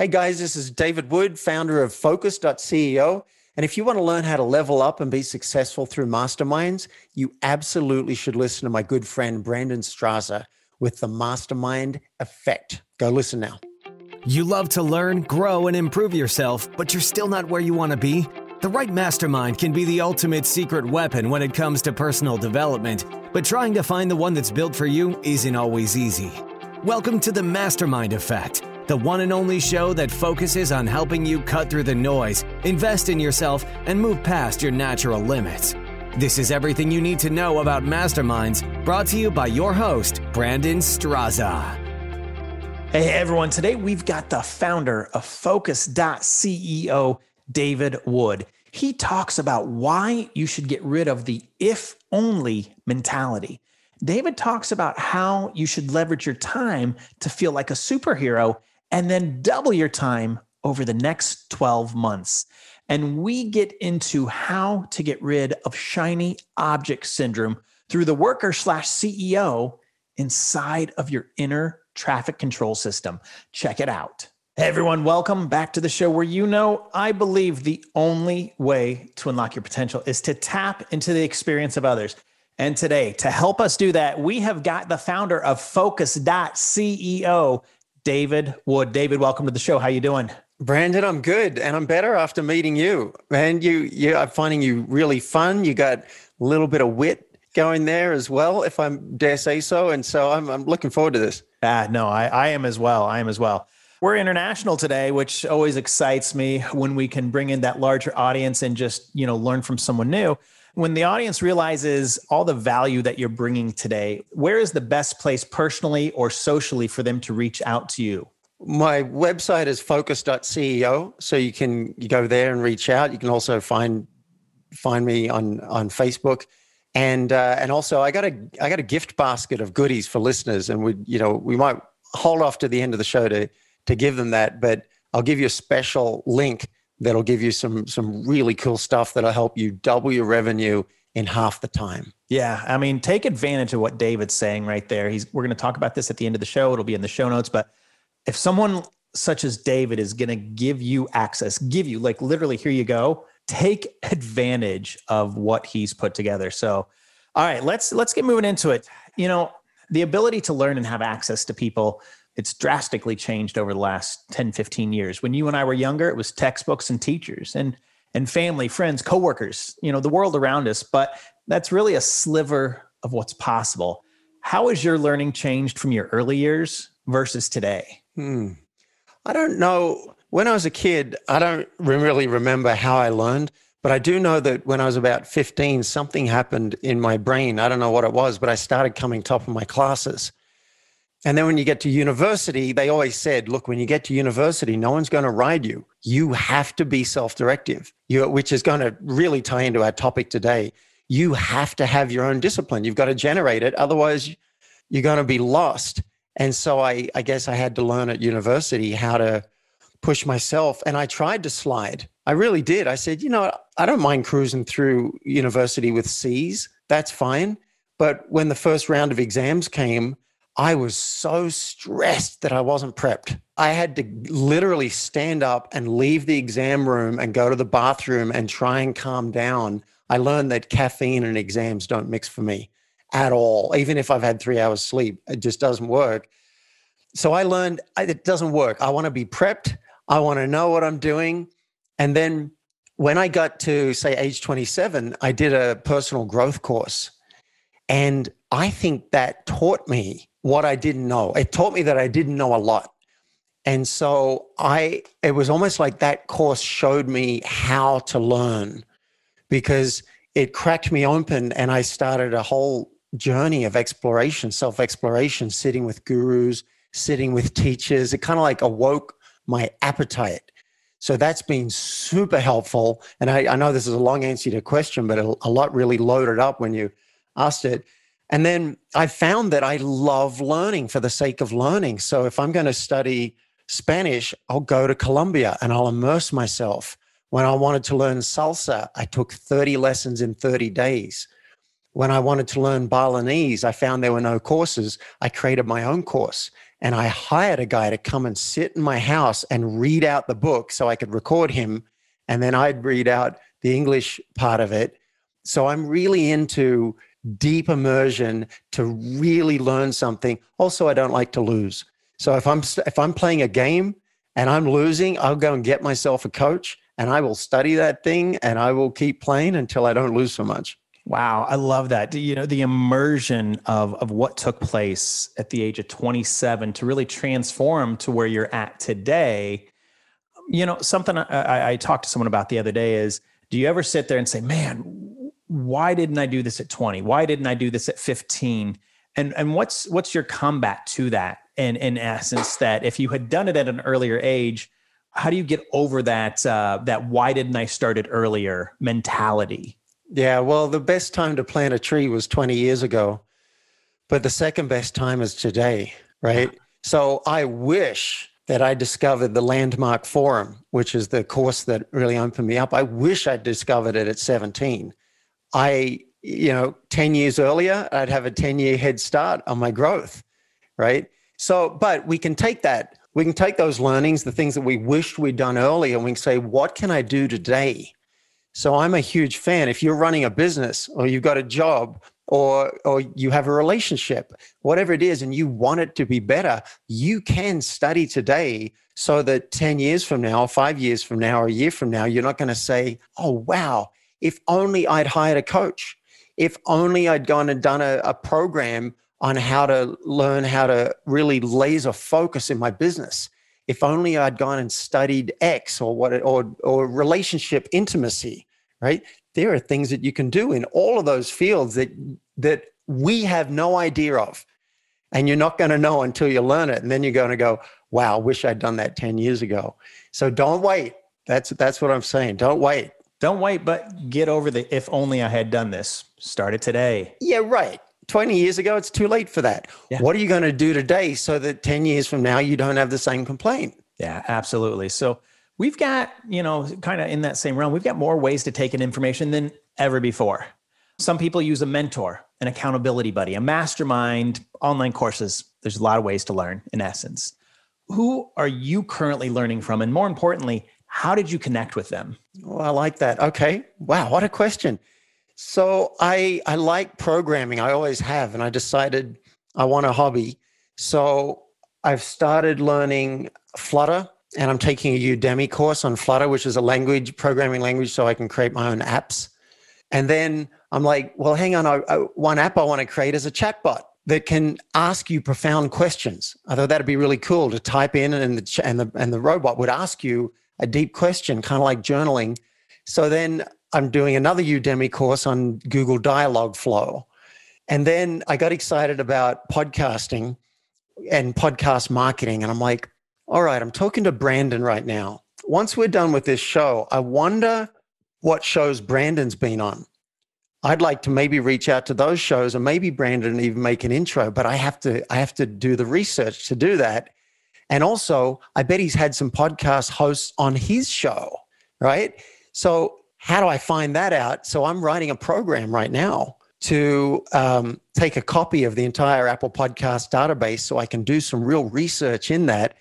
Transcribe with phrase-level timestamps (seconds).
[0.00, 3.22] Hey guys, this is David Wood, founder of Focus.ceo.
[3.54, 6.88] And if you want to learn how to level up and be successful through masterminds,
[7.12, 10.46] you absolutely should listen to my good friend Brandon Straza
[10.78, 12.80] with the Mastermind Effect.
[12.96, 13.60] Go listen now.
[14.24, 17.92] You love to learn, grow, and improve yourself, but you're still not where you want
[17.92, 18.26] to be?
[18.62, 23.04] The right mastermind can be the ultimate secret weapon when it comes to personal development,
[23.34, 26.32] but trying to find the one that's built for you isn't always easy.
[26.84, 31.40] Welcome to the Mastermind Effect the one and only show that focuses on helping you
[31.42, 35.76] cut through the noise, invest in yourself, and move past your natural limits.
[36.18, 40.20] This is everything you need to know about masterminds, brought to you by your host,
[40.32, 41.76] Brandon Straza.
[42.90, 47.18] Hey everyone, today we've got the founder of Focus.ceo,
[47.48, 48.44] David Wood.
[48.72, 53.60] He talks about why you should get rid of the if only mentality.
[54.02, 58.56] David talks about how you should leverage your time to feel like a superhero
[58.90, 62.46] and then double your time over the next 12 months.
[62.88, 68.52] And we get into how to get rid of shiny object syndrome through the worker
[68.52, 69.78] slash CEO
[70.16, 73.20] inside of your inner traffic control system.
[73.52, 74.28] Check it out.
[74.56, 79.10] Hey everyone, welcome back to the show where you know I believe the only way
[79.16, 82.16] to unlock your potential is to tap into the experience of others.
[82.58, 87.62] And today, to help us do that, we have got the founder of Focus.ceo,
[88.04, 88.92] David Wood.
[88.92, 89.78] David, welcome to the show.
[89.78, 90.30] How you doing?
[90.60, 93.14] Brandon, I'm good, and I'm better after meeting you.
[93.30, 95.64] And you, you, I'm finding you really fun.
[95.64, 96.04] You got a
[96.38, 99.90] little bit of wit going there as well, if I dare say so.
[99.90, 101.42] And so I'm, I'm looking forward to this.
[101.62, 103.04] Ah, no, I, I am as well.
[103.04, 103.66] I am as well.
[104.00, 108.62] We're international today, which always excites me when we can bring in that larger audience
[108.62, 110.38] and just you know learn from someone new
[110.74, 115.18] when the audience realizes all the value that you're bringing today, where is the best
[115.18, 118.28] place personally or socially for them to reach out to you?
[118.60, 121.14] My website is focus.ceo.
[121.18, 123.12] So you can you go there and reach out.
[123.12, 124.06] You can also find
[124.74, 126.44] find me on on Facebook.
[126.94, 130.18] And uh, and also I got a I got a gift basket of goodies for
[130.18, 130.68] listeners.
[130.68, 131.76] And we, you know, we might
[132.14, 133.48] hold off to the end of the show to
[133.86, 136.68] to give them that, but I'll give you a special link
[137.00, 140.82] that'll give you some some really cool stuff that'll help you double your revenue
[141.14, 142.12] in half the time.
[142.28, 145.10] Yeah, I mean, take advantage of what David's saying right there.
[145.10, 146.72] He's we're going to talk about this at the end of the show.
[146.72, 147.72] It'll be in the show notes, but
[148.26, 148.84] if someone
[149.14, 152.84] such as David is going to give you access, give you like literally here you
[152.84, 156.50] go, take advantage of what he's put together.
[156.50, 156.86] So,
[157.34, 158.86] all right, let's let's get moving into it.
[159.16, 159.50] You know,
[159.90, 162.02] the ability to learn and have access to people
[162.36, 165.22] it's drastically changed over the last 10 15 years.
[165.22, 167.76] When you and i were younger it was textbooks and teachers and
[168.14, 171.14] and family friends coworkers you know the world around us but
[171.46, 174.04] that's really a sliver of what's possible.
[174.42, 178.02] How has your learning changed from your early years versus today?
[178.14, 178.52] Hmm.
[179.26, 180.14] i don't know.
[180.30, 183.50] When i was a kid i don't really remember how i learned
[183.82, 187.58] but i do know that when i was about 15 something happened in my brain.
[187.58, 190.32] I don't know what it was but i started coming top of my classes
[191.24, 194.14] and then when you get to university, they always said, look, when you get to
[194.14, 195.84] university, no one's going to ride you.
[196.02, 200.30] You have to be self directive, which is going to really tie into our topic
[200.30, 200.72] today.
[201.08, 202.84] You have to have your own discipline.
[202.84, 203.74] You've got to generate it.
[203.74, 204.34] Otherwise,
[204.88, 206.02] you're going to be lost.
[206.36, 209.44] And so I, I guess I had to learn at university how to
[210.00, 210.82] push myself.
[210.86, 212.08] And I tried to slide.
[212.24, 212.86] I really did.
[212.86, 216.68] I said, you know, I don't mind cruising through university with C's.
[216.88, 217.58] That's fine.
[217.98, 220.16] But when the first round of exams came,
[220.56, 223.40] I was so stressed that I wasn't prepped.
[223.56, 227.64] I had to literally stand up and leave the exam room and go to the
[227.64, 229.84] bathroom and try and calm down.
[230.08, 232.70] I learned that caffeine and exams don't mix for me
[233.12, 233.74] at all.
[233.76, 236.28] Even if I've had three hours sleep, it just doesn't work.
[237.14, 238.80] So I learned it doesn't work.
[238.80, 239.76] I want to be prepped.
[240.08, 241.48] I want to know what I'm doing.
[241.98, 242.50] And then
[242.96, 247.10] when I got to, say, age 27, I did a personal growth course.
[247.88, 251.32] And I think that taught me what I didn't know.
[251.32, 252.92] It taught me that I didn't know a lot.
[253.64, 258.84] And so I it was almost like that course showed me how to learn
[259.48, 260.02] because
[260.34, 266.04] it cracked me open and I started a whole journey of exploration, self-exploration, sitting with
[266.04, 268.14] gurus, sitting with teachers.
[268.14, 269.14] It kind of like awoke
[269.46, 270.52] my appetite.
[271.00, 273.02] So that's been super helpful.
[273.20, 275.50] And I, I know this is a long answer to a question, but a, a
[275.50, 276.92] lot really loaded up when you
[277.36, 277.84] asked it.
[278.30, 281.98] And then I found that I love learning for the sake of learning.
[281.98, 283.36] So if I'm going to study
[283.66, 286.96] Spanish, I'll go to Colombia and I'll immerse myself.
[287.30, 291.28] When I wanted to learn salsa, I took 30 lessons in 30 days.
[291.92, 294.98] When I wanted to learn Balinese, I found there were no courses.
[295.20, 296.50] I created my own course.
[296.80, 300.26] and I hired a guy to come and sit in my house and read out
[300.26, 301.84] the book so I could record him.
[302.26, 304.96] And then I'd read out the English part of it.
[305.44, 306.96] So I'm really into
[307.38, 310.38] deep immersion to really learn something.
[310.58, 311.84] Also, I don't like to lose.
[312.18, 313.96] So if I'm if I'm playing a game
[314.36, 318.04] and I'm losing, I'll go and get myself a coach and I will study that
[318.04, 320.78] thing and I will keep playing until I don't lose so much.
[321.06, 322.14] Wow, I love that.
[322.14, 326.86] You know, the immersion of of what took place at the age of 27 to
[326.86, 329.66] really transform to where you're at today.
[330.48, 333.20] You know, something I, I talked to someone about the other day is,
[333.50, 335.16] do you ever sit there and say, "Man,
[335.50, 337.02] why didn't I do this at 20?
[337.02, 338.78] Why didn't I do this at 15?"
[339.16, 341.38] And and what's what's your combat to that?
[341.56, 344.70] And in essence, that if you had done it at an earlier age,
[345.10, 349.76] how do you get over that uh, that why didn't I start it earlier mentality?
[350.12, 353.20] Yeah, well, the best time to plant a tree was 20 years ago,
[354.08, 356.56] but the second best time is today, right?
[356.82, 362.16] So I wish that I discovered the Landmark Forum, which is the course that really
[362.16, 362.74] opened me up.
[362.74, 364.92] I wish I'd discovered it at 17.
[365.52, 369.70] I, you know, 10 years earlier, I'd have a 10 year head start on my
[369.70, 370.22] growth,
[370.76, 371.08] right?
[371.38, 374.76] So, but we can take that, we can take those learnings, the things that we
[374.76, 377.92] wished we'd done earlier, and we can say, what can I do today
[378.52, 379.68] so I'm a huge fan.
[379.68, 383.52] If you're running a business or you've got a job or or you have a
[383.52, 384.32] relationship,
[384.62, 389.22] whatever it is, and you want it to be better, you can study today so
[389.22, 392.04] that 10 years from now, or five years from now, or a year from now,
[392.04, 395.96] you're not going to say, oh wow, if only I'd hired a coach.
[396.36, 400.94] If only I'd gone and done a, a program on how to learn how to
[401.04, 403.28] really laser focus in my business
[403.70, 408.48] if only I'd gone and studied X or what or or relationship intimacy,
[408.80, 409.00] right?
[409.36, 411.88] There are things that you can do in all of those fields that
[412.36, 414.44] that we have no idea of.
[415.12, 416.82] And you're not going to know until you learn it.
[416.82, 417.60] And then you're going to go,
[417.92, 419.76] wow, wish I'd done that 10 years ago.
[420.10, 420.94] So don't wait.
[421.28, 422.38] That's that's what I'm saying.
[422.38, 422.90] Don't wait.
[423.20, 426.04] Don't wait, but get over the if only I had done this.
[426.18, 427.14] Start it today.
[427.20, 427.80] Yeah, right.
[428.08, 429.68] 20 years ago, it's too late for that.
[429.90, 430.00] Yeah.
[430.00, 432.76] What are you going to do today so that 10 years from now, you don't
[432.76, 433.74] have the same complaint?
[433.98, 434.88] Yeah, absolutely.
[434.88, 435.20] So
[435.58, 438.50] we've got, you know, kind of in that same realm, we've got more ways to
[438.50, 440.46] take in information than ever before.
[440.98, 445.44] Some people use a mentor, an accountability buddy, a mastermind, online courses.
[445.62, 447.34] There's a lot of ways to learn in essence.
[447.88, 449.82] Who are you currently learning from?
[449.82, 452.16] And more importantly, how did you connect with them?
[452.44, 453.20] Oh, I like that.
[453.20, 453.64] Okay.
[453.78, 454.10] Wow.
[454.10, 454.78] What a question.
[455.36, 457.60] So I I like programming.
[457.60, 459.18] I always have, and I decided
[459.54, 460.38] I want a hobby.
[460.76, 461.44] So
[461.84, 466.60] I've started learning Flutter, and I'm taking a Udemy course on Flutter, which is a
[466.60, 469.28] language programming language, so I can create my own apps.
[469.92, 471.66] And then I'm like, well, hang on.
[471.66, 475.20] I, I, one app I want to create is a chatbot that can ask you
[475.20, 476.36] profound questions.
[476.48, 479.20] I thought that'd be really cool to type in, and the and the and the
[479.20, 482.38] robot would ask you a deep question, kind of like journaling.
[482.86, 487.04] So then I'm doing another Udemy course on Google Dialogflow.
[487.68, 490.36] And then I got excited about podcasting
[491.10, 492.42] and podcast marketing.
[492.42, 492.88] And I'm like,
[493.26, 495.20] all right, I'm talking to Brandon right now.
[495.44, 497.68] Once we're done with this show, I wonder
[498.20, 499.86] what shows Brandon's been on.
[500.62, 503.92] I'd like to maybe reach out to those shows and maybe Brandon even make an
[503.92, 507.10] intro, but I have to I have to do the research to do that.
[507.70, 511.34] And also, I bet he's had some podcast hosts on his show,
[511.80, 512.12] right?
[512.52, 514.46] So how do I find that out?
[514.46, 519.26] So I'm writing a program right now to um, take a copy of the entire
[519.26, 522.74] Apple Podcast database so I can do some real research in that.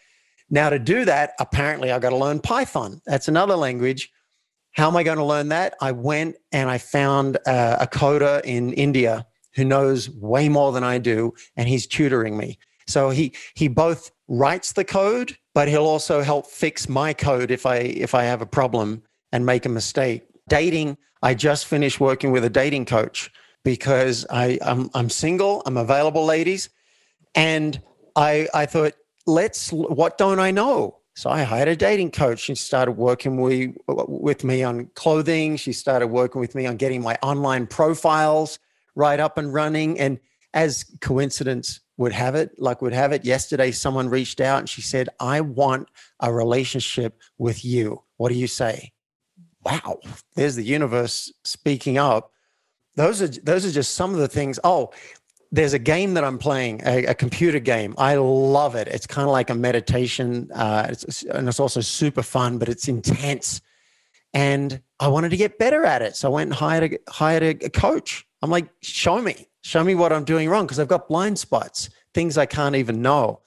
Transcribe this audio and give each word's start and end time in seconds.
Now, 0.50 0.70
to 0.70 0.80
do 0.80 1.06
that, 1.06 1.34
apparently 1.40 1.92
I've 1.92 2.02
got 2.02 2.10
to 2.10 2.18
learn 2.18 2.40
Python. 2.40 3.02
That's 3.06 3.28
another 3.28 3.56
language. 3.56 4.12
How 4.72 4.88
am 4.88 4.98
I 4.98 5.04
going 5.04 5.18
to 5.18 5.24
learn 5.24 5.50
that? 5.50 5.76
I 5.82 5.92
went 5.92 6.36
and 6.52 6.70
I 6.70 6.78
found 6.78 7.38
uh, 7.46 7.78
a 7.80 7.88
coder 7.88 8.42
in 8.44 8.74
India 8.74 9.26
who 9.56 9.64
knows 9.64 10.10
way 10.10 10.50
more 10.50 10.72
than 10.72 10.84
I 10.84 10.98
do, 10.98 11.34
and 11.56 11.68
he's 11.68 11.86
tutoring 11.86 12.38
me. 12.38 12.58
So 12.88 13.10
he 13.12 13.36
he 13.56 13.68
both 13.68 14.12
writes 14.30 14.72
the 14.72 14.86
code, 14.86 15.36
but 15.54 15.68
he'll 15.68 15.86
also 15.86 16.22
help 16.22 16.48
fix 16.48 16.88
my 16.88 17.12
code 17.12 17.52
if 17.52 17.66
I 17.66 17.78
if 17.78 18.16
I 18.16 18.24
have 18.24 18.42
a 18.42 18.46
problem 18.46 19.04
and 19.32 19.46
make 19.46 19.66
a 19.66 19.70
mistake 19.70 20.24
dating, 20.48 20.98
I 21.22 21.34
just 21.34 21.66
finished 21.66 22.00
working 22.00 22.32
with 22.32 22.46
a 22.46 22.50
dating 22.50 22.86
coach 22.86 23.32
because 23.64 24.26
I, 24.30 24.58
I'm, 24.62 24.90
I'm 24.94 25.10
single, 25.10 25.62
I'm 25.66 25.78
available, 25.78 26.26
ladies. 26.26 26.70
And 27.36 27.82
I, 28.16 28.48
I 28.54 28.66
thought, 28.66 28.94
let's, 29.26 29.72
what 29.72 30.18
don't 30.18 30.40
I 30.40 30.52
know? 30.52 30.98
So 31.16 31.30
I 31.30 31.44
hired 31.44 31.68
a 31.68 31.76
dating 31.76 32.12
coach. 32.12 32.40
She 32.40 32.56
started 32.56 32.94
working 32.94 33.42
with, 33.42 33.76
with 33.88 34.44
me 34.44 34.64
on 34.64 34.86
clothing. 34.96 35.58
She 35.58 35.74
started 35.74 36.08
working 36.08 36.40
with 36.40 36.56
me 36.56 36.66
on 36.66 36.78
getting 36.78 37.02
my 37.02 37.18
online 37.22 37.68
profiles 37.68 38.58
right 38.96 39.20
up 39.20 39.38
and 39.38 39.54
running. 39.54 40.00
And 40.00 40.20
as 40.54 40.86
coincidence 41.02 41.82
would 42.00 42.14
have 42.14 42.34
it, 42.34 42.52
like 42.58 42.82
would 42.82 42.94
have 42.94 43.12
it, 43.12 43.24
yesterday 43.24 43.70
someone 43.70 44.10
reached 44.10 44.42
out 44.42 44.60
and 44.60 44.70
she 44.70 44.82
said, 44.82 45.10
I 45.20 45.42
want 45.42 45.88
a 46.20 46.34
relationship 46.34 47.22
with 47.38 47.64
you. 47.64 48.04
What 48.18 48.30
do 48.30 48.36
you 48.36 48.48
say? 48.48 48.92
wow, 49.66 50.00
there's 50.36 50.56
the 50.56 50.64
universe 50.64 51.32
speaking 51.44 51.98
up. 51.98 52.32
Those 52.96 53.22
are 53.22 53.28
those 53.28 53.66
are 53.66 53.72
just 53.72 53.96
some 53.96 54.14
of 54.14 54.20
the 54.20 54.28
things. 54.28 54.60
Oh, 54.64 54.92
there's 55.52 55.74
a 55.74 55.80
game 55.80 56.14
that 56.14 56.24
I'm 56.24 56.38
playing, 56.38 56.82
a, 56.86 57.06
a 57.06 57.14
computer 57.16 57.60
game. 57.60 57.96
I 57.98 58.16
love 58.16 58.76
it. 58.76 58.88
It's 58.88 59.08
kind 59.08 59.28
of 59.28 59.32
like 59.32 59.50
a 59.50 59.56
meditation, 59.56 60.50
uh, 60.54 60.88
it's, 60.90 61.24
and 61.24 61.48
it's 61.48 61.60
also 61.60 61.82
super 61.82 62.22
fun, 62.22 62.60
but 62.60 62.70
it's 62.70 62.88
intense. 62.88 63.60
And 64.32 64.80
I 65.00 65.08
wanted 65.08 65.30
to 65.30 65.38
get 65.38 65.58
better 65.58 65.86
at 65.86 66.04
it, 66.04 66.16
so 66.16 66.30
I 66.30 66.34
went 66.34 66.50
and 66.50 66.54
hired 66.54 66.94
a, 66.94 67.12
hired 67.12 67.42
a, 67.42 67.66
a 67.66 67.70
coach. 67.70 68.28
I'm 68.44 68.52
like, 68.52 68.70
show 68.82 69.20
me, 69.22 69.48
show 69.62 69.84
me 69.84 69.96
what 69.96 70.14
I'm 70.14 70.24
doing 70.24 70.50
wrong 70.50 70.66
because 70.66 70.80
I've 70.80 70.88
got 70.88 71.08
blind 71.08 71.38
spots, 71.40 71.90
things 72.14 72.38
I 72.38 72.46
can't 72.46 72.76
even 72.76 73.02
know. 73.02 73.42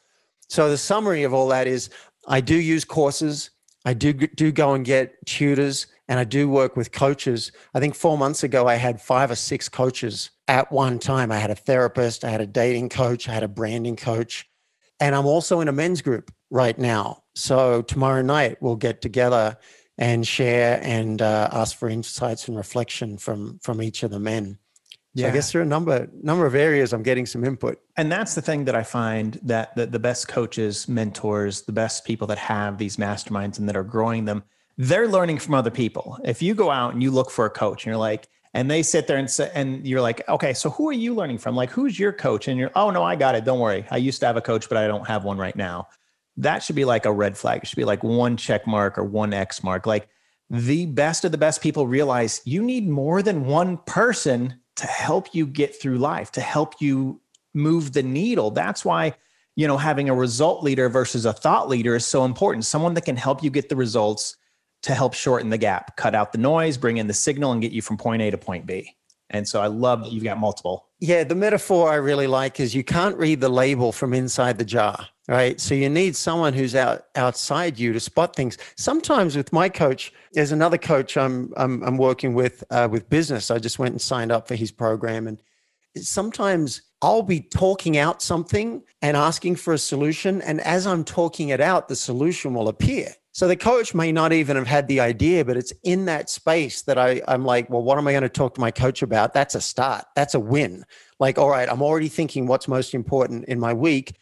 So 0.48 0.68
the 0.68 0.78
summary 0.78 1.22
of 1.22 1.32
all 1.32 1.48
that 1.48 1.66
is 1.66 1.90
I 2.26 2.40
do 2.40 2.54
use 2.54 2.84
courses. 2.84 3.50
I 3.84 3.94
do 3.94 4.12
do 4.12 4.52
go 4.52 4.74
and 4.74 4.84
get 4.84 5.14
tutors 5.26 5.86
and 6.08 6.20
I 6.20 6.24
do 6.24 6.48
work 6.48 6.76
with 6.76 6.92
coaches. 6.92 7.52
I 7.74 7.80
think 7.80 7.94
4 7.94 8.16
months 8.18 8.44
ago 8.44 8.66
I 8.66 8.74
had 8.74 9.00
5 9.00 9.30
or 9.30 9.34
6 9.34 9.68
coaches 9.70 10.30
at 10.46 10.70
one 10.70 10.98
time. 10.98 11.32
I 11.32 11.38
had 11.38 11.50
a 11.50 11.54
therapist, 11.54 12.24
I 12.24 12.30
had 12.30 12.40
a 12.40 12.46
dating 12.46 12.90
coach, 12.90 13.28
I 13.28 13.32
had 13.32 13.42
a 13.42 13.48
branding 13.48 13.96
coach, 13.96 14.46
and 15.00 15.14
I'm 15.14 15.26
also 15.26 15.60
in 15.60 15.68
a 15.68 15.72
men's 15.72 16.02
group 16.02 16.30
right 16.50 16.78
now. 16.78 17.24
So 17.34 17.82
tomorrow 17.82 18.22
night 18.22 18.58
we'll 18.60 18.76
get 18.76 19.00
together 19.00 19.56
and 19.98 20.26
share 20.26 20.80
and 20.82 21.20
uh, 21.20 21.48
ask 21.52 21.76
for 21.76 21.88
insights 21.88 22.48
and 22.48 22.56
reflection 22.56 23.18
from 23.18 23.58
from 23.62 23.82
each 23.82 24.02
of 24.02 24.10
the 24.10 24.20
men. 24.20 24.58
So 25.14 25.22
yeah. 25.22 25.28
I 25.28 25.30
guess 25.30 25.52
there 25.52 25.60
are 25.60 25.64
a 25.64 25.68
number 25.68 26.08
number 26.22 26.46
of 26.46 26.54
areas 26.54 26.94
I'm 26.94 27.02
getting 27.02 27.26
some 27.26 27.44
input. 27.44 27.78
And 27.98 28.10
that's 28.10 28.34
the 28.34 28.40
thing 28.40 28.64
that 28.64 28.74
I 28.74 28.82
find 28.82 29.38
that 29.42 29.76
the, 29.76 29.84
the 29.84 29.98
best 29.98 30.26
coaches, 30.26 30.88
mentors, 30.88 31.62
the 31.62 31.72
best 31.72 32.06
people 32.06 32.26
that 32.28 32.38
have 32.38 32.78
these 32.78 32.96
masterminds 32.96 33.58
and 33.58 33.68
that 33.68 33.76
are 33.76 33.84
growing 33.84 34.24
them, 34.24 34.42
they're 34.78 35.08
learning 35.08 35.38
from 35.38 35.52
other 35.54 35.70
people. 35.70 36.18
If 36.24 36.40
you 36.40 36.54
go 36.54 36.70
out 36.70 36.94
and 36.94 37.02
you 37.02 37.10
look 37.10 37.30
for 37.30 37.44
a 37.44 37.50
coach 37.50 37.84
and 37.84 37.90
you're 37.90 37.98
like, 37.98 38.26
and 38.54 38.70
they 38.70 38.82
sit 38.82 39.06
there 39.06 39.18
and 39.18 39.30
say, 39.30 39.50
and 39.54 39.86
you're 39.86 40.00
like, 40.00 40.26
okay, 40.28 40.54
so 40.54 40.70
who 40.70 40.88
are 40.88 40.94
you 40.94 41.14
learning 41.14 41.38
from? 41.38 41.54
Like, 41.54 41.70
who's 41.70 41.98
your 41.98 42.12
coach? 42.12 42.48
And 42.48 42.58
you're, 42.58 42.70
oh 42.74 42.90
no, 42.90 43.02
I 43.02 43.14
got 43.14 43.34
it. 43.34 43.44
Don't 43.44 43.60
worry. 43.60 43.84
I 43.90 43.98
used 43.98 44.20
to 44.20 44.26
have 44.26 44.36
a 44.38 44.42
coach, 44.42 44.68
but 44.68 44.78
I 44.78 44.86
don't 44.86 45.06
have 45.06 45.24
one 45.24 45.36
right 45.36 45.56
now. 45.56 45.88
That 46.38 46.62
should 46.62 46.76
be 46.76 46.86
like 46.86 47.04
a 47.04 47.12
red 47.12 47.36
flag. 47.36 47.62
It 47.62 47.66
should 47.66 47.76
be 47.76 47.84
like 47.84 48.02
one 48.02 48.38
check 48.38 48.66
mark 48.66 48.96
or 48.96 49.04
one 49.04 49.34
X 49.34 49.62
mark. 49.62 49.86
Like 49.86 50.08
the 50.48 50.86
best 50.86 51.26
of 51.26 51.32
the 51.32 51.38
best 51.38 51.60
people 51.60 51.86
realize 51.86 52.40
you 52.44 52.62
need 52.62 52.88
more 52.88 53.22
than 53.22 53.44
one 53.44 53.76
person 53.78 54.60
to 54.76 54.86
help 54.86 55.34
you 55.34 55.46
get 55.46 55.80
through 55.80 55.98
life, 55.98 56.32
to 56.32 56.40
help 56.40 56.80
you 56.80 57.20
move 57.54 57.92
the 57.92 58.02
needle. 58.02 58.50
That's 58.50 58.84
why, 58.84 59.14
you 59.56 59.66
know, 59.66 59.76
having 59.76 60.08
a 60.08 60.14
result 60.14 60.62
leader 60.62 60.88
versus 60.88 61.24
a 61.24 61.32
thought 61.32 61.68
leader 61.68 61.94
is 61.94 62.06
so 62.06 62.24
important. 62.24 62.64
Someone 62.64 62.94
that 62.94 63.04
can 63.04 63.16
help 63.16 63.42
you 63.42 63.50
get 63.50 63.68
the 63.68 63.76
results 63.76 64.36
to 64.82 64.94
help 64.94 65.14
shorten 65.14 65.50
the 65.50 65.58
gap, 65.58 65.96
cut 65.96 66.14
out 66.14 66.32
the 66.32 66.38
noise, 66.38 66.76
bring 66.76 66.96
in 66.96 67.06
the 67.06 67.14
signal, 67.14 67.52
and 67.52 67.62
get 67.62 67.72
you 67.72 67.82
from 67.82 67.96
point 67.96 68.22
A 68.22 68.30
to 68.30 68.38
point 68.38 68.66
B. 68.66 68.96
And 69.30 69.46
so 69.46 69.60
I 69.60 69.66
love 69.66 70.02
that 70.02 70.12
you've 70.12 70.24
got 70.24 70.38
multiple. 70.38 70.88
Yeah, 70.98 71.24
the 71.24 71.34
metaphor 71.34 71.90
I 71.90 71.96
really 71.96 72.26
like 72.26 72.60
is 72.60 72.74
you 72.74 72.84
can't 72.84 73.16
read 73.16 73.40
the 73.40 73.48
label 73.48 73.92
from 73.92 74.12
inside 74.12 74.58
the 74.58 74.64
jar, 74.64 75.08
right? 75.28 75.60
So 75.60 75.74
you 75.74 75.88
need 75.88 76.16
someone 76.16 76.52
who's 76.52 76.74
out 76.74 77.06
outside 77.14 77.78
you 77.78 77.92
to 77.92 78.00
spot 78.00 78.34
things. 78.34 78.58
Sometimes 78.76 79.36
with 79.36 79.52
my 79.52 79.68
coach, 79.68 80.12
there's 80.32 80.52
another 80.52 80.78
coach 80.78 81.16
I'm 81.16 81.52
I'm, 81.56 81.82
I'm 81.82 81.96
working 81.96 82.34
with 82.34 82.64
uh, 82.70 82.88
with 82.90 83.08
business. 83.08 83.50
I 83.50 83.58
just 83.58 83.78
went 83.78 83.92
and 83.92 84.00
signed 84.00 84.32
up 84.32 84.48
for 84.48 84.54
his 84.54 84.72
program, 84.72 85.26
and 85.26 85.40
sometimes 85.96 86.82
I'll 87.02 87.22
be 87.22 87.40
talking 87.40 87.96
out 87.98 88.22
something 88.22 88.82
and 89.00 89.16
asking 89.16 89.56
for 89.56 89.72
a 89.72 89.78
solution, 89.78 90.42
and 90.42 90.60
as 90.60 90.86
I'm 90.86 91.04
talking 91.04 91.48
it 91.50 91.60
out, 91.60 91.88
the 91.88 91.96
solution 91.96 92.54
will 92.54 92.68
appear. 92.68 93.14
So 93.34 93.48
the 93.48 93.56
coach 93.56 93.94
may 93.94 94.12
not 94.12 94.34
even 94.34 94.56
have 94.56 94.66
had 94.66 94.86
the 94.88 95.00
idea, 95.00 95.42
but 95.42 95.56
it's 95.56 95.72
in 95.84 96.04
that 96.04 96.28
space 96.28 96.82
that 96.82 96.98
I, 96.98 97.22
I'm 97.26 97.46
like, 97.46 97.70
well, 97.70 97.82
what 97.82 97.96
am 97.96 98.06
I 98.06 98.12
going 98.12 98.22
to 98.24 98.28
talk 98.28 98.54
to 98.54 98.60
my 98.60 98.70
coach 98.70 99.00
about? 99.00 99.32
That's 99.32 99.54
a 99.54 99.60
start. 99.60 100.04
That's 100.14 100.34
a 100.34 100.40
win. 100.40 100.84
Like, 101.18 101.38
all 101.38 101.48
right, 101.48 101.66
I'm 101.66 101.80
already 101.80 102.08
thinking 102.08 102.46
what's 102.46 102.68
most 102.68 102.92
important 102.92 103.46
in 103.46 103.58
my 103.58 103.72
week. 103.72 104.16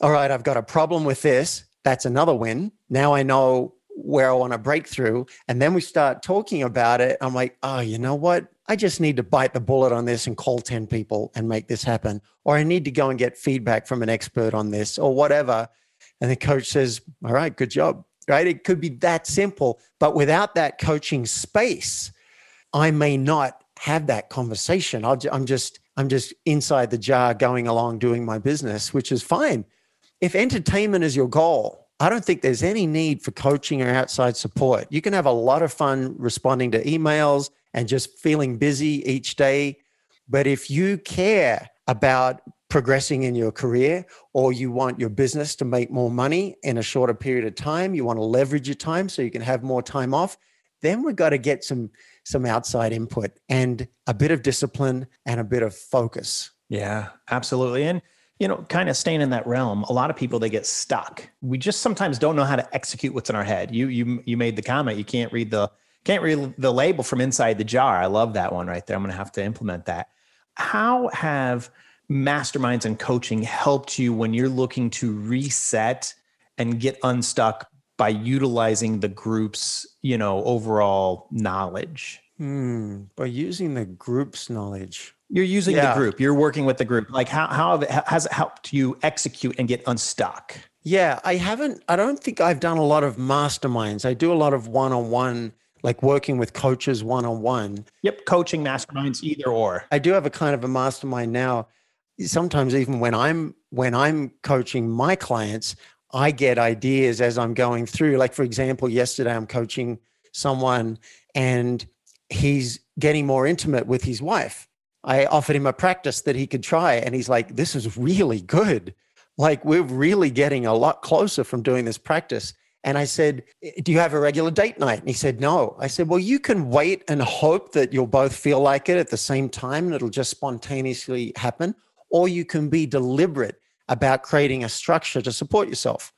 All 0.00 0.10
right, 0.10 0.30
I've 0.30 0.44
got 0.44 0.56
a 0.56 0.62
problem 0.62 1.04
with 1.04 1.22
this. 1.22 1.64
That's 1.84 2.04
another 2.04 2.34
win. 2.34 2.72
Now 2.88 3.14
I 3.14 3.22
know 3.22 3.74
where 3.90 4.30
I 4.30 4.32
want 4.32 4.52
to 4.52 4.58
break 4.58 4.86
through. 4.86 5.26
And 5.48 5.60
then 5.60 5.74
we 5.74 5.80
start 5.80 6.22
talking 6.22 6.62
about 6.62 7.00
it. 7.00 7.16
I'm 7.20 7.34
like, 7.34 7.58
oh, 7.62 7.80
you 7.80 7.98
know 7.98 8.14
what? 8.14 8.46
I 8.68 8.76
just 8.76 9.00
need 9.00 9.16
to 9.16 9.22
bite 9.22 9.54
the 9.54 9.60
bullet 9.60 9.92
on 9.92 10.04
this 10.04 10.26
and 10.26 10.36
call 10.36 10.60
10 10.60 10.86
people 10.86 11.32
and 11.34 11.48
make 11.48 11.66
this 11.66 11.82
happen. 11.82 12.20
Or 12.44 12.56
I 12.56 12.62
need 12.62 12.84
to 12.84 12.90
go 12.90 13.10
and 13.10 13.18
get 13.18 13.36
feedback 13.36 13.86
from 13.86 14.02
an 14.02 14.08
expert 14.08 14.54
on 14.54 14.70
this 14.70 14.98
or 14.98 15.14
whatever. 15.14 15.68
And 16.20 16.30
the 16.30 16.36
coach 16.36 16.68
says, 16.68 17.00
all 17.24 17.32
right, 17.32 17.56
good 17.56 17.70
job 17.70 18.04
right? 18.28 18.46
It 18.46 18.62
could 18.62 18.80
be 18.80 18.90
that 18.90 19.26
simple. 19.26 19.80
But 19.98 20.14
without 20.14 20.54
that 20.54 20.78
coaching 20.78 21.26
space, 21.26 22.12
I 22.72 22.90
may 22.90 23.16
not 23.16 23.64
have 23.80 24.06
that 24.08 24.28
conversation. 24.28 25.04
i 25.04 25.16
am 25.32 25.46
just 25.46 25.80
I'm 25.96 26.08
just 26.08 26.32
inside 26.44 26.90
the 26.90 26.98
jar, 26.98 27.34
going 27.34 27.66
along 27.66 27.98
doing 27.98 28.24
my 28.24 28.38
business, 28.38 28.94
which 28.94 29.10
is 29.10 29.22
fine. 29.22 29.64
If 30.20 30.34
entertainment 30.34 31.04
is 31.04 31.14
your 31.14 31.28
goal, 31.28 31.86
I 32.00 32.08
don't 32.08 32.24
think 32.24 32.42
there's 32.42 32.62
any 32.62 32.86
need 32.86 33.22
for 33.22 33.30
coaching 33.32 33.82
or 33.82 33.88
outside 33.88 34.36
support. 34.36 34.86
You 34.90 35.00
can 35.00 35.12
have 35.12 35.26
a 35.26 35.32
lot 35.32 35.62
of 35.62 35.72
fun 35.72 36.14
responding 36.18 36.70
to 36.72 36.84
emails 36.84 37.50
and 37.74 37.88
just 37.88 38.18
feeling 38.18 38.56
busy 38.56 39.02
each 39.10 39.36
day. 39.36 39.78
But 40.28 40.46
if 40.46 40.70
you 40.70 40.98
care 40.98 41.68
about 41.86 42.42
progressing 42.68 43.22
in 43.22 43.34
your 43.34 43.50
career 43.50 44.04
or 44.34 44.52
you 44.52 44.70
want 44.70 45.00
your 45.00 45.08
business 45.08 45.56
to 45.56 45.64
make 45.64 45.90
more 45.90 46.10
money 46.10 46.54
in 46.62 46.78
a 46.78 46.82
shorter 46.82 47.14
period 47.14 47.46
of 47.46 47.54
time 47.54 47.94
you 47.94 48.04
want 48.04 48.18
to 48.18 48.22
leverage 48.22 48.68
your 48.68 48.74
time 48.74 49.08
so 49.08 49.22
you 49.22 49.30
can 49.30 49.40
have 49.40 49.62
more 49.62 49.82
time 49.82 50.12
off 50.12 50.36
then 50.82 51.02
we've 51.02 51.16
got 51.16 51.30
to 51.30 51.38
get 51.38 51.64
some 51.64 51.90
some 52.24 52.44
outside 52.44 52.92
input 52.92 53.30
and 53.48 53.88
a 54.06 54.12
bit 54.12 54.30
of 54.30 54.42
discipline 54.42 55.06
and 55.24 55.40
a 55.40 55.44
bit 55.44 55.62
of 55.62 55.74
focus 55.74 56.50
yeah 56.68 57.08
absolutely 57.30 57.84
and 57.84 58.02
you 58.38 58.48
know 58.48 58.64
kind 58.68 58.88
of 58.88 58.96
staying 58.96 59.20
in 59.20 59.30
that 59.30 59.46
realm 59.46 59.82
a 59.84 59.92
lot 59.92 60.10
of 60.10 60.16
people 60.16 60.38
they 60.38 60.50
get 60.50 60.66
stuck. 60.66 61.28
We 61.40 61.58
just 61.58 61.80
sometimes 61.80 62.18
don't 62.18 62.36
know 62.36 62.44
how 62.44 62.56
to 62.56 62.74
execute 62.74 63.14
what's 63.14 63.30
in 63.30 63.36
our 63.36 63.44
head. 63.44 63.74
You 63.74 63.88
you 63.88 64.22
you 64.24 64.36
made 64.36 64.56
the 64.56 64.62
comment 64.62 64.98
you 64.98 65.04
can't 65.04 65.32
read 65.32 65.50
the 65.50 65.70
can't 66.04 66.22
read 66.22 66.54
the 66.58 66.72
label 66.72 67.04
from 67.04 67.20
inside 67.20 67.58
the 67.58 67.64
jar. 67.64 67.98
I 67.98 68.06
love 68.06 68.34
that 68.34 68.52
one 68.52 68.66
right 68.66 68.86
there. 68.86 68.96
I'm 68.96 69.02
going 69.02 69.12
to 69.12 69.18
have 69.18 69.32
to 69.32 69.44
implement 69.44 69.86
that. 69.86 70.08
How 70.54 71.08
have 71.08 71.70
masterminds 72.10 72.84
and 72.86 72.98
coaching 72.98 73.42
helped 73.42 73.98
you 73.98 74.14
when 74.14 74.32
you're 74.32 74.48
looking 74.48 74.88
to 74.88 75.12
reset 75.12 76.14
and 76.56 76.80
get 76.80 76.98
unstuck 77.02 77.68
by 77.98 78.08
utilizing 78.08 79.00
the 79.00 79.08
group's 79.08 79.86
you 80.02 80.16
know 80.16 80.42
overall 80.44 81.26
knowledge 81.30 82.20
hmm. 82.38 83.02
by 83.16 83.26
using 83.26 83.74
the 83.74 83.84
group's 83.84 84.48
knowledge. 84.48 85.14
You're 85.28 85.44
using 85.44 85.76
yeah. 85.76 85.92
the 85.92 85.98
group. 85.98 86.18
You're 86.18 86.34
working 86.34 86.64
with 86.64 86.78
the 86.78 86.84
group. 86.86 87.10
Like 87.10 87.28
how, 87.28 87.48
how 87.48 87.78
has 88.06 88.24
it 88.24 88.32
helped 88.32 88.72
you 88.72 88.96
execute 89.02 89.56
and 89.58 89.68
get 89.68 89.82
unstuck? 89.86 90.56
Yeah 90.84 91.18
i 91.22 91.34
haven't 91.34 91.82
i 91.88 91.96
don't 91.96 92.18
think 92.18 92.40
i've 92.40 92.60
done 92.60 92.78
a 92.78 92.84
lot 92.84 93.04
of 93.04 93.16
masterminds. 93.16 94.06
I 94.06 94.14
do 94.14 94.32
a 94.32 94.34
lot 94.34 94.54
of 94.54 94.68
one-on-one 94.68 95.52
like 95.82 96.02
working 96.02 96.38
with 96.38 96.54
coaches 96.54 97.04
one-on-one. 97.04 97.84
Yep 98.02 98.24
coaching 98.24 98.64
masterminds 98.64 99.22
either 99.22 99.48
or. 99.50 99.84
I 99.92 99.98
do 99.98 100.12
have 100.12 100.24
a 100.24 100.30
kind 100.30 100.54
of 100.54 100.64
a 100.64 100.68
mastermind 100.68 101.32
now. 101.32 101.68
Sometimes 102.20 102.74
even 102.74 103.00
when 103.00 103.14
I'm 103.14 103.54
when 103.70 103.94
I'm 103.94 104.30
coaching 104.42 104.88
my 104.88 105.14
clients, 105.14 105.76
I 106.12 106.30
get 106.30 106.58
ideas 106.58 107.20
as 107.20 107.36
I'm 107.36 107.54
going 107.54 107.84
through. 107.84 108.16
Like 108.16 108.32
for 108.32 108.44
example, 108.44 108.88
yesterday 108.88 109.34
I'm 109.34 109.46
coaching 109.46 109.98
someone 110.32 110.98
and 111.34 111.84
he's 112.30 112.80
getting 112.98 113.26
more 113.26 113.46
intimate 113.46 113.86
with 113.86 114.04
his 114.04 114.20
wife. 114.20 114.68
I 115.04 115.26
offered 115.26 115.56
him 115.56 115.66
a 115.66 115.72
practice 115.72 116.22
that 116.22 116.36
he 116.36 116.46
could 116.46 116.62
try 116.62 116.94
and 116.94 117.14
he's 117.14 117.28
like 117.28 117.56
this 117.56 117.74
is 117.74 117.96
really 117.96 118.40
good. 118.40 118.94
Like 119.36 119.64
we're 119.64 119.82
really 119.82 120.30
getting 120.30 120.66
a 120.66 120.74
lot 120.74 121.02
closer 121.02 121.44
from 121.44 121.62
doing 121.62 121.84
this 121.84 121.98
practice. 121.98 122.54
And 122.84 122.98
I 122.98 123.04
said, 123.04 123.44
Do 123.82 123.92
you 123.92 123.98
have 123.98 124.14
a 124.14 124.20
regular 124.20 124.50
date 124.50 124.78
night? 124.78 125.00
And 125.00 125.08
he 125.08 125.14
said, 125.14 125.40
No. 125.40 125.76
I 125.78 125.86
said, 125.86 126.08
Well, 126.08 126.18
you 126.18 126.38
can 126.38 126.70
wait 126.70 127.04
and 127.08 127.22
hope 127.22 127.72
that 127.72 127.92
you'll 127.92 128.06
both 128.06 128.34
feel 128.34 128.60
like 128.60 128.88
it 128.88 128.98
at 128.98 129.10
the 129.10 129.16
same 129.16 129.48
time 129.48 129.86
and 129.86 129.94
it'll 129.94 130.10
just 130.10 130.30
spontaneously 130.30 131.32
happen 131.36 131.74
or 132.10 132.28
you 132.28 132.44
can 132.44 132.68
be 132.68 132.86
deliberate 132.86 133.60
about 133.88 134.22
creating 134.22 134.64
a 134.64 134.68
structure 134.68 135.22
to 135.22 135.32
support 135.32 135.68
yourself. 135.68 136.12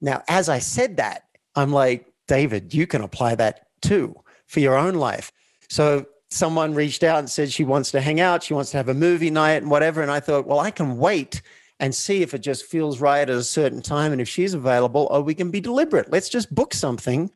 Now, 0.00 0.22
as 0.28 0.48
I 0.48 0.58
said 0.58 0.96
that, 0.96 1.24
I'm 1.54 1.72
like, 1.72 2.06
David, 2.26 2.74
you 2.74 2.86
can 2.86 3.02
apply 3.02 3.36
that 3.36 3.68
too 3.80 4.16
for 4.46 4.60
your 4.60 4.76
own 4.76 4.94
life. 4.94 5.32
So 5.72 6.04
someone 6.28 6.74
reached 6.74 7.02
out 7.02 7.20
and 7.20 7.30
said 7.30 7.50
she 7.50 7.64
wants 7.64 7.92
to 7.92 8.02
hang 8.02 8.20
out, 8.20 8.42
she 8.42 8.52
wants 8.52 8.72
to 8.72 8.76
have 8.76 8.90
a 8.90 8.94
movie 8.94 9.30
night 9.30 9.62
and 9.62 9.70
whatever. 9.70 10.02
And 10.02 10.10
I 10.10 10.20
thought, 10.20 10.46
well, 10.46 10.60
I 10.60 10.70
can 10.70 10.98
wait 10.98 11.40
and 11.80 11.94
see 11.94 12.20
if 12.20 12.34
it 12.34 12.40
just 12.40 12.66
feels 12.66 13.00
right 13.00 13.22
at 13.22 13.30
a 13.30 13.42
certain 13.42 13.80
time 13.80 14.12
and 14.12 14.20
if 14.20 14.28
she's 14.28 14.52
available, 14.52 15.08
or 15.10 15.22
we 15.22 15.34
can 15.34 15.50
be 15.50 15.62
deliberate. 15.62 16.12
Let's 16.12 16.28
just 16.28 16.54
book 16.54 16.74
something. 16.74 17.30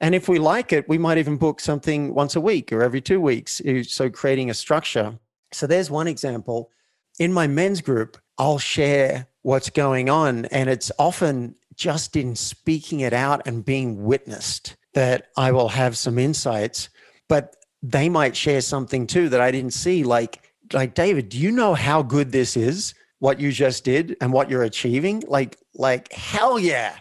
And 0.00 0.14
if 0.14 0.28
we 0.28 0.38
like 0.38 0.72
it, 0.72 0.88
we 0.88 0.96
might 0.96 1.18
even 1.18 1.36
book 1.36 1.58
something 1.58 2.14
once 2.14 2.36
a 2.36 2.40
week 2.40 2.70
or 2.70 2.84
every 2.84 3.00
two 3.00 3.20
weeks. 3.20 3.60
So 3.88 4.08
creating 4.08 4.48
a 4.48 4.54
structure. 4.54 5.18
So 5.50 5.66
there's 5.66 5.90
one 5.90 6.06
example 6.06 6.70
in 7.18 7.32
my 7.32 7.48
men's 7.48 7.80
group, 7.80 8.16
I'll 8.38 8.60
share 8.60 9.26
what's 9.42 9.70
going 9.70 10.08
on. 10.08 10.44
And 10.46 10.70
it's 10.70 10.92
often 11.00 11.56
just 11.74 12.14
in 12.14 12.36
speaking 12.36 13.00
it 13.00 13.12
out 13.12 13.44
and 13.44 13.64
being 13.64 14.04
witnessed 14.04 14.76
that 14.94 15.30
I 15.36 15.50
will 15.50 15.70
have 15.70 15.98
some 15.98 16.16
insights. 16.16 16.88
But 17.28 17.56
they 17.82 18.08
might 18.08 18.36
share 18.36 18.60
something 18.60 19.06
too 19.06 19.28
that 19.30 19.40
I 19.40 19.50
didn't 19.50 19.72
see. 19.72 20.04
Like, 20.04 20.50
like 20.72 20.94
David, 20.94 21.28
do 21.28 21.38
you 21.38 21.50
know 21.50 21.74
how 21.74 22.02
good 22.02 22.32
this 22.32 22.56
is? 22.56 22.94
What 23.18 23.40
you 23.40 23.52
just 23.52 23.84
did 23.84 24.16
and 24.20 24.32
what 24.32 24.50
you're 24.50 24.64
achieving? 24.64 25.22
Like, 25.26 25.58
like 25.74 26.12
hell 26.12 26.58
yeah. 26.58 26.96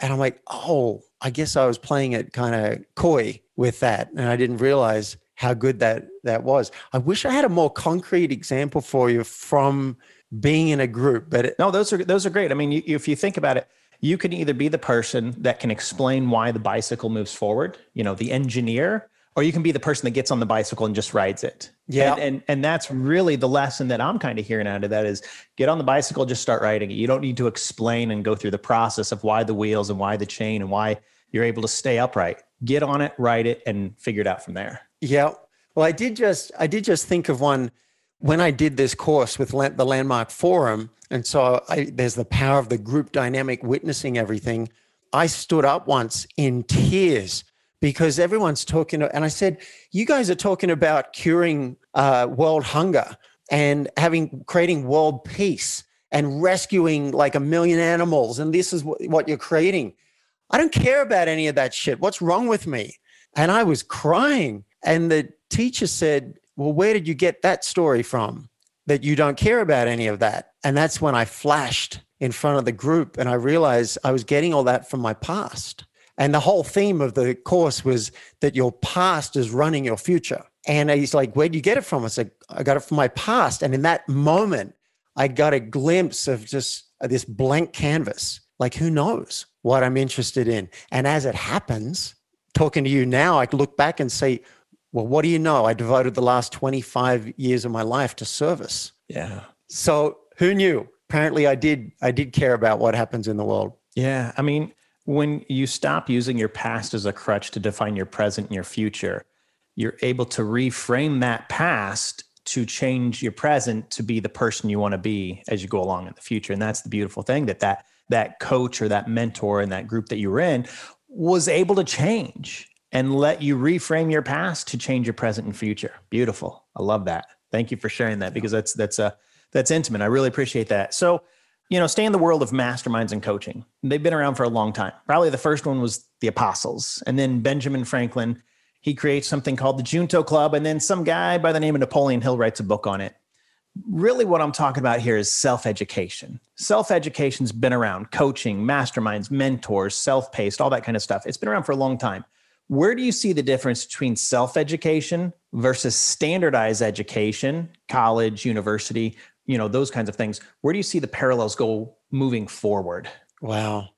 And 0.00 0.12
I'm 0.12 0.18
like, 0.18 0.40
oh, 0.46 1.02
I 1.20 1.30
guess 1.30 1.56
I 1.56 1.66
was 1.66 1.78
playing 1.78 2.12
it 2.12 2.32
kind 2.32 2.54
of 2.54 2.84
coy 2.94 3.40
with 3.56 3.80
that. 3.80 4.10
And 4.16 4.28
I 4.28 4.36
didn't 4.36 4.58
realize 4.58 5.16
how 5.34 5.54
good 5.54 5.80
that 5.80 6.06
that 6.24 6.42
was. 6.42 6.72
I 6.92 6.98
wish 6.98 7.24
I 7.24 7.30
had 7.30 7.44
a 7.44 7.48
more 7.48 7.70
concrete 7.70 8.32
example 8.32 8.80
for 8.80 9.10
you 9.10 9.24
from 9.24 9.96
being 10.40 10.68
in 10.68 10.80
a 10.80 10.86
group. 10.86 11.26
But 11.28 11.46
it, 11.46 11.58
no, 11.58 11.70
those 11.70 11.92
are 11.92 12.04
those 12.04 12.26
are 12.26 12.30
great. 12.30 12.50
I 12.50 12.54
mean, 12.54 12.72
you, 12.72 12.82
if 12.86 13.08
you 13.08 13.16
think 13.16 13.36
about 13.36 13.56
it, 13.56 13.68
you 14.00 14.18
can 14.18 14.32
either 14.32 14.54
be 14.54 14.68
the 14.68 14.78
person 14.78 15.34
that 15.38 15.60
can 15.60 15.70
explain 15.70 16.30
why 16.30 16.52
the 16.52 16.58
bicycle 16.58 17.08
moves 17.08 17.34
forward, 17.34 17.76
you 17.94 18.04
know, 18.04 18.14
the 18.14 18.30
engineer, 18.30 19.08
or 19.38 19.44
you 19.44 19.52
can 19.52 19.62
be 19.62 19.70
the 19.70 19.78
person 19.78 20.04
that 20.04 20.10
gets 20.10 20.32
on 20.32 20.40
the 20.40 20.46
bicycle 20.46 20.84
and 20.84 20.96
just 20.96 21.14
rides 21.14 21.44
it. 21.44 21.70
Yeah. 21.86 22.14
And 22.14 22.20
and, 22.20 22.42
and 22.48 22.64
that's 22.64 22.90
really 22.90 23.36
the 23.36 23.48
lesson 23.48 23.86
that 23.86 24.00
I'm 24.00 24.18
kind 24.18 24.36
of 24.36 24.44
hearing 24.44 24.66
out 24.66 24.82
of 24.82 24.90
that 24.90 25.06
is 25.06 25.22
get 25.54 25.68
on 25.68 25.78
the 25.78 25.84
bicycle, 25.84 26.26
just 26.26 26.42
start 26.42 26.60
riding 26.60 26.90
it. 26.90 26.94
You 26.94 27.06
don't 27.06 27.20
need 27.20 27.36
to 27.36 27.46
explain 27.46 28.10
and 28.10 28.24
go 28.24 28.34
through 28.34 28.50
the 28.50 28.58
process 28.58 29.12
of 29.12 29.22
why 29.22 29.44
the 29.44 29.54
wheels 29.54 29.90
and 29.90 29.98
why 30.00 30.16
the 30.16 30.26
chain 30.26 30.60
and 30.60 30.72
why 30.72 30.96
you're 31.30 31.44
able 31.44 31.62
to 31.62 31.68
stay 31.68 32.00
upright. 32.00 32.42
Get 32.64 32.82
on 32.82 33.00
it, 33.00 33.12
ride 33.16 33.46
it, 33.46 33.62
and 33.64 33.96
figure 33.96 34.22
it 34.22 34.26
out 34.26 34.44
from 34.44 34.54
there. 34.54 34.80
Yeah. 35.00 35.34
Well, 35.76 35.86
I 35.86 35.92
did 35.92 36.16
just 36.16 36.50
I 36.58 36.66
did 36.66 36.82
just 36.82 37.06
think 37.06 37.28
of 37.28 37.40
one 37.40 37.70
when 38.18 38.40
I 38.40 38.50
did 38.50 38.76
this 38.76 38.96
course 38.96 39.38
with 39.38 39.50
the 39.50 39.86
Landmark 39.86 40.30
Forum, 40.30 40.90
and 41.12 41.24
so 41.24 41.62
I, 41.68 41.84
there's 41.92 42.16
the 42.16 42.24
power 42.24 42.58
of 42.58 42.70
the 42.70 42.78
group 42.78 43.12
dynamic 43.12 43.62
witnessing 43.62 44.18
everything. 44.18 44.68
I 45.12 45.26
stood 45.26 45.64
up 45.64 45.86
once 45.86 46.26
in 46.36 46.64
tears 46.64 47.44
because 47.80 48.18
everyone's 48.18 48.64
talking, 48.64 49.02
and 49.02 49.24
I 49.24 49.28
said, 49.28 49.58
"You 49.92 50.04
guys 50.04 50.30
are 50.30 50.34
talking 50.34 50.70
about 50.70 51.12
curing 51.12 51.76
uh, 51.94 52.28
world 52.30 52.64
hunger 52.64 53.16
and 53.50 53.88
having 53.96 54.44
creating 54.46 54.86
world 54.86 55.24
peace 55.24 55.84
and 56.10 56.42
rescuing 56.42 57.12
like 57.12 57.34
a 57.34 57.40
million 57.40 57.78
animals, 57.78 58.38
and 58.38 58.54
this 58.54 58.72
is 58.72 58.84
what 58.84 59.28
you're 59.28 59.38
creating. 59.38 59.94
I 60.50 60.58
don't 60.58 60.72
care 60.72 61.02
about 61.02 61.28
any 61.28 61.46
of 61.46 61.54
that 61.56 61.74
shit. 61.74 62.00
What's 62.00 62.22
wrong 62.22 62.48
with 62.48 62.66
me?" 62.66 62.96
And 63.36 63.52
I 63.52 63.62
was 63.62 63.82
crying, 63.82 64.64
and 64.82 65.10
the 65.10 65.28
teacher 65.50 65.86
said, 65.86 66.38
well, 66.58 66.72
where 66.72 66.92
did 66.92 67.06
you 67.06 67.14
get 67.14 67.42
that 67.42 67.64
story 67.64 68.02
from 68.02 68.50
that 68.86 69.04
you 69.04 69.14
don't 69.14 69.36
care 69.36 69.60
about 69.60 69.86
any 69.86 70.08
of 70.08 70.18
that? 70.18 70.52
And 70.64 70.76
that's 70.76 71.00
when 71.00 71.14
I 71.14 71.24
flashed 71.24 72.00
in 72.18 72.32
front 72.32 72.58
of 72.58 72.64
the 72.64 72.72
group 72.72 73.16
and 73.16 73.28
I 73.28 73.34
realized 73.34 73.96
I 74.02 74.10
was 74.10 74.24
getting 74.24 74.52
all 74.52 74.64
that 74.64 74.90
from 74.90 75.00
my 75.00 75.14
past. 75.14 75.84
And 76.18 76.34
the 76.34 76.40
whole 76.40 76.64
theme 76.64 77.00
of 77.00 77.14
the 77.14 77.34
course 77.34 77.84
was 77.84 78.12
that 78.40 78.56
your 78.56 78.72
past 78.72 79.36
is 79.36 79.50
running 79.50 79.84
your 79.84 79.96
future. 79.96 80.44
And 80.66 80.90
he's 80.90 81.14
like, 81.14 81.34
Where'd 81.34 81.54
you 81.54 81.62
get 81.62 81.78
it 81.78 81.84
from? 81.84 82.04
I 82.04 82.08
said, 82.08 82.32
I 82.50 82.62
got 82.62 82.76
it 82.76 82.80
from 82.80 82.96
my 82.96 83.08
past. 83.08 83.62
And 83.62 83.72
in 83.72 83.82
that 83.82 84.06
moment, 84.08 84.74
I 85.16 85.28
got 85.28 85.54
a 85.54 85.60
glimpse 85.60 86.28
of 86.28 86.44
just 86.44 86.84
this 87.00 87.24
blank 87.24 87.72
canvas. 87.72 88.40
Like, 88.58 88.74
who 88.74 88.90
knows 88.90 89.46
what 89.62 89.84
I'm 89.84 89.96
interested 89.96 90.48
in? 90.48 90.68
And 90.90 91.06
as 91.06 91.24
it 91.24 91.34
happens, 91.34 92.16
talking 92.54 92.84
to 92.84 92.90
you 92.90 93.06
now, 93.06 93.38
I 93.38 93.46
look 93.52 93.76
back 93.76 94.00
and 94.00 94.10
say, 94.10 94.42
well, 94.92 95.06
what 95.06 95.22
do 95.22 95.28
you 95.28 95.38
know? 95.38 95.64
I 95.64 95.74
devoted 95.74 96.14
the 96.14 96.22
last 96.22 96.52
25 96.52 97.34
years 97.36 97.64
of 97.64 97.70
my 97.70 97.82
life 97.82 98.16
to 98.16 98.24
service. 98.24 98.92
Yeah. 99.08 99.42
So 99.68 100.18
who 100.38 100.54
knew? 100.54 100.88
Apparently 101.08 101.46
I 101.46 101.54
did 101.54 101.92
I 102.02 102.10
did 102.10 102.32
care 102.32 102.54
about 102.54 102.78
what 102.78 102.94
happens 102.94 103.28
in 103.28 103.36
the 103.36 103.44
world. 103.44 103.72
Yeah. 103.94 104.32
I 104.36 104.42
mean, 104.42 104.72
when 105.08 105.42
you 105.48 105.66
stop 105.66 106.10
using 106.10 106.36
your 106.36 106.50
past 106.50 106.92
as 106.92 107.06
a 107.06 107.12
crutch 107.14 107.50
to 107.50 107.58
define 107.58 107.96
your 107.96 108.04
present 108.04 108.48
and 108.48 108.54
your 108.54 108.62
future, 108.62 109.24
you're 109.74 109.96
able 110.02 110.26
to 110.26 110.42
reframe 110.42 111.20
that 111.20 111.48
past 111.48 112.24
to 112.44 112.66
change 112.66 113.22
your 113.22 113.32
present 113.32 113.90
to 113.90 114.02
be 114.02 114.20
the 114.20 114.28
person 114.28 114.68
you 114.68 114.78
want 114.78 114.92
to 114.92 114.98
be 114.98 115.42
as 115.48 115.62
you 115.62 115.68
go 115.68 115.80
along 115.80 116.06
in 116.06 116.12
the 116.14 116.20
future. 116.20 116.52
And 116.52 116.60
that's 116.60 116.82
the 116.82 116.90
beautiful 116.90 117.22
thing 117.22 117.46
that 117.46 117.60
that 117.60 117.86
that 118.10 118.38
coach 118.38 118.82
or 118.82 118.88
that 118.88 119.08
mentor 119.08 119.62
in 119.62 119.70
that 119.70 119.86
group 119.86 120.10
that 120.10 120.18
you 120.18 120.30
were 120.30 120.40
in 120.40 120.66
was 121.08 121.48
able 121.48 121.76
to 121.76 121.84
change 121.84 122.68
and 122.92 123.14
let 123.14 123.40
you 123.40 123.56
reframe 123.56 124.12
your 124.12 124.20
past 124.20 124.68
to 124.68 124.76
change 124.76 125.06
your 125.06 125.14
present 125.14 125.46
and 125.46 125.56
future. 125.56 125.94
Beautiful. 126.10 126.66
I 126.76 126.82
love 126.82 127.06
that. 127.06 127.28
Thank 127.50 127.70
you 127.70 127.78
for 127.78 127.88
sharing 127.88 128.18
that 128.18 128.34
because 128.34 128.52
that's 128.52 128.74
that's 128.74 128.98
a 128.98 129.06
uh, 129.06 129.10
that's 129.52 129.70
intimate. 129.70 130.02
I 130.02 130.06
really 130.06 130.28
appreciate 130.28 130.68
that. 130.68 130.92
So, 130.92 131.22
you 131.68 131.78
know, 131.78 131.86
stay 131.86 132.04
in 132.04 132.12
the 132.12 132.18
world 132.18 132.42
of 132.42 132.50
masterminds 132.50 133.12
and 133.12 133.22
coaching. 133.22 133.64
They've 133.82 134.02
been 134.02 134.14
around 134.14 134.36
for 134.36 134.44
a 134.44 134.48
long 134.48 134.72
time. 134.72 134.92
Probably 135.06 135.30
the 135.30 135.38
first 135.38 135.66
one 135.66 135.80
was 135.80 136.06
the 136.20 136.28
apostles. 136.28 137.02
And 137.06 137.18
then 137.18 137.40
Benjamin 137.40 137.84
Franklin, 137.84 138.42
he 138.80 138.94
creates 138.94 139.28
something 139.28 139.56
called 139.56 139.78
the 139.78 139.82
Junto 139.82 140.22
Club. 140.22 140.54
And 140.54 140.64
then 140.64 140.80
some 140.80 141.04
guy 141.04 141.36
by 141.38 141.52
the 141.52 141.60
name 141.60 141.74
of 141.74 141.80
Napoleon 141.80 142.20
Hill 142.20 142.38
writes 142.38 142.60
a 142.60 142.64
book 142.64 142.86
on 142.86 143.00
it. 143.00 143.14
Really, 143.86 144.24
what 144.24 144.40
I'm 144.40 144.50
talking 144.50 144.80
about 144.80 145.00
here 145.00 145.16
is 145.16 145.30
self 145.30 145.66
education. 145.66 146.40
Self 146.56 146.90
education's 146.90 147.52
been 147.52 147.72
around 147.72 148.10
coaching, 148.10 148.64
masterminds, 148.64 149.30
mentors, 149.30 149.94
self 149.94 150.32
paced, 150.32 150.60
all 150.60 150.70
that 150.70 150.84
kind 150.84 150.96
of 150.96 151.02
stuff. 151.02 151.26
It's 151.26 151.36
been 151.36 151.48
around 151.48 151.64
for 151.64 151.72
a 151.72 151.76
long 151.76 151.98
time 151.98 152.24
where 152.68 152.94
do 152.94 153.02
you 153.02 153.12
see 153.12 153.32
the 153.32 153.42
difference 153.42 153.84
between 153.84 154.14
self 154.14 154.56
education 154.56 155.32
versus 155.52 155.96
standardized 155.96 156.82
education, 156.82 157.70
college, 157.88 158.44
university, 158.44 159.16
you 159.48 159.58
know, 159.58 159.66
those 159.66 159.90
kinds 159.90 160.08
of 160.08 160.14
things? 160.14 160.40
Where 160.60 160.72
do 160.72 160.76
you 160.76 160.84
see 160.84 161.00
the 161.00 161.08
parallels 161.08 161.56
go 161.56 161.96
moving 162.12 162.46
forward? 162.46 163.10
Wow. 163.42 163.88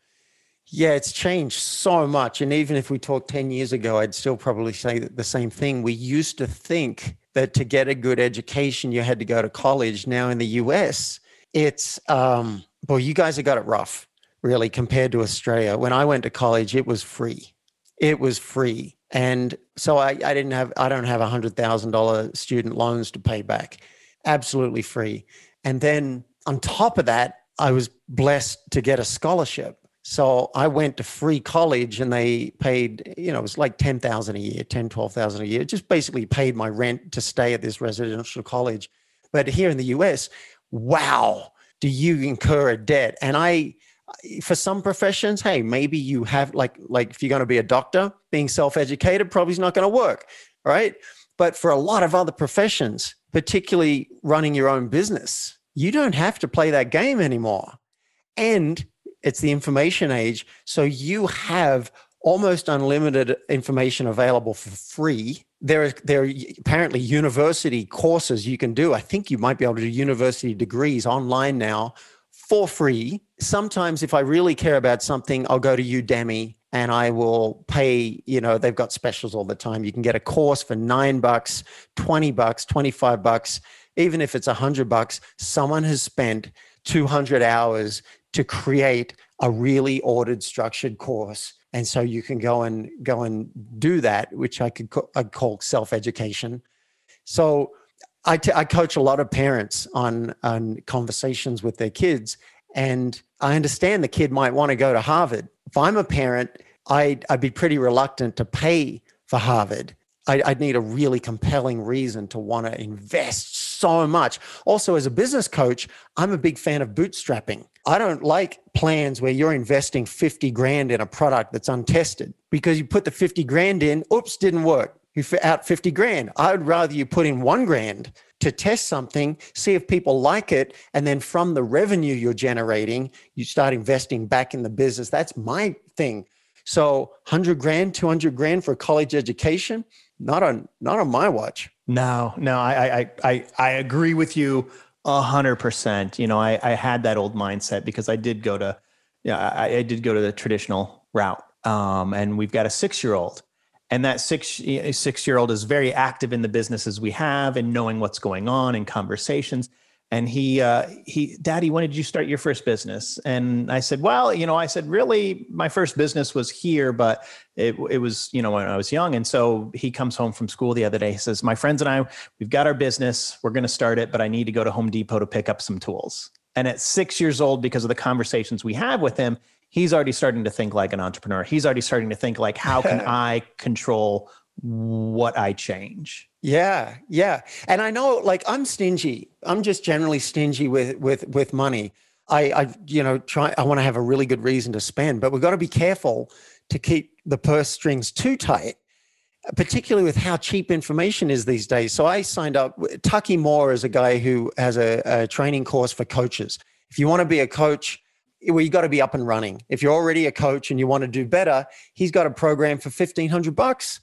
Yeah, 0.67 0.93
it's 0.93 1.13
changed 1.13 1.59
so 1.59 2.07
much. 2.07 2.41
And 2.41 2.53
even 2.53 2.77
if 2.77 2.91
we 2.91 2.99
talked 2.99 3.29
10 3.29 3.51
years 3.51 3.75
ago, 3.75 3.99
I'd 3.99 4.15
still 4.15 4.37
probably 4.37 4.73
say 4.73 5.01
the 5.01 5.25
same 5.25 5.51
thing. 5.51 5.83
We 5.83 5.93
used 5.93 6.39
to 6.39 6.47
think 6.47 7.17
that 7.35 7.53
to 7.55 7.65
get 7.65 7.89
a 7.89 7.95
good 7.95 8.19
education, 8.19 8.93
you 8.93 9.03
had 9.03 9.19
to 9.19 9.27
go 9.27 9.43
to 9.43 9.51
college. 9.51 10.07
Now 10.07 10.31
in 10.31 10.39
the 10.39 10.47
US, 10.47 11.21
it's, 11.53 12.01
um, 12.09 12.65
boy, 12.87 12.99
you 12.99 13.13
guys 13.13 13.37
have 13.37 13.45
got 13.45 13.59
it 13.59 13.67
rough, 13.67 14.09
really, 14.43 14.71
compared 14.71 15.13
to 15.13 15.21
Australia. 15.21 15.77
When 15.77 15.93
I 15.93 16.07
went 16.07 16.23
to 16.23 16.31
college, 16.31 16.75
it 16.75 16.87
was 16.87 17.03
free 17.03 17.53
it 18.01 18.19
was 18.19 18.39
free. 18.39 18.97
And 19.13 19.55
so 19.77 19.99
I, 19.99 20.11
I 20.11 20.35
didn't 20.35 20.53
have, 20.53 20.73
I 20.77 20.89
don't 20.89 21.05
have 21.05 21.21
a 21.21 21.29
hundred 21.29 21.55
thousand 21.55 21.93
dollar 21.93 22.31
student 22.35 22.77
loans 22.77 23.11
to 23.13 23.21
pay 23.21 23.43
back. 23.43 23.79
Absolutely 24.25 24.83
free. 24.83 25.27
And 25.65 25.81
then 25.81 26.25
on 26.47 26.61
top 26.61 26.99
of 26.99 27.07
that, 27.07 27.35
I 27.59 27.73
was 27.73 27.91
blessed 28.09 28.59
to 28.71 28.81
get 28.81 28.99
a 28.99 29.05
scholarship. 29.05 29.77
So 30.03 30.51
I 30.55 30.67
went 30.67 30.97
to 30.97 31.05
free 31.05 31.41
college 31.41 32.01
and 32.01 32.13
they 32.13 32.51
paid, 32.59 33.15
you 33.19 33.33
know, 33.33 33.39
it 33.39 33.43
was 33.43 33.59
like 33.59 33.77
10,000 33.77 34.35
a 34.35 34.39
year, 34.39 34.65
10, 34.65 34.89
12,000 34.89 35.43
a 35.43 35.45
year, 35.45 35.65
just 35.65 35.89
basically 35.89 36.25
paid 36.25 36.57
my 36.57 36.69
rent 36.69 37.13
to 37.13 37.21
stay 37.21 37.53
at 37.53 37.61
this 37.61 37.81
residential 37.81 38.43
college. 38.43 38.91
But 39.33 39.47
here 39.47 39.69
in 39.69 39.77
the 39.77 39.85
US, 39.85 40.31
wow, 40.71 41.53
do 41.81 41.89
you 41.89 42.21
incur 42.23 42.71
a 42.71 42.77
debt? 42.79 43.19
And 43.21 43.37
I, 43.37 43.75
for 44.43 44.55
some 44.55 44.83
professions, 44.83 45.43
hey, 45.43 45.63
maybe 45.63 45.99
you 45.99 46.25
have 46.25 46.55
like 46.55 46.77
like 46.89 47.11
if 47.11 47.23
you're 47.23 47.29
going 47.29 47.41
to 47.41 47.47
be 47.47 47.59
a 47.59 47.63
doctor, 47.63 48.13
being 48.33 48.49
self-educated 48.49 49.31
probably 49.31 49.53
is 49.53 49.59
not 49.59 49.75
going 49.75 49.85
to 49.89 49.97
work, 49.97 50.27
right? 50.65 50.95
But 51.37 51.57
for 51.57 51.71
a 51.71 51.77
lot 51.77 52.03
of 52.03 52.15
other 52.15 52.33
professions, 52.33 53.15
particularly 53.33 54.09
running 54.23 54.55
your 54.55 54.69
own 54.69 54.89
business, 54.89 55.59
you 55.75 55.91
don't 55.91 56.15
have 56.15 56.39
to 56.41 56.49
play 56.49 56.71
that 56.71 56.91
game 56.91 57.21
anymore. 57.21 57.75
And 58.37 58.85
it's 59.23 59.41
the 59.41 59.51
information 59.51 60.11
age, 60.11 60.47
so 60.65 60.83
you 60.83 61.27
have 61.27 61.93
almost 62.23 62.69
unlimited 62.69 63.37
information 63.49 64.07
available 64.07 64.55
for 64.55 64.71
free. 64.71 65.45
There 65.61 65.85
are 65.85 65.93
there 66.05 66.23
are 66.23 66.31
apparently 66.59 67.01
university 67.01 67.85
courses 67.85 68.47
you 68.47 68.59
can 68.59 68.75
do. 68.75 68.95
I 68.95 69.01
think 69.01 69.31
you 69.31 69.39
might 69.39 69.59
be 69.59 69.65
able 69.65 69.77
to 69.77 69.83
do 69.83 69.89
university 69.89 70.55
degrees 70.55 71.07
online 71.07 71.59
now 71.59 71.95
for 72.31 72.67
free. 72.67 73.23
Sometimes, 73.41 74.03
if 74.03 74.15
I 74.15 74.21
really 74.21 74.55
care 74.55 74.77
about 74.77 75.03
something, 75.03 75.47
I'll 75.51 75.59
go 75.59 75.77
to 75.77 75.83
Udemy 75.83 76.57
and 76.73 76.93
I 76.93 77.11
will 77.11 77.65
pay, 77.67 78.23
you 78.27 78.41
know, 78.41 78.59
they've 78.59 78.75
got 78.75 78.93
specials 78.93 79.35
all 79.35 79.45
the 79.45 79.55
time. 79.55 79.85
You 79.85 79.93
can 79.93 80.03
get 80.03 80.15
a 80.15 80.21
course 80.21 80.63
for 80.63 80.77
nine 80.77 81.21
bucks, 81.21 81.65
20 81.97 82.31
bucks, 82.31 82.65
25 82.65 83.23
bucks, 83.23 83.61
even 83.97 84.21
if 84.21 84.35
it's 84.35 84.47
a 84.47 84.55
hundred 84.55 84.89
bucks. 84.89 85.21
Someone 85.37 85.83
has 85.83 86.03
spent 86.03 86.53
200 86.85 87.43
hours 87.43 88.03
to 88.33 88.45
create 88.45 89.15
a 89.43 89.51
really 89.51 90.01
ordered, 90.01 90.43
structured 90.43 90.99
course. 90.99 91.55
And 91.73 91.87
so 91.87 92.01
you 92.01 92.23
can 92.23 92.39
go 92.39 92.63
and 92.63 92.91
go 93.03 93.23
and 93.23 93.51
do 93.79 94.01
that, 94.01 94.33
which 94.33 94.61
I 94.61 94.71
could 94.71 94.93
I'd 95.15 95.33
call 95.33 95.61
self 95.61 95.93
education. 95.93 96.63
So 97.25 97.73
I, 98.25 98.37
t- 98.37 98.53
I 98.55 98.65
coach 98.65 98.97
a 98.97 99.01
lot 99.01 99.21
of 99.21 99.31
parents 99.31 99.87
on, 99.95 100.35
on 100.43 100.81
conversations 100.87 101.63
with 101.63 101.79
their 101.79 101.91
kids, 101.91 102.37
and 102.75 103.21
I 103.41 103.57
understand 103.57 104.05
the 104.05 104.09
kid 104.09 104.31
might 104.31 104.53
want 104.53 104.71
to 104.71 104.77
go 104.77 104.93
to 104.93 105.01
Harvard. 105.01 105.49
If 105.71 105.77
I'm 105.77 105.97
a 105.97 106.03
parent, 106.03 106.51
I'd, 106.89 107.25
I'd 107.31 107.41
be 107.41 107.51
pretty 107.51 107.79
reluctant 107.79 108.35
to 108.37 108.45
pay 108.45 109.03
for 109.27 109.39
Harvard. 109.39 109.95
I, 110.27 110.43
I'd 110.45 110.59
need 110.59 110.75
a 110.75 110.81
really 110.81 111.21
compelling 111.21 111.81
reason 111.81 112.27
to 112.29 112.41
want 112.41 112.67
to 112.67 112.81
invest 112.81 113.57
so 113.57 114.05
much. 114.07 114.41
Also, 114.67 114.97
as 114.97 115.07
a 115.07 115.11
business 115.11 115.47
coach, 115.47 115.89
I'm 116.17 116.33
a 116.33 116.39
big 116.39 116.59
fan 116.59 116.83
of 116.83 116.91
bootstrapping. 116.91 117.67
I 117.87 117.99
don't 117.99 118.25
like 118.25 118.59
plans 118.75 119.23
where 119.23 119.31
you're 119.31 119.55
investing 119.55 120.07
50 120.07 120.51
grand 120.51 120.91
in 120.91 121.01
a 121.01 121.07
product 121.07 121.53
that's 121.53 121.69
untested 121.69 122.35
because 122.51 122.77
you 122.77 122.85
put 122.85 123.05
the 123.05 123.13
50 123.13 123.45
grand 123.45 123.85
in, 123.85 124.03
oops, 124.13 124.37
didn't 124.37 124.65
work 124.65 125.00
you 125.21 125.39
out 125.43 125.67
50 125.67 125.91
grand. 125.91 126.31
I 126.37 126.53
would 126.53 126.67
rather 126.67 126.95
you 126.95 127.07
put 127.07 127.27
in 127.27 127.41
one 127.41 127.65
grand 127.65 128.13
to 128.41 128.51
test 128.51 128.87
something, 128.87 129.37
see 129.55 129.75
if 129.75 129.87
people 129.87 130.21
like 130.21 130.51
it. 130.51 130.75
And 130.95 131.07
then 131.07 131.21
from 131.21 131.55
the 131.55 131.63
revenue 131.63 132.15
you're 132.15 132.33
generating, 132.35 133.11
you 133.35 133.45
start 133.45 133.75
investing 133.75 134.27
back 134.27 134.55
in 134.55 134.63
the 134.63 134.71
business. 134.71 135.11
That's 135.11 135.37
my 135.37 135.75
thing. 135.97 136.27
So 136.65 137.13
100 137.29 137.59
grand, 137.59 137.95
200 137.95 138.35
grand 138.35 138.65
for 138.65 138.75
college 138.75 139.15
education, 139.15 139.85
not 140.19 140.43
on, 140.43 140.69
not 140.81 140.99
on 140.99 141.09
my 141.09 141.29
watch. 141.29 141.71
No, 141.87 142.35
no, 142.37 142.59
I, 142.59 143.01
I, 143.01 143.11
I, 143.25 143.47
I 143.59 143.71
agree 143.73 144.15
with 144.15 144.37
you 144.37 144.71
A 145.05 145.23
hundred 145.23 145.57
percent. 145.57 146.19
You 146.19 146.27
know, 146.27 146.39
I, 146.39 146.59
I 146.63 146.71
had 146.71 147.03
that 147.05 147.17
old 147.17 147.35
mindset 147.35 147.85
because 147.85 148.09
I 148.09 148.17
did 148.17 148.43
go 148.43 148.59
to, 148.59 148.79
yeah, 149.25 149.39
I, 149.39 149.77
I 149.77 149.83
did 149.83 150.03
go 150.03 150.15
to 150.15 150.21
the 150.21 150.33
traditional 150.33 151.05
route. 151.15 151.43
Um, 151.65 152.15
and 152.15 152.39
we've 152.39 152.53
got 152.53 152.67
a 152.67 152.71
six 152.71 153.03
year 153.03 153.15
old 153.15 153.43
and 153.91 154.05
that 154.05 154.21
six 154.21 154.63
six 154.93 155.27
year 155.27 155.37
old 155.37 155.51
is 155.51 155.65
very 155.65 155.93
active 155.93 156.33
in 156.33 156.43
the 156.43 156.49
businesses 156.49 157.01
we 157.01 157.11
have 157.11 157.57
and 157.57 157.73
knowing 157.73 158.01
what's 158.01 158.19
going 158.19 158.49
on 158.49 158.75
in 158.75 158.85
conversations. 158.85 159.69
And 160.13 160.29
he 160.29 160.61
uh, 160.61 160.89
he 161.07 161.37
daddy 161.41 161.71
when 161.71 161.83
did 161.83 161.95
you 161.95 162.03
start 162.03 162.27
your 162.27 162.39
first 162.39 162.65
business? 162.65 163.19
And 163.25 163.71
i 163.71 163.81
said 163.81 164.01
well 164.01 164.35
you 164.35 164.47
know 164.47 164.57
i 164.57 164.67
said 164.67 164.89
really 164.89 165.47
my 165.51 165.69
first 165.69 165.97
business 165.97 166.35
was 166.35 166.51
here 166.51 166.93
but 166.93 167.25
it, 167.57 167.77
it 167.91 167.99
was 167.99 168.29
you 168.33 168.43
know 168.43 168.51
when 168.51 168.67
i 168.67 168.77
was 168.77 168.91
young. 168.91 169.15
And 169.15 169.27
so 169.27 169.71
he 169.75 169.91
comes 169.91 170.17
home 170.17 170.33
from 170.33 170.49
school 170.49 170.75
the 170.75 170.85
other 170.85 170.99
day. 170.99 171.13
He 171.13 171.19
says 171.19 171.43
my 171.43 171.55
friends 171.55 171.83
and 171.83 171.89
i 171.89 172.05
we've 172.39 172.51
got 172.51 172.67
our 172.67 172.75
business. 172.75 173.39
We're 173.43 173.51
going 173.51 173.63
to 173.63 173.69
start 173.69 173.99
it 173.99 174.11
but 174.13 174.21
i 174.21 174.29
need 174.29 174.45
to 174.45 174.53
go 174.53 174.65
to 174.65 174.71
home 174.71 174.91
depot 174.91 175.19
to 175.19 175.27
pick 175.27 175.49
up 175.49 175.61
some 175.61 175.79
tools. 175.79 176.31
And 176.57 176.67
at 176.67 176.81
six 176.81 177.21
years 177.21 177.41
old 177.41 177.63
because 177.63 177.85
of 177.85 177.89
the 177.89 177.95
conversations 177.95 178.65
we 178.65 178.75
have 178.75 179.01
with 179.01 179.17
him 179.17 179.39
he's 179.71 179.95
already 179.95 180.13
starting 180.13 180.45
to 180.45 180.51
think 180.51 180.75
like 180.75 180.93
an 180.93 181.01
entrepreneur. 181.01 181.43
He's 181.43 181.65
already 181.65 181.81
starting 181.81 182.11
to 182.11 182.17
think 182.17 182.39
like, 182.39 182.59
how 182.59 182.83
can 182.83 183.01
I 183.07 183.43
control 183.57 184.31
what 184.61 185.39
I 185.39 185.55
change? 185.55 186.29
Yeah, 186.43 186.97
yeah. 187.09 187.41
And 187.67 187.81
I 187.81 187.91
know 187.91 188.17
like 188.17 188.43
I'm 188.47 188.65
stingy. 188.65 189.31
I'm 189.45 189.63
just 189.63 189.85
generally 189.85 190.19
stingy 190.19 190.69
with 190.69 190.97
with 190.99 191.27
with 191.29 191.53
money. 191.53 191.93
I, 192.29 192.53
I 192.53 192.75
you 192.87 193.03
know, 193.03 193.19
try 193.19 193.55
I 193.57 193.63
want 193.63 193.79
to 193.79 193.83
have 193.83 193.97
a 193.97 194.01
really 194.01 194.27
good 194.27 194.45
reason 194.45 194.73
to 194.75 194.81
spend, 194.81 195.21
but 195.21 195.33
we've 195.33 195.43
got 195.43 195.51
to 195.51 195.57
be 195.57 195.69
careful 195.69 196.31
to 196.69 196.79
keep 196.79 197.13
the 197.25 197.39
purse 197.39 197.69
strings 197.69 198.13
too 198.13 198.37
tight 198.37 198.77
particularly 199.57 200.05
with 200.05 200.17
how 200.17 200.37
cheap 200.37 200.71
information 200.71 201.31
is 201.31 201.45
these 201.45 201.67
days. 201.67 201.93
So 201.93 202.07
I 202.07 202.23
signed 202.23 202.57
up. 202.57 202.79
Taki 203.03 203.37
Moore 203.37 203.73
is 203.73 203.85
a 203.85 203.89
guy 203.89 204.19
who 204.19 204.53
has 204.59 204.77
a, 204.77 205.01
a, 205.05 205.27
training 205.27 205.65
course 205.65 205.93
for 205.93 206.05
coaches. 206.05 206.59
If 206.91 206.99
you 206.99 207.09
want 207.09 207.21
to 207.21 207.25
be 207.25 207.41
a 207.41 207.47
coach, 207.47 207.99
well, 208.49 208.61
you 208.61 208.71
got 208.71 208.83
to 208.83 208.89
be 208.89 209.03
up 209.03 209.15
and 209.15 209.27
running. 209.27 209.63
If 209.69 209.83
you're 209.83 209.93
already 209.93 210.27
a 210.27 210.33
coach 210.33 210.71
and 210.71 210.81
you 210.81 210.87
want 210.87 211.03
to 211.03 211.09
do 211.09 211.27
better, 211.27 211.67
he's 211.95 212.11
got 212.11 212.27
a 212.27 212.31
program 212.31 212.79
for 212.79 212.89
1500 212.89 213.55
bucks 213.55 214.01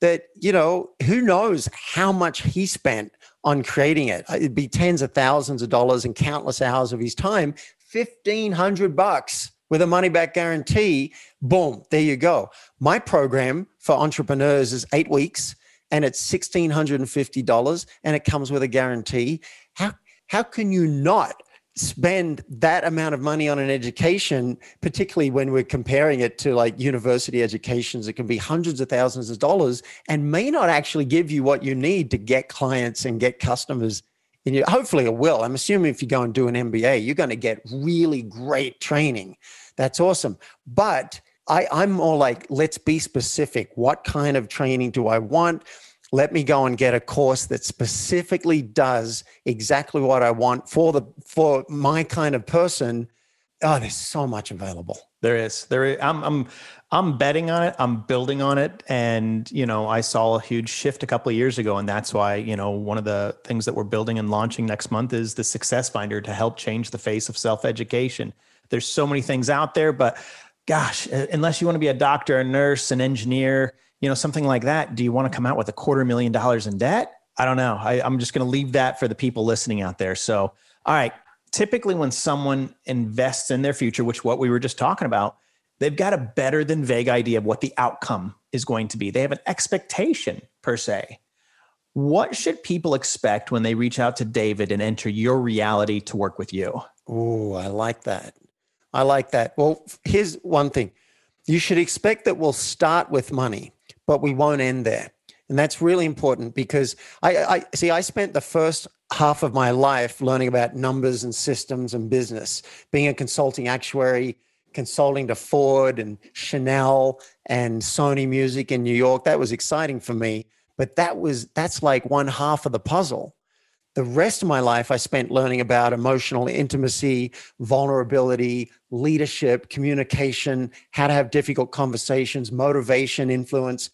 that, 0.00 0.24
you 0.34 0.52
know, 0.52 0.90
who 1.04 1.20
knows 1.20 1.68
how 1.72 2.12
much 2.12 2.42
he 2.42 2.66
spent 2.66 3.12
on 3.44 3.62
creating 3.62 4.08
it. 4.08 4.24
Uh, 4.28 4.36
it'd 4.36 4.54
be 4.54 4.68
tens 4.68 5.02
of 5.02 5.12
thousands 5.12 5.62
of 5.62 5.68
dollars 5.68 6.04
and 6.04 6.14
countless 6.14 6.62
hours 6.62 6.92
of 6.92 7.00
his 7.00 7.14
time. 7.14 7.54
1500 7.92 8.96
bucks 8.96 9.52
with 9.70 9.82
a 9.82 9.86
money 9.86 10.08
back 10.08 10.34
guarantee. 10.34 11.12
Boom, 11.42 11.82
there 11.90 12.00
you 12.00 12.16
go. 12.16 12.50
My 12.80 12.98
program 12.98 13.66
for 13.78 13.94
entrepreneurs 13.94 14.72
is 14.72 14.86
eight 14.92 15.10
weeks 15.10 15.54
and 15.90 16.04
it's 16.04 16.30
$1,650 16.30 17.86
and 18.02 18.16
it 18.16 18.24
comes 18.24 18.50
with 18.50 18.62
a 18.62 18.68
guarantee. 18.68 19.40
How, 19.74 19.92
how 20.26 20.42
can 20.42 20.72
you 20.72 20.86
not 20.86 21.42
spend 21.76 22.44
that 22.48 22.84
amount 22.84 23.14
of 23.14 23.20
money 23.20 23.48
on 23.48 23.58
an 23.58 23.68
education, 23.68 24.56
particularly 24.80 25.30
when 25.30 25.50
we're 25.50 25.64
comparing 25.64 26.20
it 26.20 26.38
to 26.38 26.54
like 26.54 26.78
university 26.78 27.42
educations, 27.42 28.06
it 28.06 28.12
can 28.12 28.26
be 28.26 28.36
hundreds 28.36 28.80
of 28.80 28.88
thousands 28.88 29.28
of 29.28 29.38
dollars 29.40 29.82
and 30.08 30.30
may 30.30 30.50
not 30.50 30.68
actually 30.68 31.04
give 31.04 31.30
you 31.30 31.42
what 31.42 31.62
you 31.62 31.74
need 31.74 32.10
to 32.12 32.18
get 32.18 32.48
clients 32.48 33.04
and 33.04 33.18
get 33.18 33.40
customers. 33.40 34.02
And 34.46 34.54
you, 34.54 34.64
hopefully 34.68 35.04
it 35.04 35.14
will. 35.14 35.42
I'm 35.42 35.54
assuming 35.54 35.90
if 35.90 36.00
you 36.00 36.06
go 36.06 36.22
and 36.22 36.32
do 36.32 36.46
an 36.48 36.54
MBA, 36.54 37.04
you're 37.04 37.14
going 37.14 37.30
to 37.30 37.36
get 37.36 37.60
really 37.72 38.22
great 38.22 38.80
training. 38.80 39.36
That's 39.76 39.98
awesome. 39.98 40.38
But 40.66 41.20
I, 41.48 41.66
I'm 41.72 41.90
more 41.90 42.16
like, 42.16 42.46
let's 42.50 42.78
be 42.78 42.98
specific. 42.98 43.70
What 43.74 44.04
kind 44.04 44.36
of 44.36 44.48
training 44.48 44.92
do 44.92 45.08
I 45.08 45.18
want? 45.18 45.64
Let 46.14 46.32
me 46.32 46.44
go 46.44 46.64
and 46.64 46.78
get 46.78 46.94
a 46.94 47.00
course 47.00 47.46
that 47.46 47.64
specifically 47.64 48.62
does 48.62 49.24
exactly 49.46 50.00
what 50.00 50.22
I 50.22 50.30
want 50.30 50.68
for 50.68 50.92
the 50.92 51.02
for 51.26 51.64
my 51.68 52.04
kind 52.04 52.36
of 52.36 52.46
person. 52.46 53.08
Oh, 53.64 53.80
there's 53.80 53.96
so 53.96 54.24
much 54.24 54.52
available. 54.52 54.96
There 55.22 55.36
is. 55.36 55.64
There 55.66 55.84
is. 55.84 55.98
I'm 56.00 56.22
I'm 56.22 56.46
I'm 56.92 57.18
betting 57.18 57.50
on 57.50 57.64
it. 57.64 57.74
I'm 57.80 58.02
building 58.02 58.42
on 58.42 58.58
it. 58.58 58.84
And, 58.86 59.50
you 59.50 59.66
know, 59.66 59.88
I 59.88 60.02
saw 60.02 60.36
a 60.36 60.40
huge 60.40 60.68
shift 60.68 61.02
a 61.02 61.06
couple 61.06 61.30
of 61.30 61.36
years 61.36 61.58
ago. 61.58 61.78
And 61.78 61.88
that's 61.88 62.14
why, 62.14 62.36
you 62.36 62.54
know, 62.54 62.70
one 62.70 62.96
of 62.96 63.04
the 63.04 63.36
things 63.42 63.64
that 63.64 63.74
we're 63.74 63.82
building 63.82 64.16
and 64.16 64.30
launching 64.30 64.66
next 64.66 64.92
month 64.92 65.12
is 65.12 65.34
the 65.34 65.42
Success 65.42 65.88
Finder 65.88 66.20
to 66.20 66.32
help 66.32 66.56
change 66.56 66.90
the 66.92 66.98
face 66.98 67.28
of 67.28 67.36
self-education. 67.36 68.32
There's 68.68 68.86
so 68.86 69.04
many 69.04 69.20
things 69.20 69.50
out 69.50 69.74
there, 69.74 69.92
but 69.92 70.16
gosh, 70.66 71.08
unless 71.08 71.60
you 71.60 71.66
want 71.66 71.74
to 71.74 71.80
be 71.80 71.88
a 71.88 71.94
doctor, 71.94 72.38
a 72.38 72.44
nurse, 72.44 72.92
an 72.92 73.00
engineer, 73.00 73.74
you 74.00 74.08
know, 74.08 74.14
something 74.14 74.44
like 74.44 74.64
that, 74.64 74.94
do 74.94 75.04
you 75.04 75.12
want 75.12 75.30
to 75.30 75.34
come 75.34 75.46
out 75.46 75.56
with 75.56 75.68
a 75.68 75.72
quarter 75.72 76.04
million 76.04 76.32
dollars 76.32 76.66
in 76.66 76.78
debt? 76.78 77.12
I 77.36 77.44
don't 77.44 77.56
know. 77.56 77.76
I, 77.80 78.00
I'm 78.04 78.18
just 78.18 78.32
going 78.32 78.44
to 78.44 78.50
leave 78.50 78.72
that 78.72 79.00
for 79.00 79.08
the 79.08 79.14
people 79.14 79.44
listening 79.44 79.80
out 79.80 79.98
there. 79.98 80.14
So, 80.14 80.52
all 80.86 80.94
right. 80.94 81.12
Typically, 81.52 81.94
when 81.94 82.10
someone 82.10 82.74
invests 82.84 83.50
in 83.50 83.62
their 83.62 83.72
future, 83.72 84.04
which 84.04 84.24
what 84.24 84.38
we 84.38 84.50
were 84.50 84.58
just 84.58 84.76
talking 84.76 85.06
about, 85.06 85.36
they've 85.78 85.94
got 85.94 86.12
a 86.12 86.18
better 86.18 86.64
than 86.64 86.84
vague 86.84 87.08
idea 87.08 87.38
of 87.38 87.44
what 87.44 87.60
the 87.60 87.72
outcome 87.76 88.34
is 88.52 88.64
going 88.64 88.88
to 88.88 88.98
be. 88.98 89.10
They 89.10 89.20
have 89.20 89.32
an 89.32 89.38
expectation 89.46 90.42
per 90.62 90.76
se. 90.76 91.20
What 91.92 92.34
should 92.34 92.62
people 92.64 92.94
expect 92.94 93.52
when 93.52 93.62
they 93.62 93.76
reach 93.76 94.00
out 94.00 94.16
to 94.16 94.24
David 94.24 94.72
and 94.72 94.82
enter 94.82 95.08
your 95.08 95.40
reality 95.40 96.00
to 96.00 96.16
work 96.16 96.40
with 96.40 96.52
you? 96.52 96.82
Oh, 97.06 97.54
I 97.54 97.68
like 97.68 98.02
that. 98.02 98.34
I 98.92 99.02
like 99.02 99.30
that. 99.30 99.54
Well, 99.56 99.84
here's 100.04 100.34
one 100.36 100.70
thing 100.70 100.90
you 101.46 101.58
should 101.58 101.78
expect 101.78 102.24
that 102.24 102.38
we'll 102.38 102.52
start 102.52 103.10
with 103.10 103.30
money 103.30 103.73
but 104.06 104.22
we 104.22 104.34
won't 104.34 104.60
end 104.60 104.84
there. 104.84 105.10
And 105.48 105.58
that's 105.58 105.82
really 105.82 106.06
important 106.06 106.54
because 106.54 106.96
I, 107.22 107.36
I 107.36 107.64
see, 107.74 107.90
I 107.90 108.00
spent 108.00 108.32
the 108.32 108.40
first 108.40 108.88
half 109.12 109.42
of 109.42 109.52
my 109.52 109.70
life 109.70 110.20
learning 110.20 110.48
about 110.48 110.74
numbers 110.74 111.22
and 111.22 111.34
systems 111.34 111.92
and 111.92 112.08
business, 112.08 112.62
being 112.90 113.08
a 113.08 113.14
consulting 113.14 113.68
actuary, 113.68 114.38
consulting 114.72 115.28
to 115.28 115.34
Ford 115.34 115.98
and 115.98 116.18
Chanel 116.32 117.20
and 117.46 117.82
Sony 117.82 118.26
Music 118.26 118.72
in 118.72 118.82
New 118.82 118.94
York. 118.94 119.24
That 119.24 119.38
was 119.38 119.52
exciting 119.52 120.00
for 120.00 120.14
me. 120.14 120.46
But 120.76 120.96
that 120.96 121.18
was 121.18 121.46
that's 121.48 121.82
like 121.82 122.10
one 122.10 122.26
half 122.26 122.66
of 122.66 122.72
the 122.72 122.80
puzzle. 122.80 123.33
The 123.94 124.04
rest 124.04 124.42
of 124.42 124.48
my 124.48 124.58
life, 124.58 124.90
I 124.90 124.96
spent 124.96 125.30
learning 125.30 125.60
about 125.60 125.92
emotional 125.92 126.48
intimacy, 126.48 127.30
vulnerability, 127.60 128.72
leadership, 128.90 129.68
communication, 129.68 130.72
how 130.90 131.06
to 131.06 131.12
have 131.12 131.30
difficult 131.30 131.70
conversations, 131.70 132.50
motivation, 132.50 133.30
influence. 133.30 133.90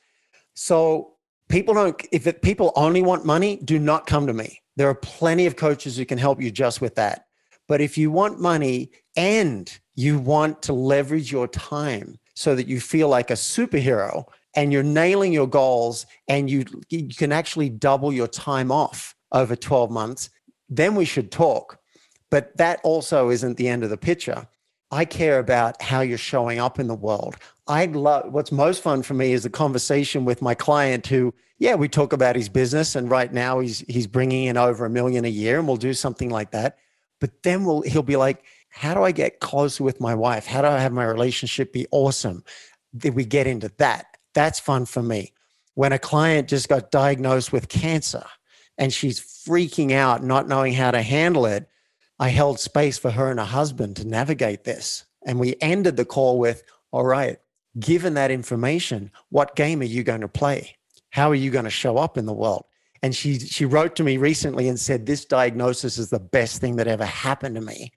So 0.55 1.17
people 1.51 1.75
don't, 1.75 2.03
if 2.13 2.27
it, 2.27 2.41
people 2.41 2.73
only 2.77 3.03
want 3.03 3.27
money, 3.27 3.57
do 3.57 3.79
not 3.79 4.07
come 4.07 4.27
to 4.27 4.33
me. 4.33 4.63
There 4.77 4.89
are 4.89 4.95
plenty 4.95 5.45
of 5.45 5.57
coaches 5.57 5.99
who 5.99 6.07
can 6.07 6.17
help 6.17 6.41
you 6.41 6.51
just 6.51 6.81
with 6.81 6.95
that. 6.95 7.27
But 7.69 7.83
if 7.83 7.99
you 7.99 8.11
want 8.11 8.41
money 8.41 8.91
and 9.17 9.71
you 9.97 10.19
want 10.19 10.63
to 10.63 10.73
leverage 10.73 11.31
your 11.31 11.47
time 11.47 12.19
so 12.35 12.55
that 12.55 12.67
you 12.67 12.81
feel 12.81 13.09
like 13.09 13.31
a 13.31 13.35
superhero 13.35 14.25
and 14.57 14.73
you're 14.73 14.83
nailing 14.83 15.35
your 15.35 15.47
goals 15.47 16.07
and 16.27 16.49
you, 16.49 16.65
you 16.89 17.09
can 17.09 17.33
actually 17.33 17.69
double 17.69 18.15
your 18.15 18.27
time 18.27 18.73
off 18.73 19.15
over 19.33 19.57
12 19.57 19.91
months, 19.91 20.31
then 20.69 20.95
we 20.95 21.05
should 21.05 21.31
talk. 21.31 21.79
But 22.31 22.57
that 22.57 22.81
also 22.85 23.31
isn't 23.31 23.57
the 23.57 23.69
end 23.69 23.83
of 23.83 23.91
the 23.91 23.97
picture. 23.97 24.47
I 24.93 25.05
care 25.05 25.39
about 25.39 25.81
how 25.83 26.01
you're 26.01 26.19
showing 26.19 26.59
up 26.59 26.79
in 26.79 26.89
the 26.89 26.95
world. 26.95 27.37
I 27.69 27.87
love 27.87 28.33
what's 28.33 28.51
most 28.51 28.83
fun 28.83 29.03
for 29.03 29.15
me 29.15 29.33
is 29.33 29.45
the 29.45 29.51
conversation 29.51 30.25
with 30.25 30.43
my 30.43 30.55
client 30.55 31.07
who, 31.07 31.33
yeah, 31.59 31.77
we 31.77 31.89
talk 31.89 32.13
about 32.13 32.35
his 32.35 32.49
business 32.49 32.97
and 32.97 33.09
right 33.09 33.33
now 33.33 33.61
he's 33.61 33.81
he's 33.81 34.09
bringing 34.09 34.47
in 34.47 34.57
over 34.57 34.85
a 34.85 34.91
million 34.91 35.25
a 35.25 35.29
year 35.29 35.59
and 35.59 35.69
we'll 35.69 35.77
do 35.77 35.95
something 35.95 36.31
like 36.31 36.51
that. 36.51 36.79
But 37.21 37.43
then 37.45 37.65
we'll 37.65 37.83
he'll 37.83 38.03
be 38.03 38.17
like, 38.17 38.43
how 38.71 38.95
do 38.95 39.03
I 39.03 39.13
get 39.13 39.41
closer 39.41 39.85
with 39.85 40.01
my 40.01 40.15
wife? 40.15 40.47
How 40.47 40.63
do 40.63 40.69
I 40.69 40.79
have 40.79 40.93
my 40.93 41.05
relationship 41.05 41.73
be 41.73 41.87
awesome? 41.93 42.43
Did 42.97 43.15
we 43.15 43.25
get 43.25 43.47
into 43.47 43.71
that? 43.79 44.07
That's 44.35 44.59
fun 44.59 44.87
for 44.87 45.03
me. 45.03 45.33
When 45.75 45.93
a 45.93 45.99
client 45.99 46.49
just 46.49 46.69
got 46.69 46.91
diagnosed 46.91 47.53
with 47.53 47.69
cancer, 47.69 48.25
and 48.81 48.93
she's 48.93 49.21
freaking 49.21 49.93
out, 49.93 50.25
not 50.25 50.49
knowing 50.49 50.73
how 50.73 50.91
to 50.91 51.03
handle 51.03 51.45
it. 51.47 51.69
I 52.19 52.31
held 52.31 52.59
space 52.59 52.99
for 52.99 53.11
her 53.11 53.31
and 53.31 53.39
her 53.39 53.47
husband 53.47 53.97
to 53.97 54.07
navigate 54.07 54.65
this. 54.65 55.05
And 55.25 55.39
we 55.39 55.55
ended 55.61 55.97
the 55.97 56.07
call 56.07 56.39
with, 56.39 56.65
All 56.91 57.05
right, 57.05 57.39
given 57.79 58.15
that 58.15 58.31
information, 58.31 59.13
what 59.29 59.55
game 59.55 59.83
are 59.83 59.85
you 59.85 60.03
going 60.03 60.23
to 60.23 60.29
play? 60.29 60.77
How 61.11 61.31
are 61.31 61.37
you 61.37 61.51
going 61.51 61.67
to 61.67 61.71
show 61.71 61.99
up 61.99 62.17
in 62.17 62.25
the 62.25 62.33
world? 62.33 62.65
And 63.03 63.15
she, 63.15 63.39
she 63.39 63.67
wrote 63.67 63.97
to 63.97 64.03
me 64.03 64.17
recently 64.17 64.67
and 64.69 64.81
said, 64.81 65.05
This 65.05 65.27
diagnosis 65.27 65.99
is 65.99 66.09
the 66.09 66.19
best 66.19 66.61
thing 66.61 66.77
that 66.77 66.89
ever 66.89 67.05
happened 67.05 67.57
to 67.57 67.61
me. 67.61 67.93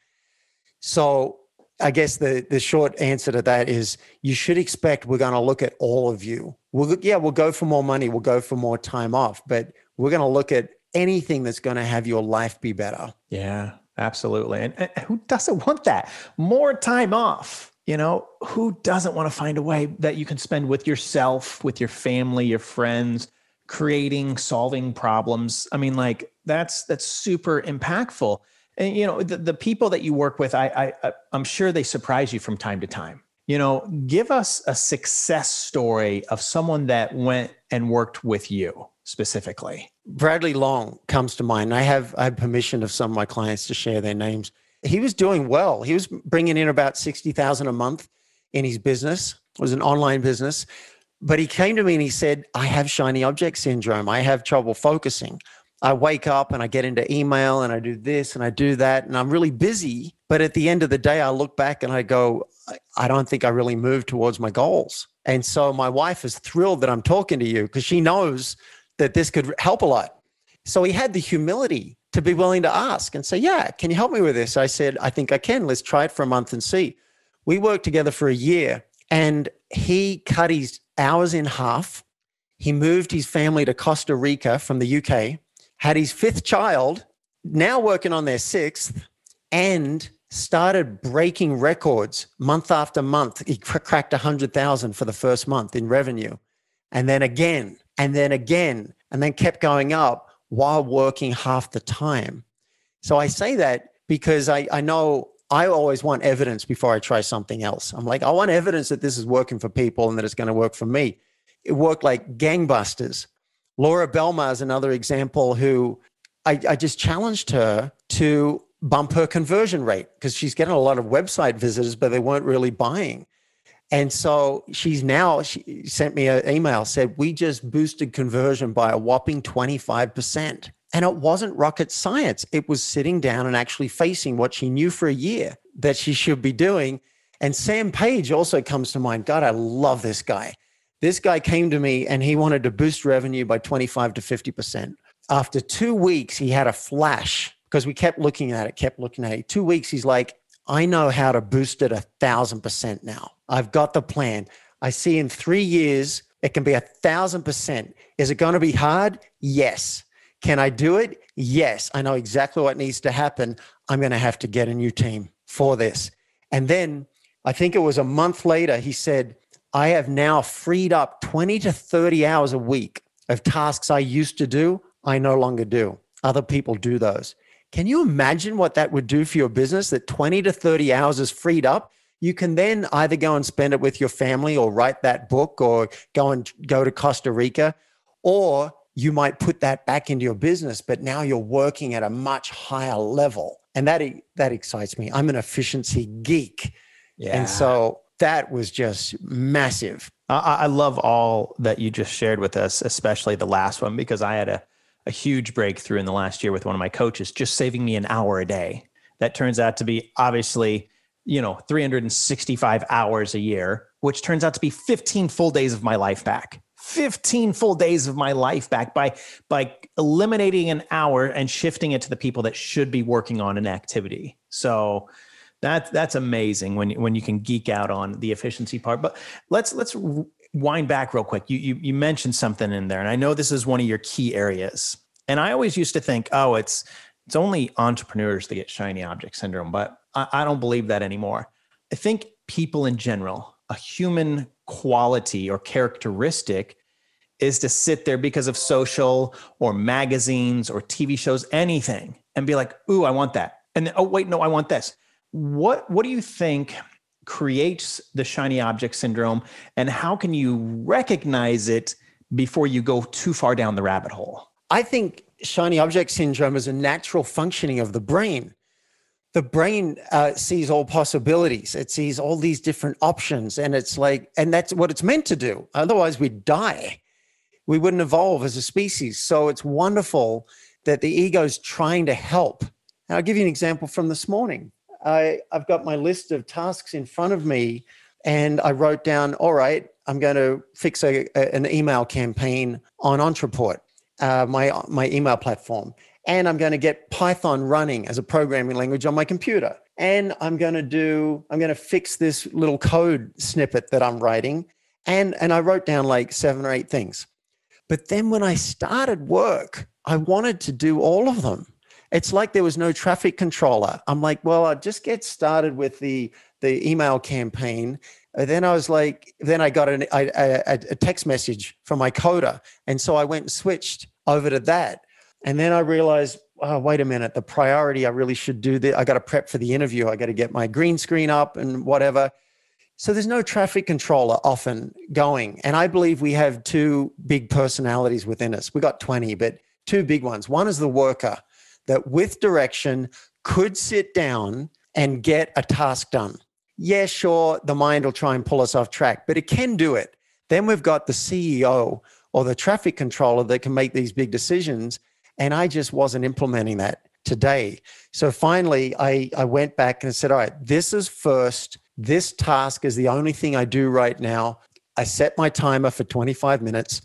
So 0.81 1.39
I 1.79 1.91
guess 1.91 2.17
the, 2.17 2.45
the 2.49 2.59
short 2.59 2.99
answer 2.99 3.31
to 3.31 3.41
that 3.41 3.69
is 3.69 3.97
you 4.21 4.35
should 4.35 4.57
expect 4.57 5.05
we're 5.05 5.17
going 5.17 5.33
to 5.33 5.39
look 5.39 5.61
at 5.61 5.75
all 5.79 6.09
of 6.09 6.25
you. 6.25 6.55
We'll, 6.73 6.97
yeah, 7.01 7.15
we'll 7.15 7.31
go 7.31 7.53
for 7.53 7.65
more 7.65 7.83
money, 7.83 8.09
we'll 8.09 8.19
go 8.19 8.41
for 8.41 8.57
more 8.57 8.77
time 8.77 9.15
off, 9.15 9.41
but 9.47 9.71
we're 9.97 10.09
going 10.09 10.21
to 10.21 10.27
look 10.27 10.51
at 10.51 10.69
anything 10.93 11.43
that's 11.43 11.59
going 11.59 11.77
to 11.77 11.83
have 11.83 12.07
your 12.07 12.23
life 12.23 12.59
be 12.61 12.73
better. 12.73 13.13
Yeah, 13.29 13.73
absolutely. 13.97 14.61
And, 14.61 14.73
and, 14.77 15.05
who 15.05 15.21
doesn't 15.27 15.65
want 15.65 15.83
that? 15.85 16.09
More 16.37 16.73
time 16.73 17.13
off. 17.13 17.71
You 17.85 17.97
know, 17.97 18.27
who 18.41 18.77
doesn't 18.83 19.13
want 19.13 19.29
to 19.29 19.37
find 19.37 19.57
a 19.57 19.61
way 19.61 19.87
that 19.99 20.15
you 20.15 20.25
can 20.25 20.37
spend 20.37 20.69
with 20.69 20.87
yourself, 20.87 21.61
with 21.65 21.81
your 21.81 21.89
family, 21.89 22.45
your 22.45 22.59
friends, 22.59 23.27
creating, 23.67 24.37
solving 24.37 24.93
problems. 24.93 25.67
I 25.69 25.77
mean, 25.77 25.95
like 25.95 26.31
that's 26.45 26.85
that's 26.85 27.05
super 27.05 27.61
impactful. 27.61 28.39
And 28.77 28.95
you 28.95 29.05
know, 29.05 29.21
the, 29.21 29.35
the 29.35 29.53
people 29.53 29.89
that 29.89 30.01
you 30.01 30.13
work 30.13 30.39
with, 30.39 30.55
I, 30.55 30.93
I 31.03 31.11
I'm 31.33 31.43
sure 31.43 31.73
they 31.73 31.83
surprise 31.83 32.31
you 32.31 32.39
from 32.39 32.55
time 32.55 32.79
to 32.79 32.87
time. 32.87 33.21
You 33.47 33.57
know, 33.57 33.85
give 34.07 34.31
us 34.31 34.63
a 34.65 34.75
success 34.75 35.51
story 35.51 36.25
of 36.27 36.39
someone 36.39 36.87
that 36.87 37.13
went 37.13 37.53
and 37.69 37.89
worked 37.89 38.23
with 38.23 38.49
you 38.49 38.87
specifically. 39.03 39.91
Bradley 40.05 40.53
Long 40.53 40.99
comes 41.07 41.35
to 41.35 41.43
mind. 41.43 41.73
I 41.73 41.81
have 41.81 42.13
I 42.17 42.25
have 42.25 42.37
permission 42.37 42.83
of 42.83 42.91
some 42.91 43.11
of 43.11 43.15
my 43.15 43.25
clients 43.25 43.67
to 43.67 43.73
share 43.73 44.01
their 44.01 44.13
names. 44.13 44.51
He 44.83 44.99
was 44.99 45.13
doing 45.13 45.47
well. 45.47 45.83
He 45.83 45.93
was 45.93 46.07
bringing 46.07 46.57
in 46.57 46.69
about 46.69 46.97
sixty 46.97 47.31
thousand 47.31 47.67
a 47.67 47.73
month 47.73 48.07
in 48.53 48.65
his 48.65 48.77
business. 48.77 49.35
It 49.55 49.61
was 49.61 49.73
an 49.73 49.81
online 49.81 50.21
business, 50.21 50.65
but 51.21 51.39
he 51.39 51.47
came 51.47 51.75
to 51.75 51.83
me 51.83 51.93
and 51.93 52.01
he 52.01 52.09
said, 52.09 52.45
"I 52.53 52.65
have 52.65 52.89
shiny 52.89 53.23
object 53.23 53.57
syndrome. 53.57 54.09
I 54.09 54.21
have 54.21 54.43
trouble 54.43 54.73
focusing. 54.73 55.39
I 55.83 55.91
wake 55.91 56.27
up 56.27 56.53
and 56.53 56.63
I 56.63 56.67
get 56.67 56.85
into 56.85 57.11
email 57.13 57.61
and 57.61 57.73
I 57.73 57.81
do 57.81 57.97
this 57.97 58.35
and 58.35 58.43
I 58.43 58.49
do 58.49 58.77
that 58.77 59.05
and 59.05 59.17
I'm 59.17 59.29
really 59.29 59.51
busy. 59.51 60.15
But 60.29 60.39
at 60.39 60.53
the 60.53 60.69
end 60.69 60.81
of 60.81 60.89
the 60.89 60.97
day, 60.97 61.19
I 61.19 61.29
look 61.29 61.57
back 61.57 61.83
and 61.83 61.91
I 61.91 62.03
go, 62.03 62.47
I 62.97 63.09
don't 63.09 63.27
think 63.27 63.43
I 63.43 63.49
really 63.49 63.75
moved 63.75 64.07
towards 64.07 64.39
my 64.39 64.49
goals. 64.49 65.09
And 65.25 65.43
so 65.43 65.73
my 65.73 65.89
wife 65.89 66.23
is 66.23 66.39
thrilled 66.39 66.79
that 66.81 66.89
I'm 66.89 67.01
talking 67.01 67.37
to 67.39 67.45
you 67.45 67.63
because 67.63 67.83
she 67.83 67.99
knows 67.99 68.55
that 68.97 69.13
this 69.13 69.29
could 69.29 69.53
help 69.59 69.81
a 69.81 69.85
lot. 69.85 70.19
So 70.65 70.83
he 70.83 70.91
had 70.91 71.13
the 71.13 71.19
humility 71.19 71.97
to 72.13 72.21
be 72.21 72.33
willing 72.33 72.61
to 72.63 72.73
ask 72.73 73.15
and 73.15 73.25
say, 73.25 73.37
Yeah, 73.37 73.71
can 73.71 73.89
you 73.89 73.95
help 73.95 74.11
me 74.11 74.21
with 74.21 74.35
this? 74.35 74.55
I 74.55 74.67
said, 74.67 74.97
I 75.01 75.09
think 75.09 75.31
I 75.31 75.37
can. 75.37 75.67
Let's 75.67 75.81
try 75.81 76.05
it 76.05 76.11
for 76.11 76.23
a 76.23 76.27
month 76.27 76.53
and 76.53 76.63
see. 76.63 76.97
We 77.45 77.57
worked 77.57 77.83
together 77.83 78.11
for 78.11 78.29
a 78.29 78.33
year 78.33 78.85
and 79.11 79.49
he 79.73 80.19
cut 80.19 80.49
his 80.49 80.79
hours 80.97 81.33
in 81.33 81.45
half. 81.45 82.03
He 82.57 82.71
moved 82.71 83.11
his 83.11 83.25
family 83.25 83.65
to 83.65 83.73
Costa 83.73 84.15
Rica 84.15 84.57
from 84.59 84.79
the 84.79 84.97
UK 84.97 85.39
had 85.83 85.97
his 85.97 86.13
fifth 86.13 86.45
child, 86.45 87.05
now 87.43 87.77
working 87.77 88.13
on 88.13 88.23
their 88.23 88.39
sixth, 88.39 89.05
and 89.51 90.09
started 90.29 91.01
breaking 91.01 91.59
records 91.59 92.27
month 92.39 92.71
after 92.71 93.01
month. 93.01 93.45
He 93.45 93.57
cr- 93.57 93.79
cracked 93.79 94.13
100,000 94.13 94.95
for 94.95 95.03
the 95.03 95.11
first 95.11 95.45
month 95.45 95.75
in 95.75 95.89
revenue. 95.89 96.37
And 96.93 97.09
then 97.09 97.21
again, 97.21 97.79
and 97.97 98.15
then 98.15 98.31
again, 98.31 98.93
and 99.11 99.21
then 99.21 99.33
kept 99.33 99.61
going 99.61 99.93
up 99.93 100.29
while 100.49 100.83
working 100.83 101.31
half 101.31 101.71
the 101.71 101.79
time. 101.79 102.43
So 103.01 103.17
I 103.17 103.27
say 103.27 103.55
that 103.55 103.93
because 104.07 104.49
I, 104.49 104.67
I 104.71 104.81
know 104.81 105.29
I 105.49 105.67
always 105.67 106.03
want 106.03 106.23
evidence 106.23 106.65
before 106.65 106.93
I 106.93 106.99
try 106.99 107.21
something 107.21 107.63
else. 107.63 107.93
I'm 107.93 108.05
like, 108.05 108.23
I 108.23 108.31
want 108.31 108.49
evidence 108.49 108.89
that 108.89 109.01
this 109.01 109.17
is 109.17 109.25
working 109.25 109.59
for 109.59 109.69
people 109.69 110.09
and 110.09 110.17
that 110.17 110.25
it's 110.25 110.33
going 110.33 110.47
to 110.47 110.53
work 110.53 110.73
for 110.73 110.85
me. 110.85 111.19
It 111.63 111.73
worked 111.73 112.03
like 112.03 112.37
gangbusters. 112.37 113.27
Laura 113.77 114.07
Belmar 114.07 114.51
is 114.51 114.61
another 114.61 114.91
example 114.91 115.55
who 115.55 115.99
I, 116.45 116.59
I 116.69 116.75
just 116.75 116.99
challenged 116.99 117.51
her 117.51 117.91
to 118.09 118.63
bump 118.81 119.13
her 119.13 119.25
conversion 119.25 119.83
rate 119.83 120.07
because 120.15 120.35
she's 120.35 120.53
getting 120.53 120.73
a 120.73 120.79
lot 120.79 120.97
of 120.97 121.05
website 121.05 121.55
visitors, 121.55 121.95
but 121.95 122.09
they 122.09 122.19
weren't 122.19 122.45
really 122.45 122.69
buying. 122.69 123.25
And 123.93 124.11
so 124.11 124.65
she's 124.71 125.03
now, 125.03 125.43
she 125.43 125.83
sent 125.85 126.15
me 126.15 126.27
an 126.27 126.49
email, 126.49 126.83
said, 126.83 127.13
We 127.15 127.31
just 127.31 127.69
boosted 127.69 128.11
conversion 128.11 128.73
by 128.73 128.89
a 128.89 128.97
whopping 128.97 129.43
25%. 129.43 130.71
And 130.93 131.05
it 131.05 131.15
wasn't 131.17 131.55
rocket 131.55 131.91
science. 131.91 132.43
It 132.51 132.67
was 132.67 132.81
sitting 132.81 133.21
down 133.21 133.45
and 133.45 133.55
actually 133.55 133.89
facing 133.89 134.35
what 134.35 134.51
she 134.55 134.71
knew 134.71 134.89
for 134.89 135.07
a 135.07 135.13
year 135.13 135.57
that 135.77 135.95
she 135.95 136.13
should 136.13 136.41
be 136.41 136.51
doing. 136.51 137.01
And 137.39 137.55
Sam 137.55 137.91
Page 137.91 138.31
also 138.31 138.63
comes 138.63 138.91
to 138.93 138.99
mind. 138.99 139.27
God, 139.27 139.43
I 139.43 139.51
love 139.51 140.01
this 140.01 140.23
guy. 140.23 140.55
This 141.01 141.19
guy 141.19 141.39
came 141.39 141.69
to 141.69 141.79
me 141.79 142.07
and 142.07 142.23
he 142.23 142.35
wanted 142.35 142.63
to 142.63 142.71
boost 142.71 143.05
revenue 143.05 143.45
by 143.45 143.59
25 143.59 144.15
to 144.15 144.21
50%. 144.21 144.95
After 145.29 145.61
two 145.61 145.93
weeks, 145.93 146.35
he 146.35 146.49
had 146.49 146.65
a 146.65 146.73
flash 146.73 147.55
because 147.65 147.85
we 147.85 147.93
kept 147.93 148.17
looking 148.17 148.53
at 148.53 148.65
it, 148.65 148.75
kept 148.75 148.97
looking 148.97 149.23
at 149.23 149.33
it. 149.33 149.47
Two 149.47 149.63
weeks, 149.63 149.89
he's 149.89 150.05
like, 150.05 150.33
I 150.65 150.85
know 150.85 151.09
how 151.09 151.31
to 151.31 151.41
boost 151.41 151.83
it 151.83 151.91
a 151.91 152.01
thousand 152.19 152.61
percent 152.61 153.03
now. 153.03 153.31
I've 153.49 153.71
got 153.71 153.93
the 153.93 154.01
plan. 154.01 154.47
I 154.81 154.89
see 154.89 155.17
in 155.17 155.29
three 155.29 155.63
years, 155.63 156.23
it 156.41 156.53
can 156.53 156.63
be 156.63 156.73
a 156.73 156.81
thousand 156.81 157.43
percent. 157.43 157.95
Is 158.17 158.29
it 158.29 158.35
going 158.35 158.53
to 158.53 158.59
be 158.59 158.71
hard? 158.71 159.19
Yes. 159.39 160.03
Can 160.41 160.59
I 160.59 160.69
do 160.69 160.97
it? 160.97 161.21
Yes. 161.35 161.89
I 161.93 162.01
know 162.01 162.13
exactly 162.13 162.63
what 162.63 162.77
needs 162.77 162.99
to 163.01 163.11
happen. 163.11 163.55
I'm 163.89 163.99
going 163.99 164.11
to 164.11 164.17
have 164.17 164.39
to 164.39 164.47
get 164.47 164.67
a 164.67 164.73
new 164.73 164.91
team 164.91 165.29
for 165.47 165.77
this. 165.77 166.11
And 166.51 166.67
then 166.67 167.07
I 167.45 167.51
think 167.51 167.75
it 167.75 167.79
was 167.79 167.97
a 167.97 168.03
month 168.03 168.45
later, 168.45 168.77
he 168.77 168.91
said, 168.91 169.35
I 169.73 169.89
have 169.89 170.07
now 170.07 170.41
freed 170.41 170.93
up 170.93 171.21
20 171.21 171.59
to 171.59 171.71
30 171.71 172.25
hours 172.25 172.53
a 172.53 172.59
week 172.59 173.03
of 173.29 173.43
tasks 173.43 173.89
I 173.89 173.99
used 173.99 174.37
to 174.37 174.47
do, 174.47 174.81
I 175.03 175.17
no 175.17 175.35
longer 175.35 175.65
do. 175.65 175.97
Other 176.23 176.41
people 176.41 176.75
do 176.75 176.99
those. 176.99 177.35
Can 177.71 177.87
you 177.87 178.01
imagine 178.01 178.57
what 178.57 178.75
that 178.75 178.91
would 178.91 179.07
do 179.07 179.25
for 179.25 179.37
your 179.37 179.49
business? 179.49 179.89
That 179.89 180.07
20 180.07 180.43
to 180.43 180.51
30 180.51 180.93
hours 180.93 181.19
is 181.19 181.31
freed 181.31 181.65
up. 181.65 181.91
You 182.23 182.33
can 182.33 182.55
then 182.55 182.87
either 182.93 183.17
go 183.17 183.35
and 183.35 183.45
spend 183.45 183.73
it 183.73 183.81
with 183.81 183.99
your 183.99 184.07
family 184.07 184.55
or 184.55 184.71
write 184.71 185.01
that 185.01 185.27
book 185.27 185.59
or 185.59 185.89
go 186.15 186.31
and 186.31 186.49
go 186.65 186.85
to 186.85 186.89
Costa 186.89 187.33
Rica, 187.33 187.75
or 188.21 188.71
you 188.95 189.11
might 189.11 189.41
put 189.41 189.59
that 189.59 189.85
back 189.85 190.09
into 190.09 190.23
your 190.23 190.33
business, 190.33 190.79
but 190.79 191.01
now 191.01 191.21
you're 191.21 191.37
working 191.37 191.95
at 191.95 192.01
a 192.01 192.09
much 192.09 192.49
higher 192.49 192.95
level. 192.95 193.59
And 193.75 193.85
that, 193.89 194.01
that 194.37 194.53
excites 194.53 194.97
me. 194.97 195.11
I'm 195.11 195.27
an 195.27 195.35
efficiency 195.35 196.05
geek. 196.05 196.71
Yeah. 197.17 197.37
And 197.37 197.49
so 197.49 197.99
that 198.19 198.49
was 198.49 198.71
just 198.71 199.21
massive. 199.21 200.09
I, 200.29 200.59
I, 200.61 200.65
love 200.67 200.97
all 200.99 201.57
that 201.59 201.77
you 201.77 201.91
just 201.91 202.13
shared 202.13 202.39
with 202.39 202.55
us, 202.55 202.81
especially 202.81 203.35
the 203.35 203.45
last 203.45 203.81
one, 203.81 203.97
because 203.97 204.21
I 204.21 204.35
had 204.35 204.47
a, 204.47 204.63
a 205.05 205.11
huge 205.11 205.53
breakthrough 205.53 205.99
in 205.99 206.05
the 206.05 206.13
last 206.13 206.41
year 206.41 206.53
with 206.53 206.65
one 206.65 206.73
of 206.73 206.79
my 206.79 206.87
coaches, 206.87 207.33
just 207.33 207.55
saving 207.55 207.83
me 207.83 207.97
an 207.97 208.05
hour 208.05 208.39
a 208.39 208.45
day. 208.45 208.87
That 209.19 209.35
turns 209.35 209.59
out 209.59 209.75
to 209.77 209.83
be 209.83 210.13
obviously, 210.15 210.89
you 211.25 211.41
know, 211.41 211.55
365 211.67 212.83
hours 212.89 213.35
a 213.35 213.39
year, 213.39 213.87
which 214.01 214.21
turns 214.21 214.43
out 214.43 214.53
to 214.53 214.59
be 214.59 214.69
15 214.69 215.29
full 215.29 215.51
days 215.51 215.73
of 215.73 215.83
my 215.83 215.95
life 215.95 216.23
back. 216.23 216.61
15 216.77 217.53
full 217.53 217.75
days 217.75 218.07
of 218.07 218.17
my 218.17 218.33
life 218.33 218.69
back 218.69 218.93
by 218.93 219.15
by 219.47 219.73
eliminating 219.97 220.69
an 220.69 220.83
hour 220.91 221.27
and 221.27 221.49
shifting 221.49 221.93
it 221.93 222.01
to 222.01 222.09
the 222.09 222.17
people 222.17 222.43
that 222.43 222.57
should 222.57 222.91
be 222.91 223.01
working 223.01 223.39
on 223.39 223.57
an 223.57 223.65
activity. 223.65 224.37
So 224.49 225.07
that's 225.61 225.89
that's 225.91 226.15
amazing 226.15 226.75
when 226.75 226.91
when 227.01 227.15
you 227.15 227.21
can 227.21 227.39
geek 227.39 227.69
out 227.69 227.89
on 227.89 228.19
the 228.19 228.33
efficiency 228.33 228.79
part. 228.79 229.01
But 229.01 229.15
let's 229.49 229.71
let's 229.73 229.95
wind 230.53 230.89
back 230.89 231.13
real 231.13 231.23
quick. 231.23 231.49
You 231.49 231.57
you 231.57 231.75
you 231.75 231.93
mentioned 231.93 232.35
something 232.35 232.71
in 232.73 232.89
there, 232.89 232.99
and 232.99 233.07
I 233.07 233.15
know 233.15 233.33
this 233.33 233.51
is 233.51 233.65
one 233.65 233.79
of 233.79 233.85
your 233.85 233.99
key 233.99 234.35
areas. 234.35 234.97
And 235.29 235.39
I 235.39 235.53
always 235.53 235.77
used 235.77 235.93
to 235.93 236.01
think, 236.01 236.27
oh, 236.33 236.55
it's 236.55 236.83
it's 237.27 237.37
only 237.37 237.71
entrepreneurs 237.77 238.47
that 238.47 238.55
get 238.55 238.69
shiny 238.69 239.03
object 239.03 239.37
syndrome, 239.37 239.71
but 239.71 239.97
I, 240.15 240.27
I 240.31 240.43
don't 240.45 240.59
believe 240.59 240.87
that 240.87 241.01
anymore. 241.01 241.49
I 241.91 241.95
think 241.95 242.25
people 242.47 242.85
in 242.85 242.97
general, 242.97 243.55
a 243.69 243.75
human 243.75 244.47
quality 244.65 245.49
or 245.49 245.59
characteristic 245.59 246.77
is 247.39 247.59
to 247.59 247.69
sit 247.69 248.05
there 248.05 248.17
because 248.17 248.47
of 248.47 248.57
social 248.57 249.35
or 249.59 249.73
magazines 249.73 250.69
or 250.69 250.81
TV 250.81 251.17
shows, 251.17 251.45
anything, 251.51 252.17
and 252.35 252.47
be 252.47 252.55
like, 252.55 252.73
ooh, 252.89 253.03
I 253.03 253.11
want 253.11 253.33
that. 253.33 253.59
And 253.75 253.87
then, 253.87 253.93
oh, 253.97 254.03
wait, 254.03 254.27
no, 254.27 254.41
I 254.41 254.47
want 254.47 254.69
this. 254.69 254.95
What 255.31 255.89
what 255.89 256.03
do 256.03 256.09
you 256.09 256.21
think 256.21 256.75
creates 257.25 258.01
the 258.13 258.23
shiny 258.23 258.59
object 258.59 258.95
syndrome 258.95 259.41
and 259.77 259.89
how 259.89 260.15
can 260.15 260.33
you 260.33 260.57
recognize 260.85 261.69
it 261.69 261.95
before 262.35 262.67
you 262.67 262.81
go 262.81 263.01
too 263.01 263.33
far 263.33 263.55
down 263.55 263.75
the 263.75 263.81
rabbit 263.81 264.11
hole? 264.11 264.47
I 264.69 264.83
think 264.83 265.23
shiny 265.41 265.79
object 265.79 266.11
syndrome 266.11 266.55
is 266.55 266.67
a 266.67 266.73
natural 266.73 267.23
functioning 267.23 267.79
of 267.79 267.93
the 267.93 268.01
brain. 268.01 268.53
The 269.33 269.41
brain 269.41 269.97
uh, 270.11 270.35
sees 270.35 270.69
all 270.69 270.85
possibilities. 270.85 271.73
It 271.73 271.89
sees 271.89 272.19
all 272.19 272.37
these 272.37 272.61
different 272.61 272.97
options, 273.01 273.57
and 273.57 273.73
it's 273.73 273.97
like, 273.97 274.31
and 274.37 274.53
that's 274.53 274.73
what 274.73 274.91
it's 274.91 275.01
meant 275.01 275.25
to 275.27 275.35
do. 275.35 275.67
Otherwise, 275.73 276.19
we'd 276.19 276.45
die. 276.45 277.01
We 277.65 277.79
wouldn't 277.79 278.01
evolve 278.01 278.43
as 278.43 278.57
a 278.57 278.61
species. 278.61 279.19
So 279.19 279.47
it's 279.47 279.63
wonderful 279.63 280.47
that 280.85 281.01
the 281.01 281.09
ego 281.09 281.43
is 281.43 281.57
trying 281.57 282.05
to 282.05 282.13
help. 282.13 282.63
And 283.09 283.15
I'll 283.15 283.23
give 283.23 283.37
you 283.37 283.43
an 283.43 283.49
example 283.49 283.87
from 283.87 284.07
this 284.07 284.27
morning. 284.27 284.71
I, 285.03 285.39
I've 285.51 285.67
got 285.67 285.83
my 285.83 285.95
list 285.95 286.31
of 286.31 286.45
tasks 286.45 286.93
in 286.93 287.05
front 287.05 287.33
of 287.33 287.45
me, 287.45 287.85
and 288.25 288.61
I 288.61 288.71
wrote 288.71 289.03
down, 289.03 289.33
all 289.35 289.53
right, 289.53 289.87
I'm 290.05 290.19
going 290.19 290.35
to 290.35 290.63
fix 290.75 291.03
a, 291.03 291.27
a, 291.35 291.55
an 291.55 291.65
email 291.65 292.05
campaign 292.05 292.79
on 292.99 293.19
Ontraport, 293.19 293.77
uh, 294.19 294.45
my, 294.47 294.71
my 294.87 295.09
email 295.09 295.37
platform. 295.37 295.93
And 296.25 296.47
I'm 296.47 296.57
going 296.57 296.71
to 296.71 296.77
get 296.77 297.09
Python 297.09 297.61
running 297.61 298.07
as 298.07 298.17
a 298.17 298.23
programming 298.23 298.75
language 298.75 299.05
on 299.05 299.13
my 299.13 299.25
computer. 299.25 299.77
And 299.97 300.33
I'm 300.41 300.57
going 300.57 300.73
to 300.73 300.81
do, 300.81 301.43
I'm 301.49 301.59
going 301.59 301.69
to 301.69 301.75
fix 301.75 302.15
this 302.15 302.47
little 302.53 302.77
code 302.77 303.31
snippet 303.37 303.91
that 303.91 304.01
I'm 304.01 304.19
writing. 304.19 304.65
And, 305.05 305.35
and 305.41 305.51
I 305.51 305.59
wrote 305.59 305.85
down 305.85 306.05
like 306.05 306.31
seven 306.31 306.65
or 306.65 306.71
eight 306.71 306.89
things. 306.89 307.27
But 307.89 308.07
then 308.07 308.29
when 308.29 308.41
I 308.41 308.55
started 308.55 309.27
work, 309.27 309.87
I 310.05 310.15
wanted 310.17 310.61
to 310.61 310.71
do 310.71 310.99
all 310.99 311.29
of 311.29 311.41
them 311.41 311.67
it's 312.11 312.31
like 312.31 312.53
there 312.53 312.63
was 312.63 312.77
no 312.77 312.91
traffic 312.91 313.37
controller. 313.37 313.99
I'm 314.05 314.21
like, 314.21 314.45
well, 314.45 314.67
I'll 314.67 314.79
just 314.79 315.03
get 315.03 315.23
started 315.23 315.75
with 315.75 315.97
the 315.97 316.31
the 316.61 316.87
email 316.87 317.19
campaign 317.19 317.97
and 318.35 318.49
then 318.49 318.63
I 318.63 318.73
was 318.73 318.89
like, 318.89 319.33
then 319.39 319.61
I 319.61 319.69
got 319.69 319.89
an, 319.89 320.05
a, 320.11 320.77
text 320.95 321.25
message 321.25 321.77
from 321.83 321.99
my 321.99 322.09
coder. 322.09 322.61
And 322.87 322.99
so 322.99 323.15
I 323.15 323.25
went 323.25 323.43
and 323.43 323.51
switched 323.51 324.07
over 324.25 324.49
to 324.49 324.59
that. 324.61 325.01
And 325.43 325.59
then 325.59 325.73
I 325.73 325.79
realized, 325.79 326.39
oh, 326.61 326.79
wait 326.79 327.01
a 327.01 327.05
minute, 327.05 327.33
the 327.33 327.41
priority, 327.41 328.05
I 328.05 328.09
really 328.09 328.33
should 328.33 328.61
do 328.61 328.79
this. 328.79 328.95
I 328.95 329.03
got 329.03 329.15
to 329.15 329.19
prep 329.19 329.49
for 329.49 329.57
the 329.57 329.73
interview. 329.73 330.07
I 330.07 330.15
got 330.15 330.27
to 330.27 330.33
get 330.33 330.51
my 330.51 330.67
green 330.67 330.97
screen 330.97 331.29
up 331.29 331.57
and 331.57 331.85
whatever. 331.85 332.31
So 332.95 333.11
there's 333.11 333.27
no 333.27 333.41
traffic 333.41 333.87
controller 333.87 334.37
often 334.43 334.93
going. 335.11 335.59
And 335.63 335.75
I 335.75 335.87
believe 335.87 336.21
we 336.21 336.33
have 336.33 336.63
two 336.63 337.11
big 337.25 337.49
personalities 337.49 338.25
within 338.25 338.53
us. 338.53 338.73
We 338.73 338.81
got 338.81 338.99
20, 338.99 339.35
but 339.35 339.57
two 339.85 340.03
big 340.03 340.23
ones. 340.23 340.47
One 340.47 340.67
is 340.67 340.77
the 340.77 340.87
worker 340.87 341.37
that 341.87 342.07
with 342.07 342.39
direction 342.39 343.09
could 343.43 343.75
sit 343.75 344.13
down 344.13 344.69
and 344.95 345.23
get 345.23 345.51
a 345.55 345.63
task 345.63 346.11
done. 346.11 346.37
Yeah, 346.77 347.05
sure, 347.05 347.59
the 347.63 347.75
mind 347.75 348.05
will 348.05 348.11
try 348.11 348.35
and 348.35 348.45
pull 348.45 348.61
us 348.61 348.75
off 348.75 348.89
track, 348.89 349.27
but 349.27 349.37
it 349.37 349.47
can 349.47 349.75
do 349.75 349.95
it. 349.95 350.15
Then 350.49 350.65
we've 350.65 350.83
got 350.83 351.07
the 351.07 351.13
CEO 351.13 352.01
or 352.31 352.43
the 352.43 352.55
traffic 352.55 352.97
controller 352.97 353.43
that 353.43 353.59
can 353.59 353.73
make 353.73 353.93
these 353.93 354.11
big 354.11 354.31
decisions. 354.31 354.99
And 355.37 355.53
I 355.53 355.67
just 355.67 355.93
wasn't 355.93 356.25
implementing 356.25 356.77
that 356.77 356.99
today. 357.25 357.79
So 358.11 358.31
finally, 358.31 358.95
I, 358.97 359.29
I 359.35 359.45
went 359.45 359.75
back 359.75 360.03
and 360.03 360.15
said, 360.15 360.31
all 360.31 360.37
right, 360.37 360.53
this 360.61 360.93
is 360.93 361.07
first. 361.07 361.77
This 361.97 362.33
task 362.33 362.85
is 362.85 362.95
the 362.95 363.07
only 363.07 363.33
thing 363.33 363.55
I 363.55 363.65
do 363.65 363.89
right 363.89 364.19
now. 364.19 364.59
I 364.97 365.03
set 365.03 365.37
my 365.37 365.49
timer 365.49 365.89
for 365.89 366.03
25 366.03 366.61
minutes, 366.61 367.01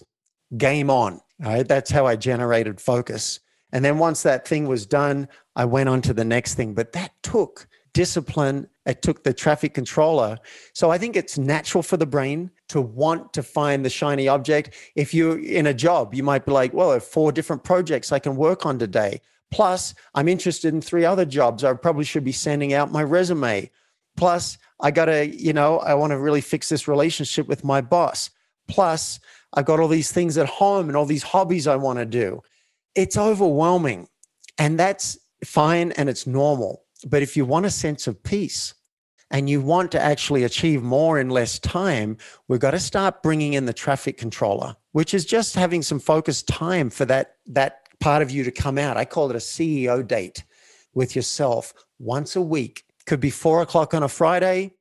game 0.56 0.90
on. 0.90 1.20
Right. 1.40 1.66
That's 1.66 1.90
how 1.90 2.04
I 2.04 2.16
generated 2.16 2.80
focus. 2.80 3.38
And 3.72 3.84
then 3.84 3.98
once 3.98 4.22
that 4.24 4.48
thing 4.48 4.66
was 4.66 4.86
done, 4.86 5.28
I 5.54 5.66
went 5.66 5.88
on 5.88 6.02
to 6.02 6.12
the 6.12 6.24
next 6.24 6.54
thing. 6.54 6.74
But 6.74 6.92
that 6.92 7.12
took 7.22 7.68
discipline. 7.98 8.68
It 8.86 9.02
took 9.02 9.24
the 9.24 9.34
traffic 9.34 9.74
controller. 9.74 10.38
So 10.72 10.88
I 10.92 10.98
think 10.98 11.16
it's 11.16 11.36
natural 11.36 11.82
for 11.82 11.96
the 11.96 12.06
brain 12.06 12.48
to 12.68 12.80
want 12.80 13.32
to 13.32 13.42
find 13.42 13.84
the 13.84 13.90
shiny 13.90 14.28
object. 14.28 14.76
If 14.94 15.12
you're 15.12 15.40
in 15.40 15.66
a 15.66 15.74
job, 15.74 16.14
you 16.14 16.22
might 16.22 16.46
be 16.46 16.52
like, 16.52 16.72
well, 16.72 16.90
I 16.90 16.94
have 16.94 17.04
four 17.04 17.32
different 17.32 17.64
projects 17.64 18.12
I 18.12 18.20
can 18.20 18.36
work 18.36 18.64
on 18.64 18.78
today. 18.78 19.20
Plus, 19.50 19.96
I'm 20.14 20.28
interested 20.28 20.72
in 20.72 20.80
three 20.80 21.04
other 21.04 21.24
jobs. 21.24 21.64
I 21.64 21.72
probably 21.72 22.04
should 22.04 22.22
be 22.22 22.30
sending 22.30 22.72
out 22.72 22.92
my 22.92 23.02
resume. 23.02 23.68
Plus, 24.16 24.58
I 24.80 24.92
got 24.92 25.06
to, 25.06 25.26
you 25.26 25.52
know, 25.52 25.80
I 25.80 25.94
want 25.94 26.12
to 26.12 26.18
really 26.18 26.40
fix 26.40 26.68
this 26.68 26.86
relationship 26.86 27.48
with 27.48 27.64
my 27.64 27.80
boss. 27.80 28.30
Plus, 28.68 29.18
I've 29.54 29.64
got 29.64 29.80
all 29.80 29.88
these 29.88 30.12
things 30.12 30.38
at 30.38 30.46
home 30.46 30.86
and 30.86 30.96
all 30.96 31.04
these 31.04 31.24
hobbies 31.24 31.66
I 31.66 31.74
want 31.74 31.98
to 31.98 32.06
do. 32.06 32.42
It's 32.94 33.16
overwhelming. 33.16 34.06
And 34.56 34.78
that's 34.78 35.18
fine 35.44 35.90
and 35.92 36.08
it's 36.08 36.28
normal. 36.28 36.84
But 37.06 37.22
if 37.22 37.36
you 37.36 37.44
want 37.44 37.66
a 37.66 37.70
sense 37.70 38.06
of 38.06 38.22
peace 38.22 38.74
and 39.30 39.48
you 39.48 39.60
want 39.60 39.92
to 39.92 40.00
actually 40.00 40.44
achieve 40.44 40.82
more 40.82 41.20
in 41.20 41.28
less 41.28 41.58
time, 41.58 42.16
we've 42.48 42.60
got 42.60 42.72
to 42.72 42.80
start 42.80 43.22
bringing 43.22 43.52
in 43.52 43.66
the 43.66 43.72
traffic 43.72 44.16
controller, 44.16 44.74
which 44.92 45.14
is 45.14 45.24
just 45.24 45.54
having 45.54 45.82
some 45.82 46.00
focused 46.00 46.48
time 46.48 46.90
for 46.90 47.04
that, 47.04 47.36
that 47.46 47.80
part 48.00 48.22
of 48.22 48.30
you 48.30 48.42
to 48.44 48.50
come 48.50 48.78
out. 48.78 48.96
I 48.96 49.04
call 49.04 49.30
it 49.30 49.36
a 49.36 49.40
CEO 49.40 50.06
date 50.06 50.44
with 50.94 51.14
yourself 51.14 51.72
once 51.98 52.36
a 52.36 52.42
week. 52.42 52.84
Could 53.06 53.20
be 53.20 53.30
four 53.30 53.62
o'clock 53.62 53.94
on 53.94 54.02
a 54.02 54.08
Friday, 54.08 54.72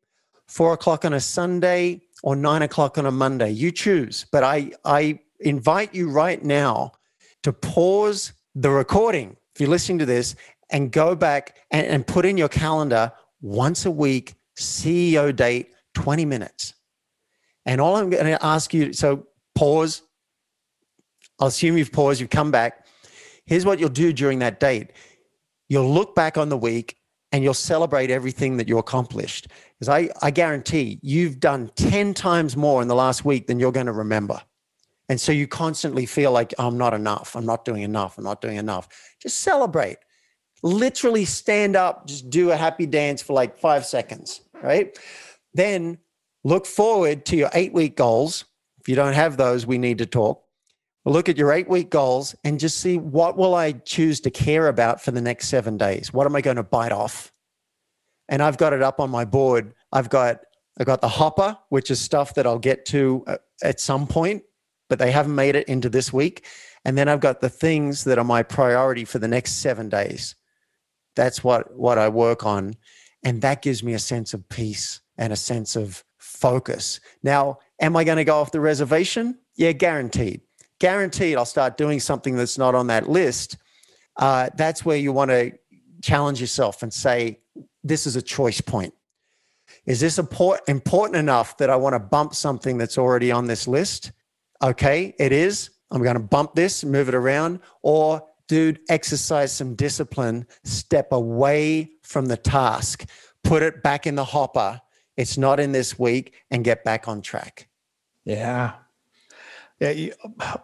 four 0.47 0.73
o'clock 0.73 1.06
on 1.06 1.13
a 1.13 1.19
Sunday, 1.19 2.01
or 2.23 2.36
nine 2.36 2.62
o'clock 2.62 2.97
on 2.97 3.06
a 3.06 3.12
Monday. 3.12 3.51
You 3.51 3.71
choose. 3.71 4.25
But 4.32 4.43
I, 4.43 4.71
I 4.84 5.19
invite 5.39 5.93
you 5.93 6.10
right 6.10 6.43
now 6.43 6.93
to 7.43 7.53
pause 7.53 8.34
the 8.56 8.71
recording 8.71 9.38
if 9.53 9.62
you're 9.62 9.69
listening 9.69 9.99
to 9.99 10.06
this 10.06 10.36
and 10.69 10.91
go 10.91 11.15
back 11.15 11.58
and, 11.71 11.86
and 11.88 12.08
put 12.08 12.25
in 12.25 12.38
your 12.38 12.49
calendar 12.49 13.12
once 13.41 13.86
a 13.86 13.91
week, 13.91 14.36
CEO 14.58 15.36
date, 15.36 15.71
20 15.93 16.25
minutes. 16.25 16.73
And 17.65 17.82
all 17.82 17.95
I'm 17.95 18.10
going 18.10 18.25
to 18.25 18.45
ask 18.45 18.73
you 18.73 18.93
so 18.93 19.27
pause. 19.56 20.01
I'll 21.39 21.47
assume 21.47 21.77
you've 21.77 21.91
paused, 21.91 22.19
you've 22.19 22.30
come 22.30 22.51
back. 22.51 22.86
Here's 23.45 23.65
what 23.65 23.80
you'll 23.80 23.89
do 23.89 24.12
during 24.13 24.39
that 24.39 24.60
date 24.60 24.91
you'll 25.69 25.91
look 25.91 26.15
back 26.15 26.38
on 26.38 26.47
the 26.47 26.58
week 26.58 26.95
and 27.34 27.43
you'll 27.43 27.53
celebrate 27.53 28.10
everything 28.10 28.56
that 28.58 28.69
you 28.69 28.77
accomplished. 28.77 29.49
Because 29.77 29.89
I, 29.89 30.10
I 30.21 30.32
guarantee 30.32 30.99
you've 31.01 31.39
done 31.41 31.69
10 31.75 32.13
times 32.13 32.56
more 32.56 32.82
in 32.82 32.88
the 32.88 32.95
last 32.95 33.25
week 33.25 33.47
than 33.47 33.60
you're 33.60 33.73
going 33.73 33.86
to 33.88 33.91
remember. 33.91 34.41
And 35.10 35.19
so 35.19 35.32
you 35.32 35.47
constantly 35.47 36.06
feel 36.06 36.32
like, 36.32 36.53
I'm 36.58 36.77
not 36.77 36.93
enough. 36.93 37.36
I'm 37.36 37.45
not 37.45 37.65
doing 37.65 37.82
enough. 37.82 38.17
I'm 38.17 38.23
not 38.23 38.41
doing 38.41 38.58
enough. 38.58 38.88
Just 39.21 39.41
celebrate 39.41 39.97
literally 40.63 41.26
stand 41.26 41.76
up, 41.76 42.08
just 42.08 42.30
do 42.30 42.52
a 42.52 42.56
happy 42.56 42.86
dance 42.86 43.22
for 43.22 43.34
like 43.34 43.58
five 43.58 43.86
seconds, 43.86 44.41
right? 44.62 44.98
Then 45.54 45.98
look 46.43 46.65
forward 46.65 47.26
to 47.26 47.36
your 47.36 47.50
eight 47.54 47.74
week 47.74 47.96
goals. 47.96 48.46
If 48.80 48.89
you 48.89 48.96
don't 48.96 49.13
have 49.13 49.38
those, 49.38 49.65
we 49.65 49.78
need 49.78 49.98
to 50.00 50.06
talk. 50.06 50.43
Look 51.06 51.30
at 51.30 51.38
your 51.38 51.54
eight 51.54 51.70
week 51.70 51.89
goals 51.89 52.36
and 52.43 52.60
just 52.60 52.80
see 52.80 52.98
what 52.98 53.38
will 53.38 53.56
I 53.56 53.72
choose 53.72 54.20
to 54.22 54.30
care 54.30 54.67
about 54.67 55.02
for 55.02 55.12
the 55.12 55.22
next 55.22 55.48
seven 55.48 55.78
days? 55.78 56.12
What 56.12 56.26
am 56.26 56.36
I 56.36 56.41
going 56.41 56.58
to 56.58 56.63
bite 56.63 56.91
off? 56.91 57.32
And 58.28 58.41
I've 58.41 58.58
got 58.58 58.74
it 58.74 58.82
up 58.82 59.00
on 59.00 59.10
my 59.10 59.24
board. 59.24 59.74
I've 59.93 60.10
got 60.10 60.41
I've 60.80 60.86
got 60.86 61.02
the 61.02 61.08
hopper, 61.08 61.58
which 61.70 61.89
is 61.89 62.00
stuff 62.00 62.36
that 62.36 62.46
I'll 62.46 62.60
get 62.60 62.86
to 62.88 63.24
uh, 63.26 63.38
at 63.63 63.80
some 63.80 64.06
point, 64.06 64.43
but 64.89 65.00
they 65.00 65.12
haven't 65.12 65.34
made 65.34 65.56
it 65.56 65.67
into 65.67 65.89
this 65.89 66.13
week. 66.13 66.46
And 66.86 66.98
then 66.98 67.10
I've 67.10 67.20
got 67.20 67.41
the 67.41 67.50
things 67.50 68.04
that 68.04 68.20
are 68.20 68.24
my 68.24 68.43
priority 68.43 69.04
for 69.04 69.17
the 69.17 69.28
next 69.28 69.54
seven 69.54 69.89
days. 69.89 70.36
That's 71.17 71.43
what 71.43 71.75
what 71.75 71.97
I 71.97 72.08
work 72.08 72.45
on, 72.45 72.75
and 73.23 73.41
that 73.41 73.62
gives 73.62 73.84
me 73.84 73.93
a 73.93 73.99
sense 73.99 74.34
of 74.34 74.47
peace 74.47 75.01
and 75.17 75.34
a 75.34 75.36
sense 75.36 75.75
of 75.75 76.03
focus. 76.17 76.99
Now, 77.23 77.58
am 77.82 77.97
I 77.97 78.03
going 78.03 78.17
to 78.17 78.23
go 78.23 78.39
off 78.39 78.51
the 78.51 78.62
reservation? 78.62 79.39
Yeah, 79.56 79.71
guaranteed. 79.71 80.41
Guaranteed, 80.80 81.36
I'll 81.36 81.45
start 81.45 81.75
doing 81.75 81.99
something 81.99 82.36
that's 82.36 82.58
not 82.58 82.75
on 82.75 82.88
that 82.88 83.10
list. 83.10 83.58
Uh, 84.15 84.49
that's 84.56 84.86
where 84.86 84.97
you 84.97 85.12
want 85.12 85.32
to 85.32 85.51
challenge 86.03 86.39
yourself 86.39 86.84
and 86.84 86.93
say, 86.93 87.39
"This 87.84 88.06
is 88.08 88.15
a 88.15 88.21
choice 88.21 88.62
point." 88.62 88.93
Is 89.88 89.99
this 89.99 90.19
important 90.19 91.15
enough 91.15 91.58
that 91.58 91.69
I 91.69 91.75
want 91.77 91.93
to 91.93 91.99
bump 91.99 92.36
something 92.36 92.77
that's 92.77 92.97
already 92.97 93.32
on 93.32 93.47
this 93.47 93.67
list? 93.67 94.12
Okay, 94.62 95.15
it 95.17 95.32
is. 95.32 95.71
I'm 95.91 96.03
going 96.03 96.15
to 96.15 96.21
bump 96.21 96.56
this, 96.56 96.84
move 96.84 97.10
it 97.10 97.15
around, 97.15 97.60
or 97.82 98.21
dude, 98.47 98.79
exercise 98.89 99.51
some 99.51 99.75
discipline, 99.75 100.45
step 100.63 101.12
away 101.12 101.91
from 102.03 102.25
the 102.27 102.38
task, 102.38 103.05
put 103.43 103.63
it 103.63 103.83
back 103.83 104.07
in 104.07 104.15
the 104.15 104.25
hopper. 104.25 104.81
It's 105.15 105.38
not 105.38 105.60
in 105.60 105.71
this 105.71 105.97
week 105.97 106.36
and 106.51 106.63
get 106.63 106.83
back 106.83 107.07
on 107.07 107.21
track. 107.21 107.67
Yeah. 108.23 108.73
Yeah, 109.80 109.92
you, 109.92 110.13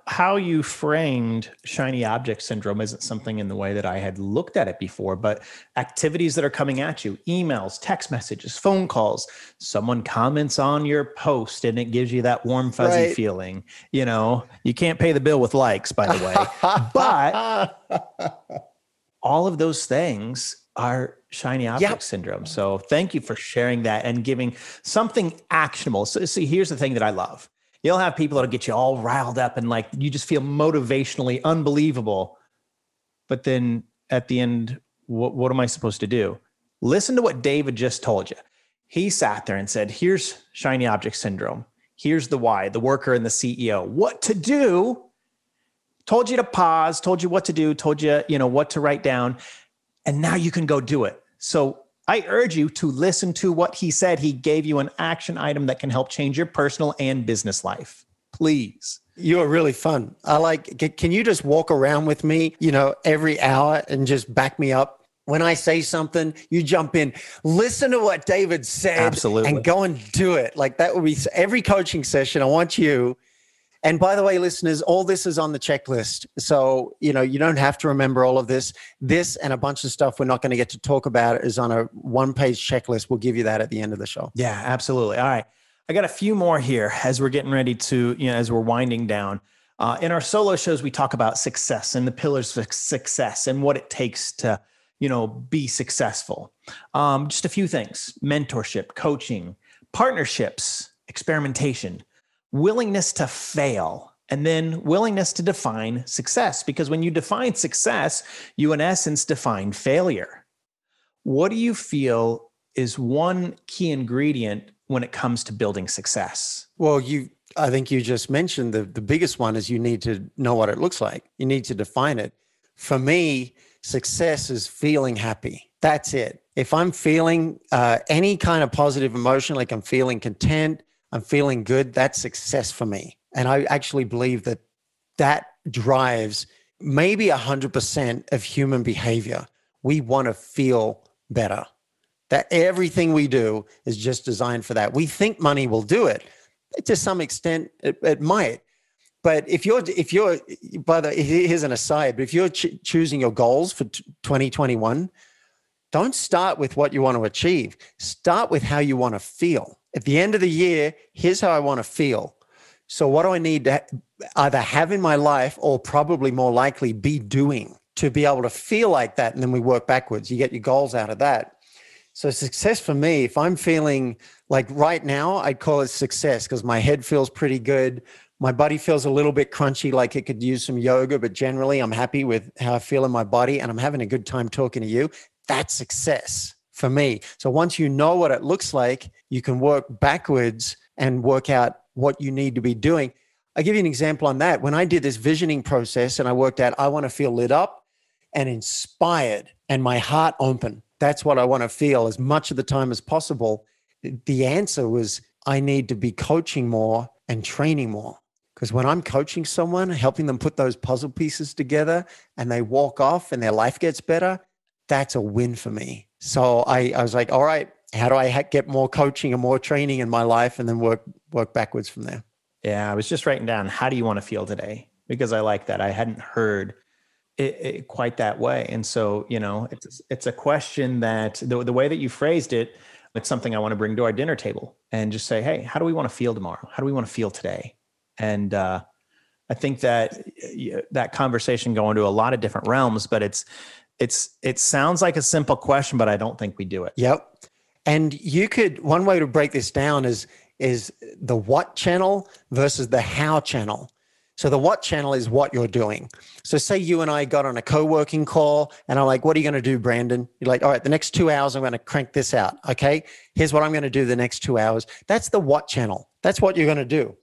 how 0.08 0.38
you 0.38 0.64
framed 0.64 1.52
shiny 1.66 2.04
object 2.04 2.42
syndrome 2.42 2.82
isn't 2.82 3.04
something 3.04 3.38
in 3.38 3.48
the 3.48 3.56
way 3.56 3.74
that 3.74 3.86
I 3.86 4.00
had 4.00 4.18
looked 4.18 4.58
at 4.58 4.68
it 4.68 4.80
before, 4.80 5.16
but 5.16 5.44
activities 5.76 6.34
that 6.34 6.44
are 6.44 6.50
coming 6.50 6.82
at 6.82 7.06
you, 7.06 7.20
emails, 7.28 7.78
text 7.80 8.10
messages, 8.10 8.58
phone 8.58 8.88
calls, 8.88 9.28
someone 9.60 10.02
comments 10.02 10.58
on 10.58 10.88
your 10.88 11.14
post 11.16 11.64
and 11.64 11.78
it 11.78 11.86
gives 11.86 12.12
you 12.12 12.24
that 12.24 12.44
warm 12.44 12.72
fuzzy 12.72 13.08
right. 13.08 13.16
feeling. 13.16 13.64
You 13.92 14.06
know, 14.06 14.46
you 14.64 14.74
can't 14.74 14.98
pay 14.98 15.12
the 15.12 15.20
bill 15.20 15.40
with 15.40 15.54
likes, 15.54 15.92
by 15.92 16.08
the 16.08 16.26
way. 16.26 16.36
but 16.94 17.80
all 19.22 19.46
of 19.46 19.60
those 19.60 19.86
things 19.86 20.56
are 20.76 21.18
shiny 21.30 21.68
object 21.68 21.92
yep. 21.92 22.02
syndrome. 22.02 22.48
So 22.48 22.80
thank 22.80 23.14
you 23.14 23.22
for 23.22 23.36
sharing 23.36 23.84
that 23.84 24.06
and 24.06 24.24
giving 24.24 24.56
something 24.82 25.40
actionable. 25.52 26.08
So 26.08 26.26
see, 26.26 26.48
here's 26.48 26.70
the 26.70 26.78
thing 26.78 26.96
that 26.96 27.04
I 27.04 27.12
love 27.12 27.48
You'll 27.84 28.00
have 28.00 28.16
people 28.16 28.38
that'll 28.38 28.50
get 28.50 28.66
you 28.66 28.74
all 28.74 28.98
riled 28.98 29.38
up 29.38 29.58
and 29.58 29.70
like 29.70 29.88
you 29.98 30.10
just 30.10 30.26
feel 30.26 30.42
motivationally 30.42 31.42
unbelievable. 31.44 32.38
But 33.28 33.44
then 33.44 33.84
at 34.10 34.30
the 34.30 34.40
end, 34.40 34.80
what, 35.06 35.36
what 35.36 35.52
am 35.52 35.60
I 35.60 35.66
supposed 35.66 36.00
to 36.00 36.08
do? 36.08 36.40
Listen 36.82 37.16
to 37.18 37.22
what 37.22 37.42
David 37.42 37.76
just 37.76 38.02
told 38.02 38.30
you. 38.30 38.38
He 38.88 39.10
sat 39.10 39.46
there 39.46 39.58
and 39.58 39.70
said, 39.70 39.92
Here's 39.92 40.38
shiny 40.54 40.88
object 40.88 41.18
syndrome. 41.18 41.66
Here's 41.96 42.28
the 42.28 42.38
why, 42.38 42.70
the 42.70 42.80
worker 42.80 43.14
and 43.14 43.26
the 43.26 43.30
CEO. 43.30 43.86
What 43.86 44.22
to 44.24 44.34
do? 44.34 45.04
Told 46.06 46.30
you 46.30 46.38
to 46.38 46.44
pause, 46.44 47.00
told 47.00 47.24
you 47.24 47.30
what 47.30 47.46
to 47.46 47.54
do, 47.54 47.74
told 47.74 48.02
you, 48.02 48.24
you 48.28 48.38
know, 48.38 48.48
what 48.48 48.72
to 48.72 48.82
write 48.82 49.04
down. 49.04 49.38
And 50.06 50.22
now 50.22 50.36
you 50.36 50.52
can 50.52 50.66
go 50.66 50.82
do 50.82 51.06
it. 51.06 51.22
So 51.38 51.83
I 52.08 52.26
urge 52.28 52.56
you 52.56 52.70
to 52.70 52.92
listen 52.92 53.34
to 53.34 53.52
what 53.52 53.76
he 53.76 53.92
said. 53.92 54.20
He 54.20 54.34
gave 54.34 54.66
you 54.66 54.80
an 54.80 54.90
action 55.00 55.38
item 55.38 55.68
that 55.68 55.80
can 55.80 55.90
help 55.90 56.10
change 56.10 56.38
your 56.38 56.46
personal 56.46 56.94
and 57.00 57.26
business 57.26 57.64
life. 57.64 58.06
Please. 58.34 59.00
You're 59.16 59.48
really 59.48 59.74
fun. 59.74 60.16
I 60.26 60.38
like, 60.38 60.98
can 60.98 61.12
you 61.12 61.24
just 61.24 61.46
walk 61.46 61.70
around 61.72 62.06
with 62.06 62.24
me, 62.24 62.56
you 62.60 62.72
know, 62.72 62.96
every 63.06 63.40
hour 63.40 63.84
and 63.88 64.08
just 64.08 64.34
back 64.34 64.60
me 64.60 64.74
up? 64.74 65.06
When 65.26 65.42
I 65.42 65.54
say 65.54 65.82
something, 65.82 66.34
you 66.50 66.64
jump 66.64 66.96
in, 66.96 67.14
listen 67.46 67.92
to 67.92 68.00
what 68.00 68.26
David 68.26 68.66
said, 68.66 69.00
Absolutely. 69.00 69.52
and 69.52 69.64
go 69.64 69.84
and 69.84 70.12
do 70.12 70.34
it. 70.34 70.58
Like 70.58 70.78
that 70.78 70.94
would 70.94 71.06
be 71.06 71.16
every 71.32 71.62
coaching 71.62 72.04
session. 72.04 72.42
I 72.42 72.46
want 72.46 72.78
you 72.78 73.16
and 73.84 74.00
by 74.00 74.16
the 74.16 74.24
way, 74.24 74.38
listeners, 74.38 74.82
all 74.82 75.04
this 75.04 75.26
is 75.26 75.38
on 75.38 75.52
the 75.52 75.60
checklist. 75.60 76.26
So, 76.40 76.96
you 77.02 77.12
know, 77.12 77.22
you 77.22 77.38
don't 77.38 77.58
have 77.58 77.78
to 77.80 77.90
remember 77.90 78.24
all 78.24 78.40
of 78.40 78.48
this. 78.48 78.72
This 79.02 79.36
and 79.36 79.52
a 79.52 79.58
bunch 79.58 79.84
of 79.84 79.92
stuff 79.92 80.20
we're 80.20 80.26
not 80.26 80.42
going 80.42 80.52
to 80.52 80.58
get 80.58 80.70
to 80.70 80.80
talk 80.80 81.06
about 81.06 81.44
is 81.44 81.60
on 81.60 81.72
a 81.72 81.84
one 81.92 82.34
page 82.34 82.66
checklist. 82.66 83.10
We'll 83.10 83.20
give 83.20 83.36
you 83.36 83.44
that 83.44 83.60
at 83.60 83.70
the 83.70 83.82
end 83.82 83.92
of 83.92 84.00
the 84.00 84.08
show. 84.08 84.32
Yeah, 84.36 84.62
absolutely. 84.64 85.18
All 85.18 85.28
right. 85.28 85.46
I 85.90 85.94
got 85.94 86.06
a 86.06 86.10
few 86.10 86.34
more 86.34 86.60
here 86.60 86.94
as 87.04 87.20
we're 87.20 87.28
getting 87.28 87.52
ready 87.52 87.76
to, 87.76 88.16
you 88.18 88.32
know, 88.32 88.38
as 88.38 88.50
we're 88.50 88.62
winding 88.62 89.06
down. 89.06 89.42
Uh, 89.80 89.98
in 90.02 90.14
our 90.14 90.22
solo 90.22 90.56
shows, 90.56 90.82
we 90.82 90.90
talk 90.90 91.14
about 91.14 91.38
success 91.38 91.96
and 91.96 92.08
the 92.08 92.12
pillars 92.12 92.56
of 92.56 92.72
success 92.72 93.48
and 93.48 93.62
what 93.62 93.76
it 93.76 93.90
takes 93.90 94.32
to, 94.32 94.58
you 95.02 95.10
know, 95.10 95.28
be 95.28 95.68
successful. 95.68 96.54
Um, 96.94 97.28
just 97.28 97.44
a 97.44 97.50
few 97.50 97.68
things: 97.68 98.18
mentorship, 98.24 98.96
coaching, 98.96 99.58
partnerships, 99.92 100.94
experimentation, 101.10 102.02
willingness 102.54 103.12
to 103.12 103.28
fail, 103.28 104.14
and 104.30 104.46
then 104.46 104.82
willingness 104.84 105.34
to 105.34 105.44
define 105.44 106.08
success. 106.08 106.64
Because 106.64 106.90
when 106.90 107.04
you 107.04 107.12
define 107.12 107.56
success, 107.56 108.24
you 108.56 108.72
in 108.72 108.80
essence 108.80 109.26
define 109.26 109.74
failure. 109.74 110.46
What 111.24 111.50
do 111.50 111.58
you 111.58 111.74
feel 111.74 112.52
is 112.76 112.98
one 112.98 113.56
key 113.68 113.92
ingredient 113.92 114.72
when 114.88 115.04
it 115.04 115.12
comes 115.12 115.44
to 115.46 115.54
building 115.54 115.88
success? 115.88 116.68
Well, 116.78 117.02
you 117.02 117.30
I 117.56 117.70
think 117.70 117.92
you 117.92 118.02
just 118.02 118.30
mentioned 118.30 118.74
the 118.74 118.84
the 118.84 119.02
biggest 119.02 119.40
one 119.40 119.56
is 119.56 119.70
you 119.70 119.80
need 119.80 120.02
to 120.04 120.30
know 120.38 120.56
what 120.56 120.70
it 120.70 120.78
looks 120.78 121.02
like. 121.02 121.26
You 121.38 121.46
need 121.46 121.66
to 121.66 121.76
define 121.76 122.20
it. 122.20 122.34
For 122.76 122.98
me, 122.98 123.56
success 123.82 124.50
is 124.50 124.68
feeling 124.68 125.16
happy. 125.16 125.72
That's 125.82 126.14
it. 126.14 126.42
If 126.56 126.74
I'm 126.74 126.92
feeling 126.92 127.60
uh, 127.72 128.00
any 128.10 128.38
kind 128.38 128.64
of 128.64 128.72
positive 128.72 129.16
emotion, 129.16 129.56
like 129.56 129.72
I'm 129.72 129.82
feeling 129.82 130.20
content, 130.20 130.82
I'm 131.14 131.22
feeling 131.22 131.64
good, 131.64 131.94
that's 131.94 132.20
success 132.20 132.72
for 132.72 132.88
me. 132.88 133.18
And 133.36 133.48
I 133.48 133.64
actually 133.66 134.04
believe 134.04 134.44
that 134.46 134.62
that 135.20 135.46
drives 135.70 136.48
maybe 136.82 137.28
100% 137.28 138.34
of 138.34 138.44
human 138.44 138.82
behavior. 138.82 139.46
We 139.84 140.02
want 140.02 140.26
to 140.26 140.34
feel 140.34 141.04
better 141.30 141.66
that 142.32 142.48
everything 142.50 143.14
we 143.14 143.28
do 143.28 143.64
is 143.86 143.96
just 143.96 144.26
designed 144.26 144.66
for 144.66 144.74
that. 144.74 144.92
We 144.92 145.06
think 145.06 145.40
money 145.40 145.68
will 145.68 145.84
do 145.84 146.08
it. 146.08 146.24
To 146.86 146.96
some 146.96 147.22
extent, 147.22 147.70
it, 147.84 147.98
it 148.02 148.20
might. 148.20 148.62
But 149.22 149.48
if 149.48 149.68
you're, 149.68 149.84
if 149.88 150.12
you're, 150.12 150.40
by 150.80 151.00
the, 151.00 151.12
here's 151.12 151.62
an 151.62 151.74
aside, 151.74 152.16
but 152.16 152.24
if 152.24 152.34
you're 152.34 152.50
ch- 152.50 152.82
choosing 152.84 153.22
your 153.22 153.32
goals 153.32 153.72
for 153.72 153.84
t- 153.84 154.04
2021, 154.24 155.12
don't 155.92 156.16
start 156.16 156.58
with 156.58 156.76
what 156.76 156.92
you 156.92 157.04
want 157.04 157.18
to 157.18 157.24
achieve. 157.24 157.78
Start 158.00 158.50
with 158.50 158.64
how 158.64 158.80
you 158.80 158.98
want 158.98 159.14
to 159.14 159.20
feel. 159.20 159.78
At 159.96 160.06
the 160.06 160.18
end 160.18 160.34
of 160.36 160.42
the 160.42 160.50
year, 160.50 160.96
here's 161.14 161.42
how 161.42 161.52
I 161.52 161.60
want 161.60 161.80
to 161.80 161.84
feel. 161.84 162.36
So, 162.88 163.08
what 163.08 163.24
do 163.24 163.30
I 163.30 163.38
need 163.38 163.66
to 163.66 163.84
either 164.36 164.60
have 164.60 164.92
in 164.92 165.02
my 165.02 165.16
life 165.16 165.58
or 165.60 165.80
probably 165.80 166.32
more 166.32 166.52
likely 166.52 166.94
be 166.94 167.20
doing 167.20 167.78
to 167.96 168.10
be 168.10 168.26
able 168.26 168.44
to 168.44 168.50
feel 168.50 168.90
like 168.90 169.16
that? 169.16 169.34
And 169.34 169.42
then 169.42 169.52
we 169.52 169.60
work 169.60 169.88
backwards. 169.88 170.30
You 170.32 170.38
get 170.38 170.52
your 170.52 170.62
goals 170.62 170.96
out 170.96 171.10
of 171.10 171.20
that. 171.20 171.58
So 172.14 172.30
success 172.30 172.80
for 172.80 172.94
me, 172.94 173.24
if 173.24 173.38
I'm 173.38 173.56
feeling 173.56 174.18
like 174.50 174.68
right 174.70 175.04
now, 175.04 175.38
I'd 175.38 175.60
call 175.60 175.82
it 175.82 175.88
success 175.88 176.46
because 176.46 176.64
my 176.64 176.78
head 176.80 177.04
feels 177.04 177.30
pretty 177.30 177.58
good. 177.58 178.04
My 178.40 178.52
body 178.52 178.78
feels 178.78 179.06
a 179.06 179.10
little 179.10 179.32
bit 179.32 179.52
crunchy, 179.52 179.92
like 179.92 180.16
it 180.16 180.24
could 180.24 180.44
use 180.44 180.66
some 180.66 180.78
yoga, 180.78 181.18
but 181.18 181.34
generally 181.34 181.80
I'm 181.80 181.92
happy 181.92 182.24
with 182.24 182.52
how 182.60 182.76
I 182.76 182.80
feel 182.80 183.06
in 183.06 183.12
my 183.12 183.24
body 183.24 183.60
and 183.60 183.72
I'm 183.72 183.78
having 183.78 184.02
a 184.02 184.06
good 184.06 184.26
time 184.28 184.50
talking 184.50 184.84
to 184.84 184.88
you. 184.88 185.10
That's 185.48 185.74
success 185.74 186.53
for 186.74 186.90
me. 186.90 187.22
So 187.38 187.50
once 187.50 187.80
you 187.80 187.88
know 187.88 188.16
what 188.18 188.32
it 188.32 188.44
looks 188.44 188.74
like, 188.74 189.10
you 189.30 189.42
can 189.42 189.60
work 189.60 189.86
backwards 190.00 190.76
and 190.98 191.24
work 191.24 191.50
out 191.50 191.78
what 191.94 192.20
you 192.20 192.32
need 192.32 192.56
to 192.56 192.62
be 192.62 192.76
doing. 192.76 193.14
I'll 193.56 193.64
give 193.64 193.76
you 193.76 193.80
an 193.80 193.86
example 193.86 194.28
on 194.28 194.40
that. 194.40 194.62
When 194.62 194.74
I 194.74 194.84
did 194.86 195.04
this 195.04 195.16
visioning 195.16 195.64
process 195.64 196.20
and 196.20 196.28
I 196.28 196.34
worked 196.34 196.60
out, 196.60 196.74
I 196.78 196.88
want 196.88 197.06
to 197.06 197.10
feel 197.10 197.32
lit 197.32 197.52
up 197.52 197.86
and 198.34 198.50
inspired 198.50 199.50
and 199.70 199.82
my 199.82 200.00
heart 200.00 200.36
open 200.40 200.84
that's 201.04 201.26
what 201.26 201.38
I 201.38 201.44
want 201.44 201.64
to 201.64 201.70
feel 201.70 202.08
as 202.08 202.18
much 202.18 202.50
of 202.50 202.56
the 202.56 202.64
time 202.64 202.90
as 202.90 203.02
possible. 203.02 203.66
The 204.04 204.46
answer 204.46 204.88
was 204.88 205.20
I 205.46 205.60
need 205.60 205.90
to 205.90 205.96
be 205.96 206.14
coaching 206.14 206.70
more 206.70 207.10
and 207.28 207.44
training 207.44 207.92
more. 207.92 208.18
Because 208.56 208.72
when 208.72 208.86
I'm 208.86 209.02
coaching 209.02 209.44
someone, 209.44 209.90
helping 209.90 210.28
them 210.28 210.38
put 210.38 210.56
those 210.56 210.78
puzzle 210.78 211.10
pieces 211.10 211.54
together 211.54 212.06
and 212.38 212.50
they 212.50 212.62
walk 212.62 213.02
off 213.02 213.34
and 213.34 213.44
their 213.44 213.52
life 213.52 213.80
gets 213.80 214.00
better, 214.00 214.40
that's 214.88 215.16
a 215.16 215.22
win 215.22 215.56
for 215.56 215.72
me. 215.72 216.08
So 216.26 216.64
I, 216.66 216.94
I 216.96 217.02
was 217.02 217.14
like, 217.14 217.34
all 217.34 217.44
right, 217.44 217.70
how 217.94 218.08
do 218.08 218.16
I 218.16 218.44
get 218.44 218.66
more 218.66 218.88
coaching 218.88 219.34
and 219.34 219.42
more 219.42 219.60
training 219.60 220.00
in 220.00 220.10
my 220.10 220.24
life 220.24 220.58
and 220.58 220.70
then 220.70 220.80
work 220.80 221.04
work 221.34 221.54
backwards 221.54 221.90
from 221.90 222.04
there? 222.04 222.24
Yeah, 222.64 222.90
I 222.90 222.96
was 222.96 223.10
just 223.10 223.26
writing 223.26 223.46
down 223.46 223.68
how 223.68 223.90
do 223.90 223.98
you 223.98 224.06
want 224.06 224.18
to 224.18 224.22
feel 224.22 224.46
today? 224.46 224.88
Because 225.10 225.34
I 225.34 225.42
like 225.42 225.66
that. 225.66 225.82
I 225.82 225.90
hadn't 225.90 226.22
heard 226.22 226.76
it, 227.38 227.58
it, 227.60 227.88
quite 227.90 228.16
that 228.18 228.40
way. 228.40 228.66
And 228.70 228.86
so, 228.86 229.26
you 229.28 229.42
know, 229.42 229.68
it's 229.70 230.02
it's 230.10 230.26
a 230.26 230.32
question 230.32 231.02
that 231.02 231.44
the 231.46 231.62
the 231.62 231.74
way 231.74 231.90
that 231.90 231.98
you 231.98 232.08
phrased 232.08 232.54
it, 232.54 232.78
it's 233.16 233.28
something 233.28 233.54
I 233.54 233.60
want 233.60 233.74
to 233.74 233.76
bring 233.76 233.98
to 233.98 234.06
our 234.06 234.14
dinner 234.14 234.38
table 234.38 234.78
and 234.94 235.12
just 235.12 235.28
say, 235.28 235.42
hey, 235.42 235.62
how 235.62 235.78
do 235.78 235.86
we 235.86 235.92
want 235.92 236.08
to 236.08 236.16
feel 236.16 236.34
tomorrow? 236.34 236.70
How 236.72 236.80
do 236.80 236.86
we 236.86 236.94
want 236.94 237.06
to 237.06 237.12
feel 237.12 237.32
today? 237.32 237.76
And 238.18 238.54
uh, 238.54 238.82
I 239.50 239.56
think 239.56 239.82
that 239.82 240.26
that 240.92 241.12
conversation 241.12 241.74
go 241.74 241.92
into 241.92 242.06
a 242.06 242.08
lot 242.08 242.34
of 242.34 242.40
different 242.40 242.70
realms, 242.70 243.08
but 243.08 243.22
it's 243.22 243.44
it's 244.04 244.38
it 244.42 244.60
sounds 244.60 245.02
like 245.02 245.16
a 245.16 245.22
simple 245.22 245.56
question, 245.56 245.98
but 245.98 246.10
I 246.10 246.18
don't 246.18 246.38
think 246.38 246.58
we 246.58 246.66
do 246.66 246.84
it. 246.84 246.94
Yep. 246.98 247.26
And 247.86 248.14
you 248.20 248.50
could 248.50 248.84
one 248.84 249.06
way 249.06 249.18
to 249.18 249.26
break 249.26 249.54
this 249.54 249.72
down 249.72 250.04
is 250.04 250.28
is 250.60 250.92
the 251.22 251.38
what 251.38 251.78
channel 251.78 252.30
versus 252.52 252.90
the 252.90 253.02
how 253.02 253.40
channel. 253.40 253.90
So 254.36 254.50
the 254.50 254.60
what 254.60 254.82
channel 254.82 255.14
is 255.14 255.30
what 255.30 255.54
you're 255.54 255.68
doing. 255.68 256.10
So 256.44 256.58
say 256.58 256.78
you 256.78 257.02
and 257.02 257.10
I 257.10 257.24
got 257.24 257.46
on 257.46 257.56
a 257.56 257.62
co-working 257.62 258.26
call 258.26 258.74
and 258.88 259.00
I'm 259.00 259.06
like, 259.06 259.24
what 259.24 259.38
are 259.38 259.40
you 259.40 259.44
going 259.44 259.54
to 259.54 259.62
do, 259.62 259.78
Brandon? 259.78 260.28
You're 260.40 260.50
like, 260.50 260.64
all 260.64 260.72
right, 260.72 260.84
the 260.84 260.90
next 260.90 261.12
two 261.12 261.30
hours, 261.30 261.56
I'm 261.56 261.62
going 261.62 261.74
to 261.74 261.80
crank 261.80 262.14
this 262.14 262.34
out. 262.34 262.58
Okay. 262.68 263.04
Here's 263.36 263.54
what 263.54 263.62
I'm 263.64 263.72
going 263.72 263.84
to 263.84 263.92
do 263.92 264.06
the 264.06 264.16
next 264.16 264.40
two 264.40 264.58
hours. 264.58 264.88
That's 265.08 265.30
the 265.30 265.40
what 265.40 265.68
channel. 265.68 266.10
That's 266.24 266.42
what 266.42 266.58
you're 266.58 266.66
going 266.66 266.78
to 266.78 266.86
do. 266.86 267.16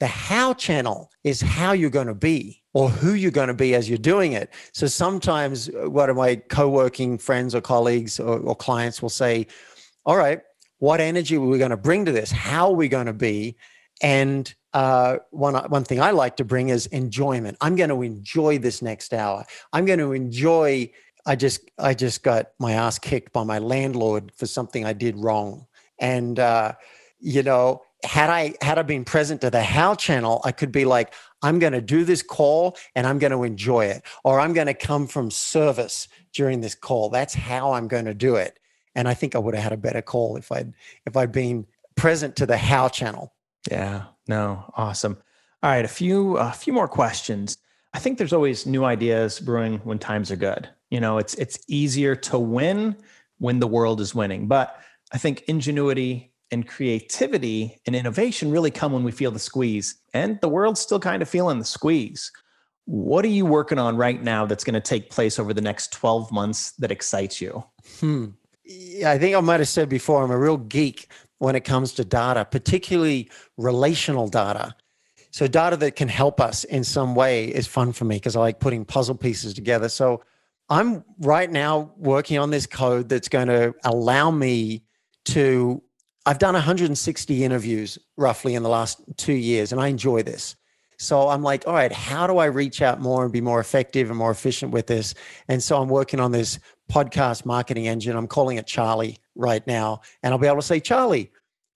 The 0.00 0.06
how 0.06 0.54
channel 0.54 1.10
is 1.24 1.40
how 1.40 1.72
you're 1.72 1.90
going 1.90 2.06
to 2.06 2.14
be 2.14 2.62
or 2.74 2.90
who 2.90 3.14
you're 3.14 3.30
going 3.30 3.48
to 3.48 3.54
be 3.54 3.74
as 3.74 3.88
you're 3.88 3.96
doing 3.96 4.32
it. 4.32 4.52
So 4.72 4.86
sometimes 4.86 5.70
uh, 5.70 5.90
one 5.90 6.10
of 6.10 6.16
my 6.16 6.36
co-working 6.36 7.16
friends 7.16 7.54
or 7.54 7.62
colleagues 7.62 8.20
or, 8.20 8.38
or 8.40 8.54
clients 8.54 9.00
will 9.00 9.08
say, 9.08 9.46
all 10.04 10.16
right, 10.16 10.40
what 10.78 11.00
energy 11.00 11.36
are 11.36 11.40
we 11.40 11.56
going 11.56 11.70
to 11.70 11.76
bring 11.76 12.04
to 12.04 12.12
this? 12.12 12.30
How 12.30 12.68
are 12.68 12.74
we 12.74 12.88
going 12.88 13.06
to 13.06 13.14
be? 13.14 13.56
And 14.02 14.54
uh, 14.74 15.16
one 15.30 15.54
one 15.54 15.84
thing 15.84 16.02
I 16.02 16.10
like 16.10 16.36
to 16.36 16.44
bring 16.44 16.68
is 16.68 16.84
enjoyment. 16.88 17.56
I'm 17.62 17.76
going 17.76 17.88
to 17.88 18.02
enjoy 18.02 18.58
this 18.58 18.82
next 18.82 19.14
hour. 19.14 19.46
I'm 19.72 19.86
going 19.86 20.00
to 20.00 20.12
enjoy. 20.12 20.90
I 21.24 21.34
just 21.34 21.60
I 21.78 21.94
just 21.94 22.22
got 22.22 22.48
my 22.58 22.72
ass 22.72 22.98
kicked 22.98 23.32
by 23.32 23.42
my 23.44 23.58
landlord 23.58 24.32
for 24.36 24.44
something 24.44 24.84
I 24.84 24.92
did 24.92 25.16
wrong, 25.16 25.66
and 25.98 26.38
uh, 26.38 26.74
you 27.18 27.42
know, 27.42 27.82
had 28.04 28.30
I 28.30 28.54
had 28.60 28.78
I 28.78 28.82
been 28.82 29.04
present 29.04 29.40
to 29.40 29.50
the 29.50 29.62
how 29.62 29.94
channel, 29.94 30.40
I 30.44 30.52
could 30.52 30.72
be 30.72 30.84
like, 30.84 31.14
I'm 31.42 31.58
going 31.58 31.72
to 31.72 31.80
do 31.80 32.04
this 32.04 32.22
call 32.22 32.76
and 32.94 33.06
I'm 33.06 33.18
going 33.18 33.32
to 33.32 33.42
enjoy 33.42 33.86
it, 33.86 34.02
or 34.24 34.40
I'm 34.40 34.52
going 34.52 34.66
to 34.66 34.74
come 34.74 35.06
from 35.06 35.30
service 35.30 36.08
during 36.32 36.60
this 36.60 36.74
call. 36.74 37.10
That's 37.10 37.34
how 37.34 37.72
I'm 37.72 37.88
going 37.88 38.04
to 38.04 38.14
do 38.14 38.36
it. 38.36 38.58
And 38.94 39.08
I 39.08 39.14
think 39.14 39.34
I 39.34 39.38
would 39.38 39.54
have 39.54 39.62
had 39.62 39.72
a 39.72 39.78
better 39.78 40.02
call 40.02 40.36
if 40.36 40.52
I'd 40.52 40.72
if 41.06 41.16
I'd 41.16 41.32
been 41.32 41.66
present 41.96 42.36
to 42.36 42.46
the 42.46 42.56
how 42.56 42.88
channel. 42.88 43.32
Yeah, 43.70 44.04
no, 44.28 44.72
awesome. 44.76 45.18
All 45.62 45.70
right, 45.70 45.84
a 45.84 45.88
few 45.88 46.36
a 46.36 46.52
few 46.52 46.72
more 46.72 46.88
questions. 46.88 47.58
I 47.94 47.98
think 47.98 48.18
there's 48.18 48.32
always 48.32 48.66
new 48.66 48.84
ideas 48.84 49.40
brewing 49.40 49.78
when 49.78 49.98
times 49.98 50.30
are 50.30 50.36
good. 50.36 50.68
You 50.90 51.00
know, 51.00 51.18
it's 51.18 51.34
it's 51.34 51.58
easier 51.66 52.14
to 52.14 52.38
win 52.38 52.96
when 53.38 53.58
the 53.58 53.66
world 53.66 54.00
is 54.00 54.14
winning, 54.14 54.48
but 54.48 54.78
I 55.12 55.18
think 55.18 55.42
ingenuity 55.42 56.32
and 56.50 56.66
creativity 56.66 57.78
and 57.86 57.96
innovation 57.96 58.50
really 58.50 58.70
come 58.70 58.92
when 58.92 59.04
we 59.04 59.12
feel 59.12 59.30
the 59.30 59.38
squeeze, 59.38 59.96
and 60.14 60.40
the 60.40 60.48
world's 60.48 60.80
still 60.80 61.00
kind 61.00 61.22
of 61.22 61.28
feeling 61.28 61.58
the 61.58 61.64
squeeze. 61.64 62.30
What 62.84 63.24
are 63.24 63.28
you 63.28 63.44
working 63.44 63.78
on 63.78 63.96
right 63.96 64.22
now 64.22 64.46
that's 64.46 64.62
going 64.62 64.74
to 64.74 64.80
take 64.80 65.10
place 65.10 65.38
over 65.38 65.52
the 65.52 65.60
next 65.60 65.92
12 65.92 66.30
months 66.30 66.72
that 66.72 66.92
excites 66.92 67.40
you? 67.40 67.64
Hmm. 68.00 68.26
Yeah, 68.64 69.10
I 69.10 69.18
think 69.18 69.36
I 69.36 69.40
might 69.40 69.60
have 69.60 69.68
said 69.68 69.88
before, 69.88 70.22
I'm 70.22 70.30
a 70.30 70.38
real 70.38 70.56
geek 70.56 71.08
when 71.38 71.54
it 71.54 71.64
comes 71.64 71.92
to 71.94 72.04
data, 72.04 72.44
particularly 72.44 73.30
relational 73.56 74.28
data. 74.28 74.74
So, 75.30 75.46
data 75.46 75.76
that 75.76 75.96
can 75.96 76.08
help 76.08 76.40
us 76.40 76.64
in 76.64 76.82
some 76.82 77.14
way 77.14 77.46
is 77.46 77.66
fun 77.66 77.92
for 77.92 78.04
me 78.04 78.16
because 78.16 78.36
I 78.36 78.40
like 78.40 78.58
putting 78.58 78.84
puzzle 78.84 79.14
pieces 79.14 79.52
together. 79.52 79.88
So, 79.88 80.22
I'm 80.68 81.04
right 81.20 81.50
now 81.50 81.92
working 81.96 82.38
on 82.38 82.50
this 82.50 82.66
code 82.66 83.08
that's 83.08 83.28
going 83.28 83.48
to 83.48 83.74
allow 83.84 84.30
me 84.30 84.84
to. 85.26 85.82
I've 86.28 86.40
done 86.40 86.54
160 86.54 87.44
interviews 87.44 87.98
roughly 88.16 88.56
in 88.56 88.64
the 88.64 88.68
last 88.68 89.00
two 89.16 89.32
years, 89.32 89.70
and 89.70 89.80
I 89.80 89.86
enjoy 89.86 90.24
this. 90.24 90.56
So 90.98 91.28
I'm 91.28 91.42
like, 91.42 91.68
all 91.68 91.74
right, 91.74 91.92
how 91.92 92.26
do 92.26 92.38
I 92.38 92.46
reach 92.46 92.82
out 92.82 93.00
more 93.00 93.22
and 93.22 93.32
be 93.32 93.40
more 93.40 93.60
effective 93.60 94.08
and 94.10 94.18
more 94.18 94.32
efficient 94.32 94.72
with 94.72 94.88
this? 94.88 95.14
And 95.46 95.62
so 95.62 95.80
I'm 95.80 95.88
working 95.88 96.18
on 96.18 96.32
this 96.32 96.58
podcast 96.90 97.46
marketing 97.46 97.86
engine. 97.86 98.16
I'm 98.16 98.26
calling 98.26 98.56
it 98.56 98.66
Charlie 98.66 99.18
right 99.36 99.64
now. 99.68 100.00
And 100.24 100.32
I'll 100.32 100.38
be 100.38 100.48
able 100.48 100.56
to 100.56 100.62
say, 100.62 100.80
Charlie, 100.80 101.30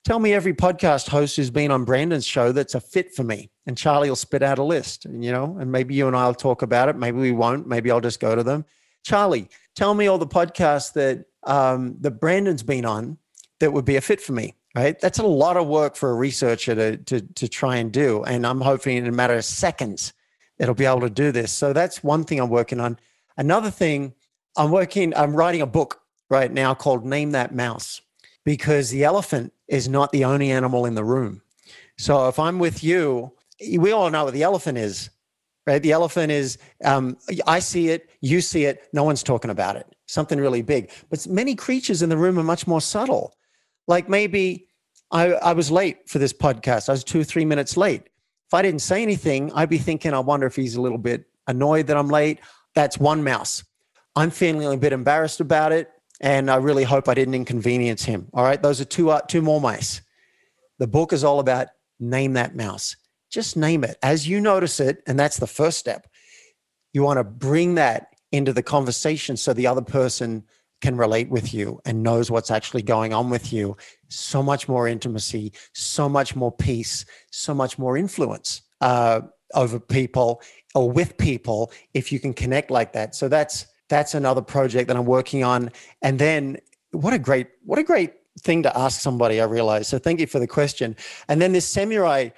tell 0.05 0.19
me 0.19 0.33
every 0.33 0.55
podcast 0.55 1.09
host 1.09 1.37
who's 1.37 1.51
been 1.51 1.71
on 1.71 1.85
Brandon's 1.85 2.27
show 2.27 2.51
that's 2.51 2.75
a 2.75 2.81
fit 2.81 3.15
for 3.15 3.23
me. 3.23 3.51
And 3.67 3.79
Charlie 3.79 4.09
will 4.09 4.17
spit 4.17 4.43
out 4.43 4.59
a 4.59 4.65
list, 4.65 5.05
you 5.05 5.31
know, 5.31 5.59
and 5.61 5.71
maybe 5.71 5.95
you 5.95 6.09
and 6.09 6.17
I'll 6.17 6.35
talk 6.35 6.63
about 6.63 6.89
it. 6.89 6.97
Maybe 6.97 7.19
we 7.19 7.33
won't. 7.33 7.69
Maybe 7.69 7.91
I'll 7.91 8.01
just 8.01 8.19
go 8.19 8.35
to 8.35 8.43
them. 8.43 8.65
Charlie, 9.05 9.49
tell 9.77 9.95
me 9.95 10.09
all 10.09 10.19
the 10.19 10.27
podcasts 10.27 10.93
that 10.95 11.27
um, 11.45 11.97
that 12.01 12.21
Brandon's 12.21 12.63
been 12.63 12.85
on 12.85 13.17
that 13.61 13.73
would 13.73 13.85
be 13.85 13.97
a 13.97 14.01
fit 14.01 14.21
for 14.21 14.33
me. 14.33 14.57
right? 14.75 14.99
That's 15.01 15.19
a 15.19 15.27
lot 15.27 15.57
of 15.57 15.67
work 15.67 15.97
for 15.97 16.11
a 16.11 16.15
researcher 16.15 16.75
to, 16.75 16.97
to, 16.97 17.21
to 17.21 17.49
try 17.49 17.77
and 17.77 17.93
do. 17.93 18.25
And 18.25 18.47
I'm 18.47 18.61
hoping 18.61 18.97
in 18.97 19.07
a 19.07 19.13
matter 19.13 19.35
of 19.35 19.45
seconds, 19.45 20.13
it'll 20.59 20.75
be 20.75 20.85
able 20.87 21.01
to 21.01 21.11
do 21.11 21.33
this. 21.33 21.53
So 21.53 21.73
that's 21.73 22.03
one 22.03 22.25
thing 22.25 22.41
I'm 22.41 22.51
working 22.51 22.81
on. 22.81 22.99
Another 23.37 23.71
thing, 23.71 24.15
I'm 24.57 24.71
working, 24.71 25.15
I'm 25.17 25.35
writing 25.35 25.63
a 25.63 25.67
book 25.67 26.01
right 26.29 26.53
now 26.53 26.75
called 26.75 27.05
Name 27.05 27.33
That 27.33 27.55
Mouse 27.55 28.01
because 28.45 28.91
the 28.91 29.05
elephant 29.05 29.53
is 29.69 29.89
not 29.89 30.13
the 30.13 30.25
only 30.25 30.51
animal 30.51 30.87
in 30.87 30.95
the 30.95 31.05
room. 31.05 31.43
So 31.99 32.29
if 32.29 32.39
I'm 32.39 32.59
with 32.59 32.83
you, 32.83 33.33
we 33.77 33.93
all 33.93 34.11
know 34.11 34.25
what 34.25 34.35
the 34.35 34.43
elephant 34.43 34.79
is, 34.79 35.11
right? 35.67 35.83
The 35.83 35.93
elephant 35.93 36.33
is, 36.33 36.59
um, 36.85 37.19
I 37.47 37.59
see 37.59 37.91
it, 37.91 38.09
you 38.21 38.41
see 38.41 38.65
it, 38.65 38.89
no 38.93 39.05
one's 39.05 39.23
talking 39.23 39.51
about 39.51 39.77
it, 39.77 39.87
something 40.07 40.39
really 40.39 40.63
big. 40.63 40.91
But 41.11 41.27
many 41.27 41.55
creatures 41.55 42.01
in 42.03 42.09
the 42.09 42.17
room 42.17 42.39
are 42.39 42.45
much 42.45 42.67
more 42.67 42.81
subtle. 42.81 43.35
Like 43.91 44.09
maybe 44.09 44.69
I, 45.11 45.33
I 45.33 45.53
was 45.53 45.69
late 45.69 46.09
for 46.09 46.21
this 46.21 46.33
podcast. 46.33 46.89
I 46.89 46.93
was 46.93 47.03
two 47.03 47.21
or 47.23 47.25
three 47.25 47.45
minutes 47.45 47.77
late. 47.77 48.03
If 48.47 48.55
I 48.55 48.63
didn't 48.63 48.83
say 48.83 49.03
anything, 49.03 49.53
I'd 49.53 49.69
be 49.69 49.79
thinking, 49.79 50.15
I 50.15 50.21
wonder 50.21 50.47
if 50.47 50.55
he's 50.55 50.77
a 50.77 50.81
little 50.81 50.97
bit 50.97 51.25
annoyed 51.49 51.89
that 51.89 51.97
I'm 51.97 52.09
late. 52.09 52.39
That's 52.77 52.99
one 52.99 53.25
mouse. 53.25 53.65
I'm 54.15 54.31
feeling 54.31 54.73
a 54.73 54.77
bit 54.77 54.93
embarrassed 54.93 55.41
about 55.41 55.73
it, 55.73 55.91
and 56.21 56.49
I 56.53 56.57
really 56.57 56.85
hope 56.85 57.09
I 57.09 57.15
didn't 57.15 57.35
inconvenience 57.35 58.05
him. 58.05 58.29
All 58.33 58.45
right, 58.45 58.63
those 58.63 58.81
are 58.81 58.85
two 58.85 59.11
uh, 59.11 59.23
two 59.23 59.43
more 59.43 59.61
mice. 59.61 60.03
The 60.79 60.87
book 60.87 61.13
is 61.13 61.25
all 61.25 61.41
about 61.41 61.67
name 61.99 62.35
that 62.35 62.55
mouse. 62.55 62.95
Just 63.29 63.57
name 63.57 63.83
it 63.83 63.97
as 64.05 64.29
you 64.29 64.41
notice 64.41 64.79
it, 64.79 65.03
and 65.09 65.19
that's 65.19 65.39
the 65.39 65.49
first 65.49 65.79
step. 65.79 66.07
You 66.93 67.03
want 67.03 67.19
to 67.19 67.25
bring 67.25 67.75
that 67.75 68.15
into 68.31 68.53
the 68.53 68.63
conversation 68.63 69.37
so 69.37 69.53
the 69.53 69.67
other 69.67 69.83
person 69.83 70.45
can 70.81 70.97
relate 70.97 71.29
with 71.29 71.53
you 71.53 71.81
and 71.85 72.03
knows 72.03 72.31
what's 72.31 72.51
actually 72.51 72.83
going 72.83 73.13
on 73.13 73.31
with 73.31 73.53
you. 73.53 73.77
So 74.09 74.43
much 74.43 74.69
more 74.69 74.89
intimacy, 74.89 75.53
so 75.73 76.09
much 76.09 76.35
more 76.35 76.53
peace, 76.53 77.05
so 77.31 77.55
much 77.55 77.79
more 77.79 77.97
influence 77.97 78.63
uh, 78.81 79.21
over 79.55 79.79
people 79.79 80.43
or 80.75 80.91
with 80.91 81.17
people 81.19 81.73
if 81.95 82.13
you 82.13 82.19
can 82.19 82.33
connect 82.33 82.71
like 82.71 82.93
that. 82.93 83.15
So 83.15 83.29
that's 83.29 83.67
that's 83.89 84.15
another 84.15 84.43
project 84.43 84.89
that 84.89 84.97
I'm 84.97 85.05
working 85.05 85.43
on. 85.45 85.71
And 86.03 86.19
then 86.19 86.59
what 86.93 87.13
a 87.13 87.19
great 87.19 87.49
what 87.65 87.79
a 87.79 87.83
great 87.83 88.15
thing 88.41 88.63
to 88.63 88.79
ask 88.79 89.01
somebody. 89.01 89.41
I 89.41 89.45
realize. 89.45 89.89
So 89.89 89.99
thank 89.99 90.21
you 90.21 90.27
for 90.27 90.39
the 90.39 90.47
question. 90.47 90.97
And 91.29 91.41
then 91.41 91.53
this 91.53 91.67
samurai 91.67 92.31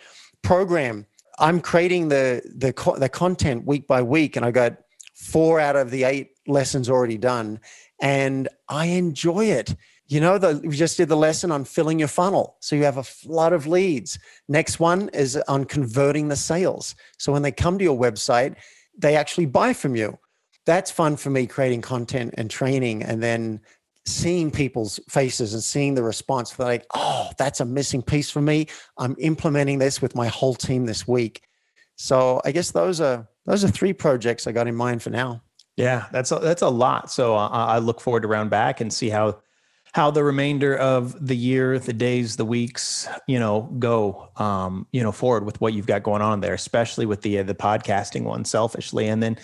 program. 0.43 1.07
I'm 1.38 1.61
creating 1.61 2.09
the 2.09 2.43
the 2.45 2.72
the 2.99 3.09
content 3.09 3.66
week 3.66 3.86
by 3.86 4.03
week, 4.03 4.36
and 4.36 4.45
I 4.45 4.51
got 4.51 4.76
four 5.14 5.61
out 5.61 5.76
of 5.76 5.90
the 5.90 6.05
eight 6.05 6.32
lessons 6.47 6.88
already 6.88 7.18
done 7.18 7.61
and 8.01 8.49
I 8.68 8.86
enjoy 8.86 9.47
it. 9.47 9.74
You 10.07 10.20
know, 10.20 10.36
the, 10.36 10.61
we 10.64 10.76
just 10.76 10.97
did 10.97 11.09
the 11.09 11.16
lesson 11.16 11.51
on 11.51 11.64
filling 11.64 11.99
your 11.99 12.09
funnel. 12.09 12.57
So 12.61 12.76
you 12.76 12.84
have 12.84 12.99
a 12.99 13.03
flood 13.03 13.53
of 13.53 13.66
leads. 13.66 14.18
Next 14.49 14.80
one 14.80 15.09
is 15.11 15.36
on 15.49 15.64
converting 15.64 16.28
the 16.28 16.36
sales. 16.36 16.95
So 17.18 17.32
when 17.32 17.43
they 17.43 17.53
come 17.53 17.78
to 17.78 17.84
your 17.84 17.99
website, 17.99 18.57
they 18.99 19.16
actually 19.16 19.47
buy 19.47 19.72
from 19.72 19.97
you. 19.97 20.18
That's 20.66 20.90
fun 20.90 21.16
for 21.16 21.30
me 21.30 21.47
creating 21.47 21.80
content 21.80 22.34
and 22.36 22.51
training 22.51 23.03
and 23.03 23.22
then 23.22 23.61
seeing 24.05 24.51
people's 24.51 25.01
faces 25.09 25.55
and 25.55 25.62
seeing 25.62 25.95
the 25.95 26.03
response. 26.03 26.53
They're 26.53 26.66
like, 26.66 26.86
oh, 26.95 27.30
that's 27.38 27.61
a 27.61 27.64
missing 27.64 28.03
piece 28.03 28.30
for 28.30 28.43
me. 28.43 28.66
I'm 28.99 29.16
implementing 29.18 29.78
this 29.78 30.03
with 30.03 30.14
my 30.14 30.26
whole 30.26 30.55
team 30.55 30.86
this 30.86 31.07
week. 31.07 31.43
So 31.97 32.40
I 32.45 32.53
guess 32.53 32.72
those 32.72 33.01
are 33.01 33.28
those 33.47 33.64
are 33.64 33.68
three 33.68 33.93
projects 33.93 34.47
I 34.47 34.53
got 34.53 34.68
in 34.68 34.74
mind 34.74 35.03
for 35.03 35.11
now. 35.11 35.43
Yeah, 35.77 36.07
that's 36.12 36.31
a, 36.31 36.39
that's 36.39 36.62
a 36.62 36.68
lot. 36.68 37.11
So 37.11 37.35
uh, 37.35 37.49
I 37.49 37.79
look 37.79 38.01
forward 38.01 38.23
to 38.23 38.29
round 38.29 38.51
back 38.51 38.81
and 38.81 38.93
see 38.93 39.09
how 39.09 39.41
how 39.95 40.11
the 40.11 40.25
remainder 40.25 40.75
of 40.75 41.27
the 41.27 41.37
year, 41.37 41.79
the 41.79 41.93
days, 41.93 42.37
the 42.37 42.47
weeks, 42.47 43.07
you 43.27 43.39
know, 43.39 43.62
go, 43.79 44.31
um, 44.37 44.87
you 44.91 45.03
know, 45.03 45.12
forward 45.12 45.45
with 45.45 45.61
what 45.61 45.75
you've 45.75 45.87
got 45.87 46.03
going 46.03 46.23
on 46.23 46.41
there, 46.41 46.55
especially 46.55 47.05
with 47.05 47.20
the 47.23 47.39
uh, 47.39 47.43
the 47.43 47.55
podcasting 47.55 48.25
one, 48.25 48.45
selfishly, 48.45 49.09
and 49.09 49.23
then. 49.23 49.39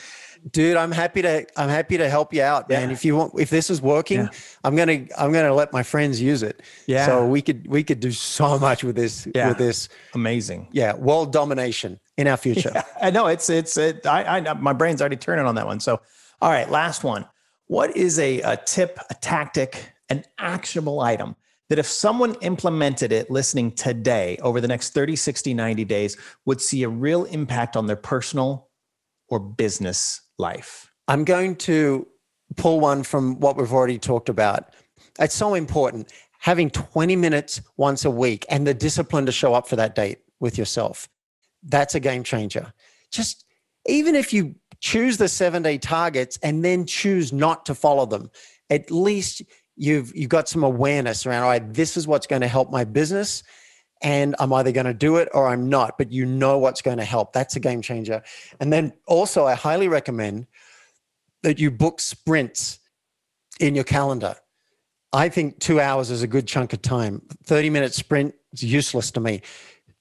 Dude, 0.50 0.76
I'm 0.76 0.92
happy 0.92 1.22
to 1.22 1.46
I'm 1.56 1.68
happy 1.68 1.96
to 1.98 2.08
help 2.08 2.32
you 2.32 2.42
out, 2.42 2.68
man. 2.68 2.88
Yeah. 2.88 2.94
If 2.94 3.04
you 3.04 3.16
want, 3.16 3.32
if 3.38 3.50
this 3.50 3.70
is 3.70 3.82
working, 3.82 4.20
yeah. 4.20 4.28
I'm 4.64 4.76
gonna 4.76 5.06
I'm 5.16 5.32
gonna 5.32 5.54
let 5.54 5.72
my 5.72 5.82
friends 5.82 6.20
use 6.20 6.42
it. 6.42 6.62
Yeah. 6.86 7.06
So 7.06 7.26
we 7.26 7.42
could 7.42 7.66
we 7.66 7.82
could 7.82 8.00
do 8.00 8.12
so 8.12 8.58
much 8.68 8.84
with 8.84 8.96
this 8.96 9.28
yeah. 9.34 9.48
with 9.48 9.58
this. 9.58 9.88
Amazing. 10.14 10.68
Yeah, 10.72 10.94
world 10.96 11.32
domination 11.32 12.00
in 12.16 12.26
our 12.26 12.36
future. 12.36 12.72
Yeah. 12.74 12.84
I 13.00 13.10
know 13.10 13.26
it's 13.26 13.48
it's 13.50 13.76
it, 13.76 14.06
I 14.06 14.38
I 14.38 14.52
my 14.54 14.72
brain's 14.72 15.00
already 15.00 15.16
turning 15.16 15.46
on 15.46 15.54
that 15.56 15.66
one. 15.66 15.80
So 15.80 16.00
all 16.40 16.50
right, 16.50 16.70
last 16.70 17.04
one. 17.04 17.26
What 17.66 17.96
is 17.96 18.18
a, 18.18 18.40
a 18.40 18.56
tip, 18.56 18.98
a 19.10 19.14
tactic, 19.14 19.92
an 20.08 20.24
actionable 20.38 21.00
item 21.00 21.36
that 21.68 21.78
if 21.78 21.86
someone 21.86 22.34
implemented 22.36 23.12
it 23.12 23.30
listening 23.30 23.72
today 23.72 24.38
over 24.42 24.60
the 24.60 24.68
next 24.68 24.94
30, 24.94 25.16
60, 25.16 25.52
90 25.52 25.84
days 25.84 26.16
would 26.46 26.60
see 26.60 26.82
a 26.82 26.88
real 26.88 27.24
impact 27.24 27.76
on 27.76 27.86
their 27.86 27.96
personal 27.96 28.68
or 29.28 29.38
business 29.38 30.22
life? 30.38 30.90
I'm 31.06 31.24
going 31.24 31.56
to 31.56 32.06
pull 32.56 32.80
one 32.80 33.02
from 33.02 33.38
what 33.40 33.56
we've 33.56 33.72
already 33.72 33.98
talked 33.98 34.28
about. 34.28 34.74
It's 35.18 35.34
so 35.34 35.54
important 35.54 36.12
having 36.40 36.70
20 36.70 37.16
minutes 37.16 37.60
once 37.76 38.04
a 38.04 38.10
week 38.10 38.46
and 38.48 38.66
the 38.66 38.74
discipline 38.74 39.26
to 39.26 39.32
show 39.32 39.54
up 39.54 39.68
for 39.68 39.76
that 39.76 39.94
date 39.94 40.18
with 40.40 40.56
yourself. 40.56 41.08
That's 41.62 41.94
a 41.94 42.00
game 42.00 42.22
changer. 42.22 42.72
Just 43.10 43.44
even 43.86 44.14
if 44.14 44.32
you 44.32 44.54
choose 44.80 45.16
the 45.16 45.28
seven 45.28 45.62
day 45.62 45.78
targets 45.78 46.38
and 46.42 46.64
then 46.64 46.86
choose 46.86 47.32
not 47.32 47.66
to 47.66 47.74
follow 47.74 48.06
them. 48.06 48.30
At 48.70 48.90
least 48.90 49.42
you've 49.76 50.14
you've 50.14 50.28
got 50.28 50.48
some 50.48 50.62
awareness 50.62 51.26
around 51.26 51.42
all 51.42 51.48
right, 51.48 51.74
this 51.74 51.96
is 51.96 52.06
what's 52.06 52.26
going 52.26 52.42
to 52.42 52.48
help 52.48 52.70
my 52.70 52.84
business. 52.84 53.42
And 54.00 54.36
I'm 54.38 54.52
either 54.52 54.70
going 54.72 54.86
to 54.86 54.94
do 54.94 55.16
it 55.16 55.28
or 55.32 55.48
I'm 55.48 55.68
not, 55.68 55.98
but 55.98 56.12
you 56.12 56.24
know 56.24 56.58
what's 56.58 56.82
going 56.82 56.98
to 56.98 57.04
help. 57.04 57.32
That's 57.32 57.56
a 57.56 57.60
game 57.60 57.82
changer. 57.82 58.22
And 58.60 58.72
then 58.72 58.92
also, 59.06 59.46
I 59.46 59.54
highly 59.54 59.88
recommend 59.88 60.46
that 61.42 61.58
you 61.58 61.70
book 61.70 62.00
sprints 62.00 62.78
in 63.60 63.74
your 63.74 63.84
calendar. 63.84 64.36
I 65.12 65.28
think 65.28 65.58
two 65.58 65.80
hours 65.80 66.10
is 66.10 66.22
a 66.22 66.26
good 66.26 66.46
chunk 66.46 66.72
of 66.72 66.82
time. 66.82 67.22
30 67.44 67.70
minute 67.70 67.94
sprint 67.94 68.34
is 68.52 68.62
useless 68.62 69.10
to 69.12 69.20
me. 69.20 69.42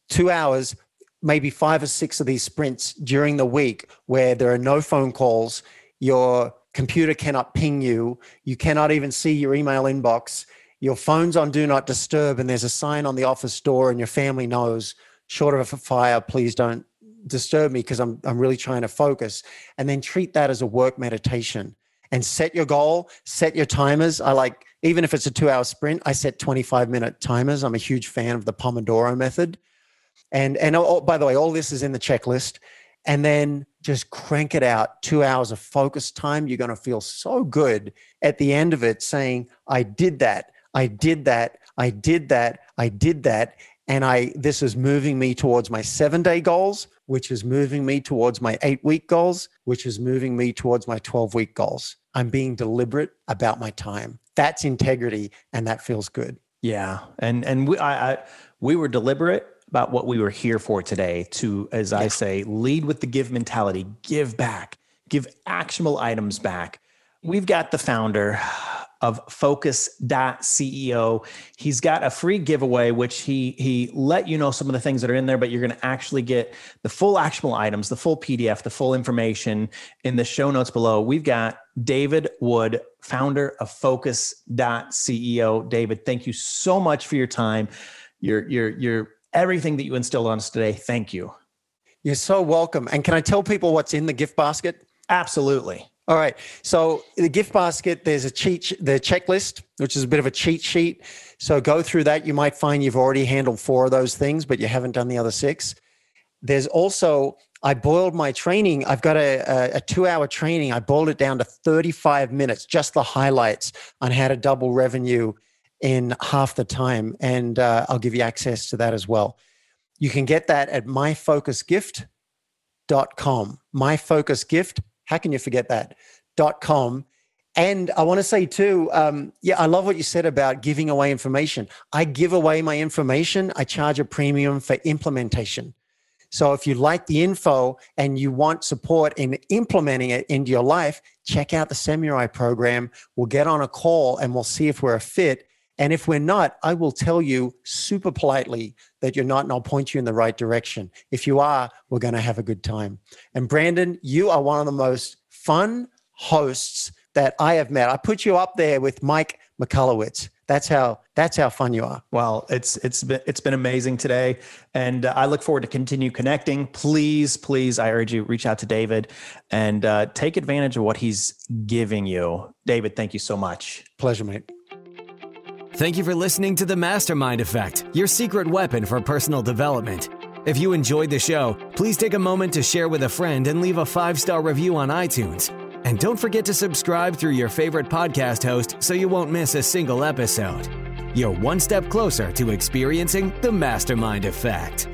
Two 0.10 0.30
hours, 0.30 0.76
maybe 1.22 1.50
five 1.50 1.82
or 1.82 1.88
six 1.88 2.20
of 2.20 2.26
these 2.28 2.44
sprints 2.44 2.94
during 2.94 3.38
the 3.38 3.46
week 3.46 3.90
where 4.06 4.36
there 4.36 4.52
are 4.52 4.58
no 4.58 4.82
phone 4.82 5.12
calls, 5.12 5.64
your 6.00 6.54
computer 6.74 7.14
cannot 7.14 7.54
ping 7.54 7.82
you, 7.82 8.20
you 8.44 8.56
cannot 8.56 8.92
even 8.92 9.12
see 9.12 9.34
your 9.34 9.56
email 9.56 9.84
inbox, 9.84 10.46
your 10.80 10.96
phone's 10.96 11.36
on 11.36 11.52
do 11.52 11.66
not 11.68 11.86
disturb, 11.86 12.40
and 12.40 12.50
there's 12.50 12.64
a 12.64 12.70
sign 12.70 13.06
on 13.06 13.16
the 13.16 13.24
office 13.24 13.60
door, 13.62 13.90
and 13.90 14.00
your 14.00 14.08
family 14.08 14.48
knows, 14.48 14.96
short 15.28 15.56
of 15.56 15.74
a 15.74 15.78
fire, 15.78 16.22
please 16.22 16.56
don't 16.56 16.86
disturb 17.26 17.72
me 17.72 17.80
because 17.80 18.00
I'm, 18.00 18.20
I'm 18.24 18.38
really 18.38 18.58
trying 18.58 18.84
to 18.84 18.88
focus. 18.88 19.44
And 19.78 19.90
then 19.90 20.00
treat 20.00 20.34
that 20.34 20.50
as 20.50 20.62
a 20.62 20.66
work 20.66 20.98
meditation 20.98 21.76
and 22.12 22.26
set 22.26 22.56
your 22.56 22.66
goal, 22.66 23.10
set 23.26 23.56
your 23.56 23.66
timers. 23.66 24.22
I 24.22 24.32
like, 24.32 24.64
even 24.84 25.04
if 25.04 25.14
it's 25.14 25.26
a 25.26 25.32
two 25.32 25.50
hour 25.50 25.66
sprint, 25.66 26.02
I 26.06 26.14
set 26.14 26.40
25 26.40 26.90
minute 26.90 27.20
timers. 27.20 27.64
I'm 27.64 27.76
a 27.76 27.80
huge 27.80 28.08
fan 28.08 28.36
of 28.36 28.46
the 28.46 28.54
Pomodoro 28.54 29.18
method 29.18 29.58
and 30.32 30.58
and 30.58 30.76
oh, 30.76 31.02
by 31.02 31.18
the 31.18 31.26
way, 31.26 31.36
all 31.36 31.52
this 31.52 31.72
is 31.72 31.84
in 31.84 31.92
the 31.92 32.00
checklist. 32.00 32.60
And 33.06 33.24
then 33.24 33.66
just 33.82 34.10
crank 34.10 34.54
it 34.54 34.64
out. 34.64 35.02
Two 35.02 35.24
hours 35.24 35.54
of 35.54 35.60
focus 35.60 36.12
time. 36.12 36.48
You're 36.48 36.58
going 36.58 36.70
to 36.70 36.76
feel 36.76 37.00
so 37.00 37.46
good 37.46 37.94
at 38.22 38.38
the 38.38 38.52
end 38.52 38.74
of 38.74 38.84
it, 38.84 39.02
saying, 39.02 39.48
"I 39.68 39.84
did 39.84 40.20
that. 40.20 40.52
I 40.74 40.88
did 40.88 41.26
that. 41.26 41.60
I 41.78 41.90
did 41.90 42.30
that. 42.30 42.60
I 42.78 42.90
did 42.90 43.24
that." 43.24 43.56
And 43.88 44.04
I 44.04 44.34
this 44.36 44.62
is 44.62 44.76
moving 44.76 45.18
me 45.18 45.34
towards 45.34 45.70
my 45.70 45.82
seven 45.82 46.22
day 46.22 46.42
goals, 46.42 46.88
which 47.06 47.32
is 47.32 47.44
moving 47.44 47.86
me 47.86 48.02
towards 48.02 48.42
my 48.42 48.58
eight 48.62 48.84
week 48.84 49.08
goals, 49.08 49.50
which 49.64 49.86
is 49.86 50.00
moving 50.00 50.36
me 50.36 50.54
towards 50.54 50.88
my 50.88 51.00
12 51.00 51.34
week 51.34 51.56
goals. 51.56 51.96
I'm 52.14 52.30
being 52.30 52.56
deliberate 52.56 53.12
about 53.28 53.60
my 53.60 53.70
time. 53.72 54.20
That's 54.36 54.66
integrity, 54.66 55.32
and 55.54 55.68
that 55.68 55.82
feels 55.82 56.10
good. 56.10 56.38
Yeah, 56.62 57.00
and 57.20 57.46
and 57.46 57.68
we 57.68 57.78
I, 57.78 58.14
I 58.14 58.18
we 58.60 58.76
were 58.76 58.88
deliberate 58.88 59.48
about 59.70 59.92
what 59.92 60.08
we 60.08 60.18
were 60.20 60.30
here 60.30 60.60
for 60.60 60.82
today 60.82 61.28
to, 61.30 61.68
as 61.72 61.92
I 61.92 62.08
say, 62.08 62.44
lead 62.44 62.86
with 62.86 63.02
the 63.02 63.08
give 63.08 63.32
mentality, 63.32 63.86
give 64.02 64.38
back, 64.38 64.78
give 65.10 65.28
actionable 65.46 65.98
items 65.98 66.40
back. 66.40 66.80
We've 67.24 67.46
got 67.46 67.72
the 67.72 67.78
founder 67.78 68.40
of 69.02 69.20
focus.ceo. 69.30 71.26
He's 71.58 71.80
got 71.80 72.04
a 72.04 72.10
free 72.10 72.40
giveaway, 72.40 72.92
which 72.92 73.22
he 73.22 73.52
he 73.52 73.90
let 73.94 74.28
you 74.28 74.38
know 74.38 74.52
some 74.52 74.68
of 74.68 74.74
the 74.74 74.80
things 74.80 75.02
that 75.02 75.10
are 75.10 75.16
in 75.16 75.26
there, 75.26 75.38
but 75.38 75.50
you're 75.50 75.62
going 75.62 75.72
to 75.72 75.86
actually 75.86 76.22
get 76.22 76.54
the 76.84 76.90
full 76.90 77.20
actionable 77.20 77.56
items, 77.56 77.90
the 77.90 77.96
full 77.96 78.18
PDF, 78.18 78.64
the 78.64 78.70
full 78.70 78.94
information 78.94 79.70
in 80.04 80.16
the 80.16 80.26
show 80.26 80.52
notes 80.52 80.70
below. 80.70 81.02
We've 81.02 81.24
got 81.24 81.60
David 81.84 82.30
Wood, 82.40 82.82
founder 83.02 83.56
of 83.60 83.70
focus.ceo. 83.70 85.70
David, 85.70 86.06
thank 86.06 86.28
you 86.28 86.34
so 86.34 86.80
much 86.80 87.08
for 87.08 87.16
your 87.16 87.28
time. 87.28 87.68
Your 88.20 88.48
your 88.50 88.70
your 88.70 89.10
everything 89.34 89.78
that 89.78 89.86
you 89.86 89.96
instilled 89.96 90.28
on 90.28 90.38
us 90.38 90.50
today. 90.50 90.74
Thank 90.74 91.14
you. 91.14 91.34
You're 92.04 92.16
so 92.16 92.42
welcome. 92.42 92.88
And 92.92 93.04
can 93.04 93.14
I 93.14 93.22
tell 93.22 93.44
people 93.44 93.74
what's 93.74 93.94
in 93.94 94.06
the 94.06 94.14
gift 94.14 94.36
basket? 94.36 94.88
Absolutely. 95.10 95.90
All 96.08 96.16
right. 96.16 96.38
So 96.62 97.04
the 97.18 97.28
gift 97.28 97.52
basket, 97.52 98.06
there's 98.06 98.24
a 98.24 98.32
cheat, 98.32 98.72
the 98.80 98.98
checklist, 99.00 99.64
which 99.78 99.98
is 99.98 100.04
a 100.04 100.08
bit 100.08 100.20
of 100.20 100.26
a 100.26 100.32
cheat 100.32 100.64
sheet. 100.64 101.04
So 101.38 101.60
go 101.60 101.82
through 101.82 102.06
that. 102.06 102.26
You 102.26 102.34
might 102.34 102.56
find 102.56 102.82
you've 102.82 102.96
already 102.96 103.26
handled 103.26 103.60
four 103.60 103.84
of 103.86 103.92
those 103.92 104.16
things, 104.16 104.46
but 104.46 104.60
you 104.60 104.68
haven't 104.68 104.94
done 104.94 105.10
the 105.10 105.18
other 105.18 105.32
six. 105.32 105.76
There's 106.42 106.68
also, 106.68 107.36
I 107.62 107.74
boiled 107.74 108.16
my 108.16 108.32
training. 108.32 108.86
I've 108.86 109.02
got 109.02 109.18
a, 109.18 109.40
a, 109.40 109.78
a 109.78 109.82
two 109.82 110.08
hour 110.08 110.28
training. 110.28 110.72
I 110.72 110.80
boiled 110.80 111.10
it 111.10 111.18
down 111.18 111.40
to 111.40 111.44
35 111.44 112.32
minutes, 112.32 112.66
just 112.66 112.94
the 112.94 113.04
highlights 113.04 113.74
on 114.00 114.12
how 114.12 114.30
to 114.30 114.38
double 114.38 114.72
revenue 114.72 115.34
in 115.82 116.16
half 116.22 116.56
the 116.56 116.64
time. 116.64 117.18
And 117.20 117.60
uh, 117.60 117.86
I'll 117.90 118.00
give 118.00 118.16
you 118.16 118.22
access 118.22 118.70
to 118.70 118.78
that 118.78 118.94
as 118.94 119.10
well. 119.10 119.38
You 120.00 120.10
can 120.10 120.24
get 120.24 120.48
that 120.48 120.70
at 120.70 120.86
myfocusgift.com. 120.86 123.60
Myfocusgift 123.76 124.80
how 125.08 125.18
can 125.18 125.32
you 125.32 125.40
forget 125.40 125.68
that? 125.70 125.96
Dot 126.36 126.62
com. 126.62 127.06
And 127.56 127.90
I 127.98 128.04
want 128.04 128.20
to 128.20 128.24
say 128.24 128.46
too, 128.46 128.88
um, 128.94 129.34
yeah, 129.42 129.60
I 129.60 129.66
love 129.66 129.86
what 129.86 129.98
you 129.98 130.04
said 130.04 130.28
about 130.28 130.62
giving 130.62 130.92
away 130.92 131.12
information. 131.12 131.68
I 131.92 132.04
give 132.04 132.32
away 132.32 132.62
my 132.62 132.78
information. 132.78 133.52
I 133.56 133.64
charge 133.64 134.00
a 134.00 134.06
premium 134.06 134.60
for 134.60 134.76
implementation. 134.84 135.74
So 136.30 136.54
if 136.54 136.68
you 136.68 136.76
like 136.76 137.08
the 137.08 137.24
info 137.24 137.80
and 137.98 138.20
you 138.20 138.32
want 138.32 138.64
support 138.64 139.18
in 139.18 139.40
implementing 139.50 140.12
it 140.12 140.28
into 140.28 140.52
your 140.52 140.62
life, 140.62 141.02
check 141.24 141.54
out 141.54 141.70
the 141.70 141.76
Samurai 141.76 142.28
program. 142.28 142.92
We'll 143.16 143.26
get 143.28 143.48
on 143.48 143.62
a 143.62 143.68
call 143.68 144.18
and 144.18 144.36
we'll 144.36 144.44
see 144.44 144.68
if 144.68 144.84
we're 144.84 144.94
a 144.94 145.00
fit. 145.00 145.47
And 145.78 145.94
if 145.94 146.08
we're 146.08 146.20
not, 146.20 146.58
I 146.64 146.74
will 146.74 146.92
tell 146.92 147.22
you 147.22 147.54
super 147.64 148.12
politely 148.12 148.76
that 149.02 149.16
you're 149.16 149.26
not, 149.26 149.46
and 149.46 149.52
I'll 149.52 149.62
point 149.62 149.94
you 149.94 150.00
in 150.00 150.06
the 150.06 150.14
right 150.14 150.36
direction. 150.36 150.92
If 151.12 151.28
you 151.28 151.40
are, 151.40 151.70
we're 151.90 152.00
going 152.00 152.14
to 152.16 152.22
have 152.22 152.40
a 152.40 152.44
good 152.44 152.64
time. 152.64 153.00
And 153.34 153.48
Brandon, 153.48 154.00
you 154.02 154.30
are 154.30 154.42
one 154.42 154.60
of 154.60 154.66
the 154.66 154.72
most 154.72 155.18
fun 155.30 155.88
hosts 156.12 156.92
that 157.14 157.36
I 157.40 157.56
have 157.56 157.72
met. 157.72 157.90
I 157.90 157.98
put 157.98 158.26
you 158.26 158.38
up 158.38 158.56
there 158.58 158.82
with 158.82 159.02
Mike 159.04 159.40
Michalowicz. 159.62 160.30
That's 160.48 160.68
how 160.68 161.00
that's 161.16 161.36
how 161.36 161.50
fun 161.50 161.74
you 161.74 161.84
are. 161.84 162.02
Well, 162.12 162.46
it's 162.50 162.78
it's 162.78 163.04
been 163.04 163.20
it's 163.28 163.42
been 163.42 163.54
amazing 163.54 163.98
today, 163.98 164.40
and 164.74 165.06
uh, 165.06 165.14
I 165.16 165.26
look 165.26 165.44
forward 165.44 165.62
to 165.62 165.68
continue 165.68 166.10
connecting. 166.10 166.68
Please, 166.68 167.36
please, 167.36 167.80
I 167.80 167.92
urge 167.92 168.14
you 168.14 168.24
reach 168.24 168.46
out 168.46 168.58
to 168.60 168.66
David 168.66 169.12
and 169.52 169.84
uh, 169.84 170.06
take 170.14 170.38
advantage 170.38 170.78
of 170.78 170.84
what 170.84 170.98
he's 170.98 171.34
giving 171.66 172.06
you. 172.06 172.54
David, 172.66 172.96
thank 172.96 173.14
you 173.14 173.20
so 173.20 173.36
much. 173.36 173.84
Pleasure, 173.98 174.24
mate. 174.24 174.50
Thank 175.78 175.96
you 175.96 176.04
for 176.04 176.16
listening 176.16 176.56
to 176.56 176.66
The 176.66 176.76
Mastermind 176.76 177.40
Effect, 177.40 177.86
your 177.94 178.08
secret 178.08 178.48
weapon 178.48 178.84
for 178.84 179.00
personal 179.00 179.44
development. 179.44 180.10
If 180.48 180.58
you 180.58 180.74
enjoyed 180.74 181.12
the 181.12 181.20
show, 181.20 181.56
please 181.76 181.98
take 181.98 182.16
a 182.16 182.20
moment 182.20 182.52
to 182.54 182.64
share 182.64 182.90
with 182.90 183.04
a 183.04 183.10
friend 183.10 183.46
and 183.46 183.62
leave 183.62 183.78
a 183.78 183.86
five 183.86 184.20
star 184.20 184.42
review 184.42 184.76
on 184.76 184.90
iTunes. 184.90 185.52
And 185.86 186.00
don't 186.00 186.20
forget 186.20 186.46
to 186.46 186.54
subscribe 186.56 187.16
through 187.16 187.34
your 187.34 187.48
favorite 187.48 187.90
podcast 187.90 188.42
host 188.44 188.78
so 188.80 188.96
you 188.96 189.08
won't 189.08 189.30
miss 189.30 189.54
a 189.54 189.62
single 189.62 190.04
episode. 190.04 190.68
You're 191.14 191.30
one 191.30 191.60
step 191.60 191.90
closer 191.90 192.32
to 192.32 192.50
experiencing 192.50 193.32
the 193.44 193.52
Mastermind 193.52 194.26
Effect. 194.26 194.88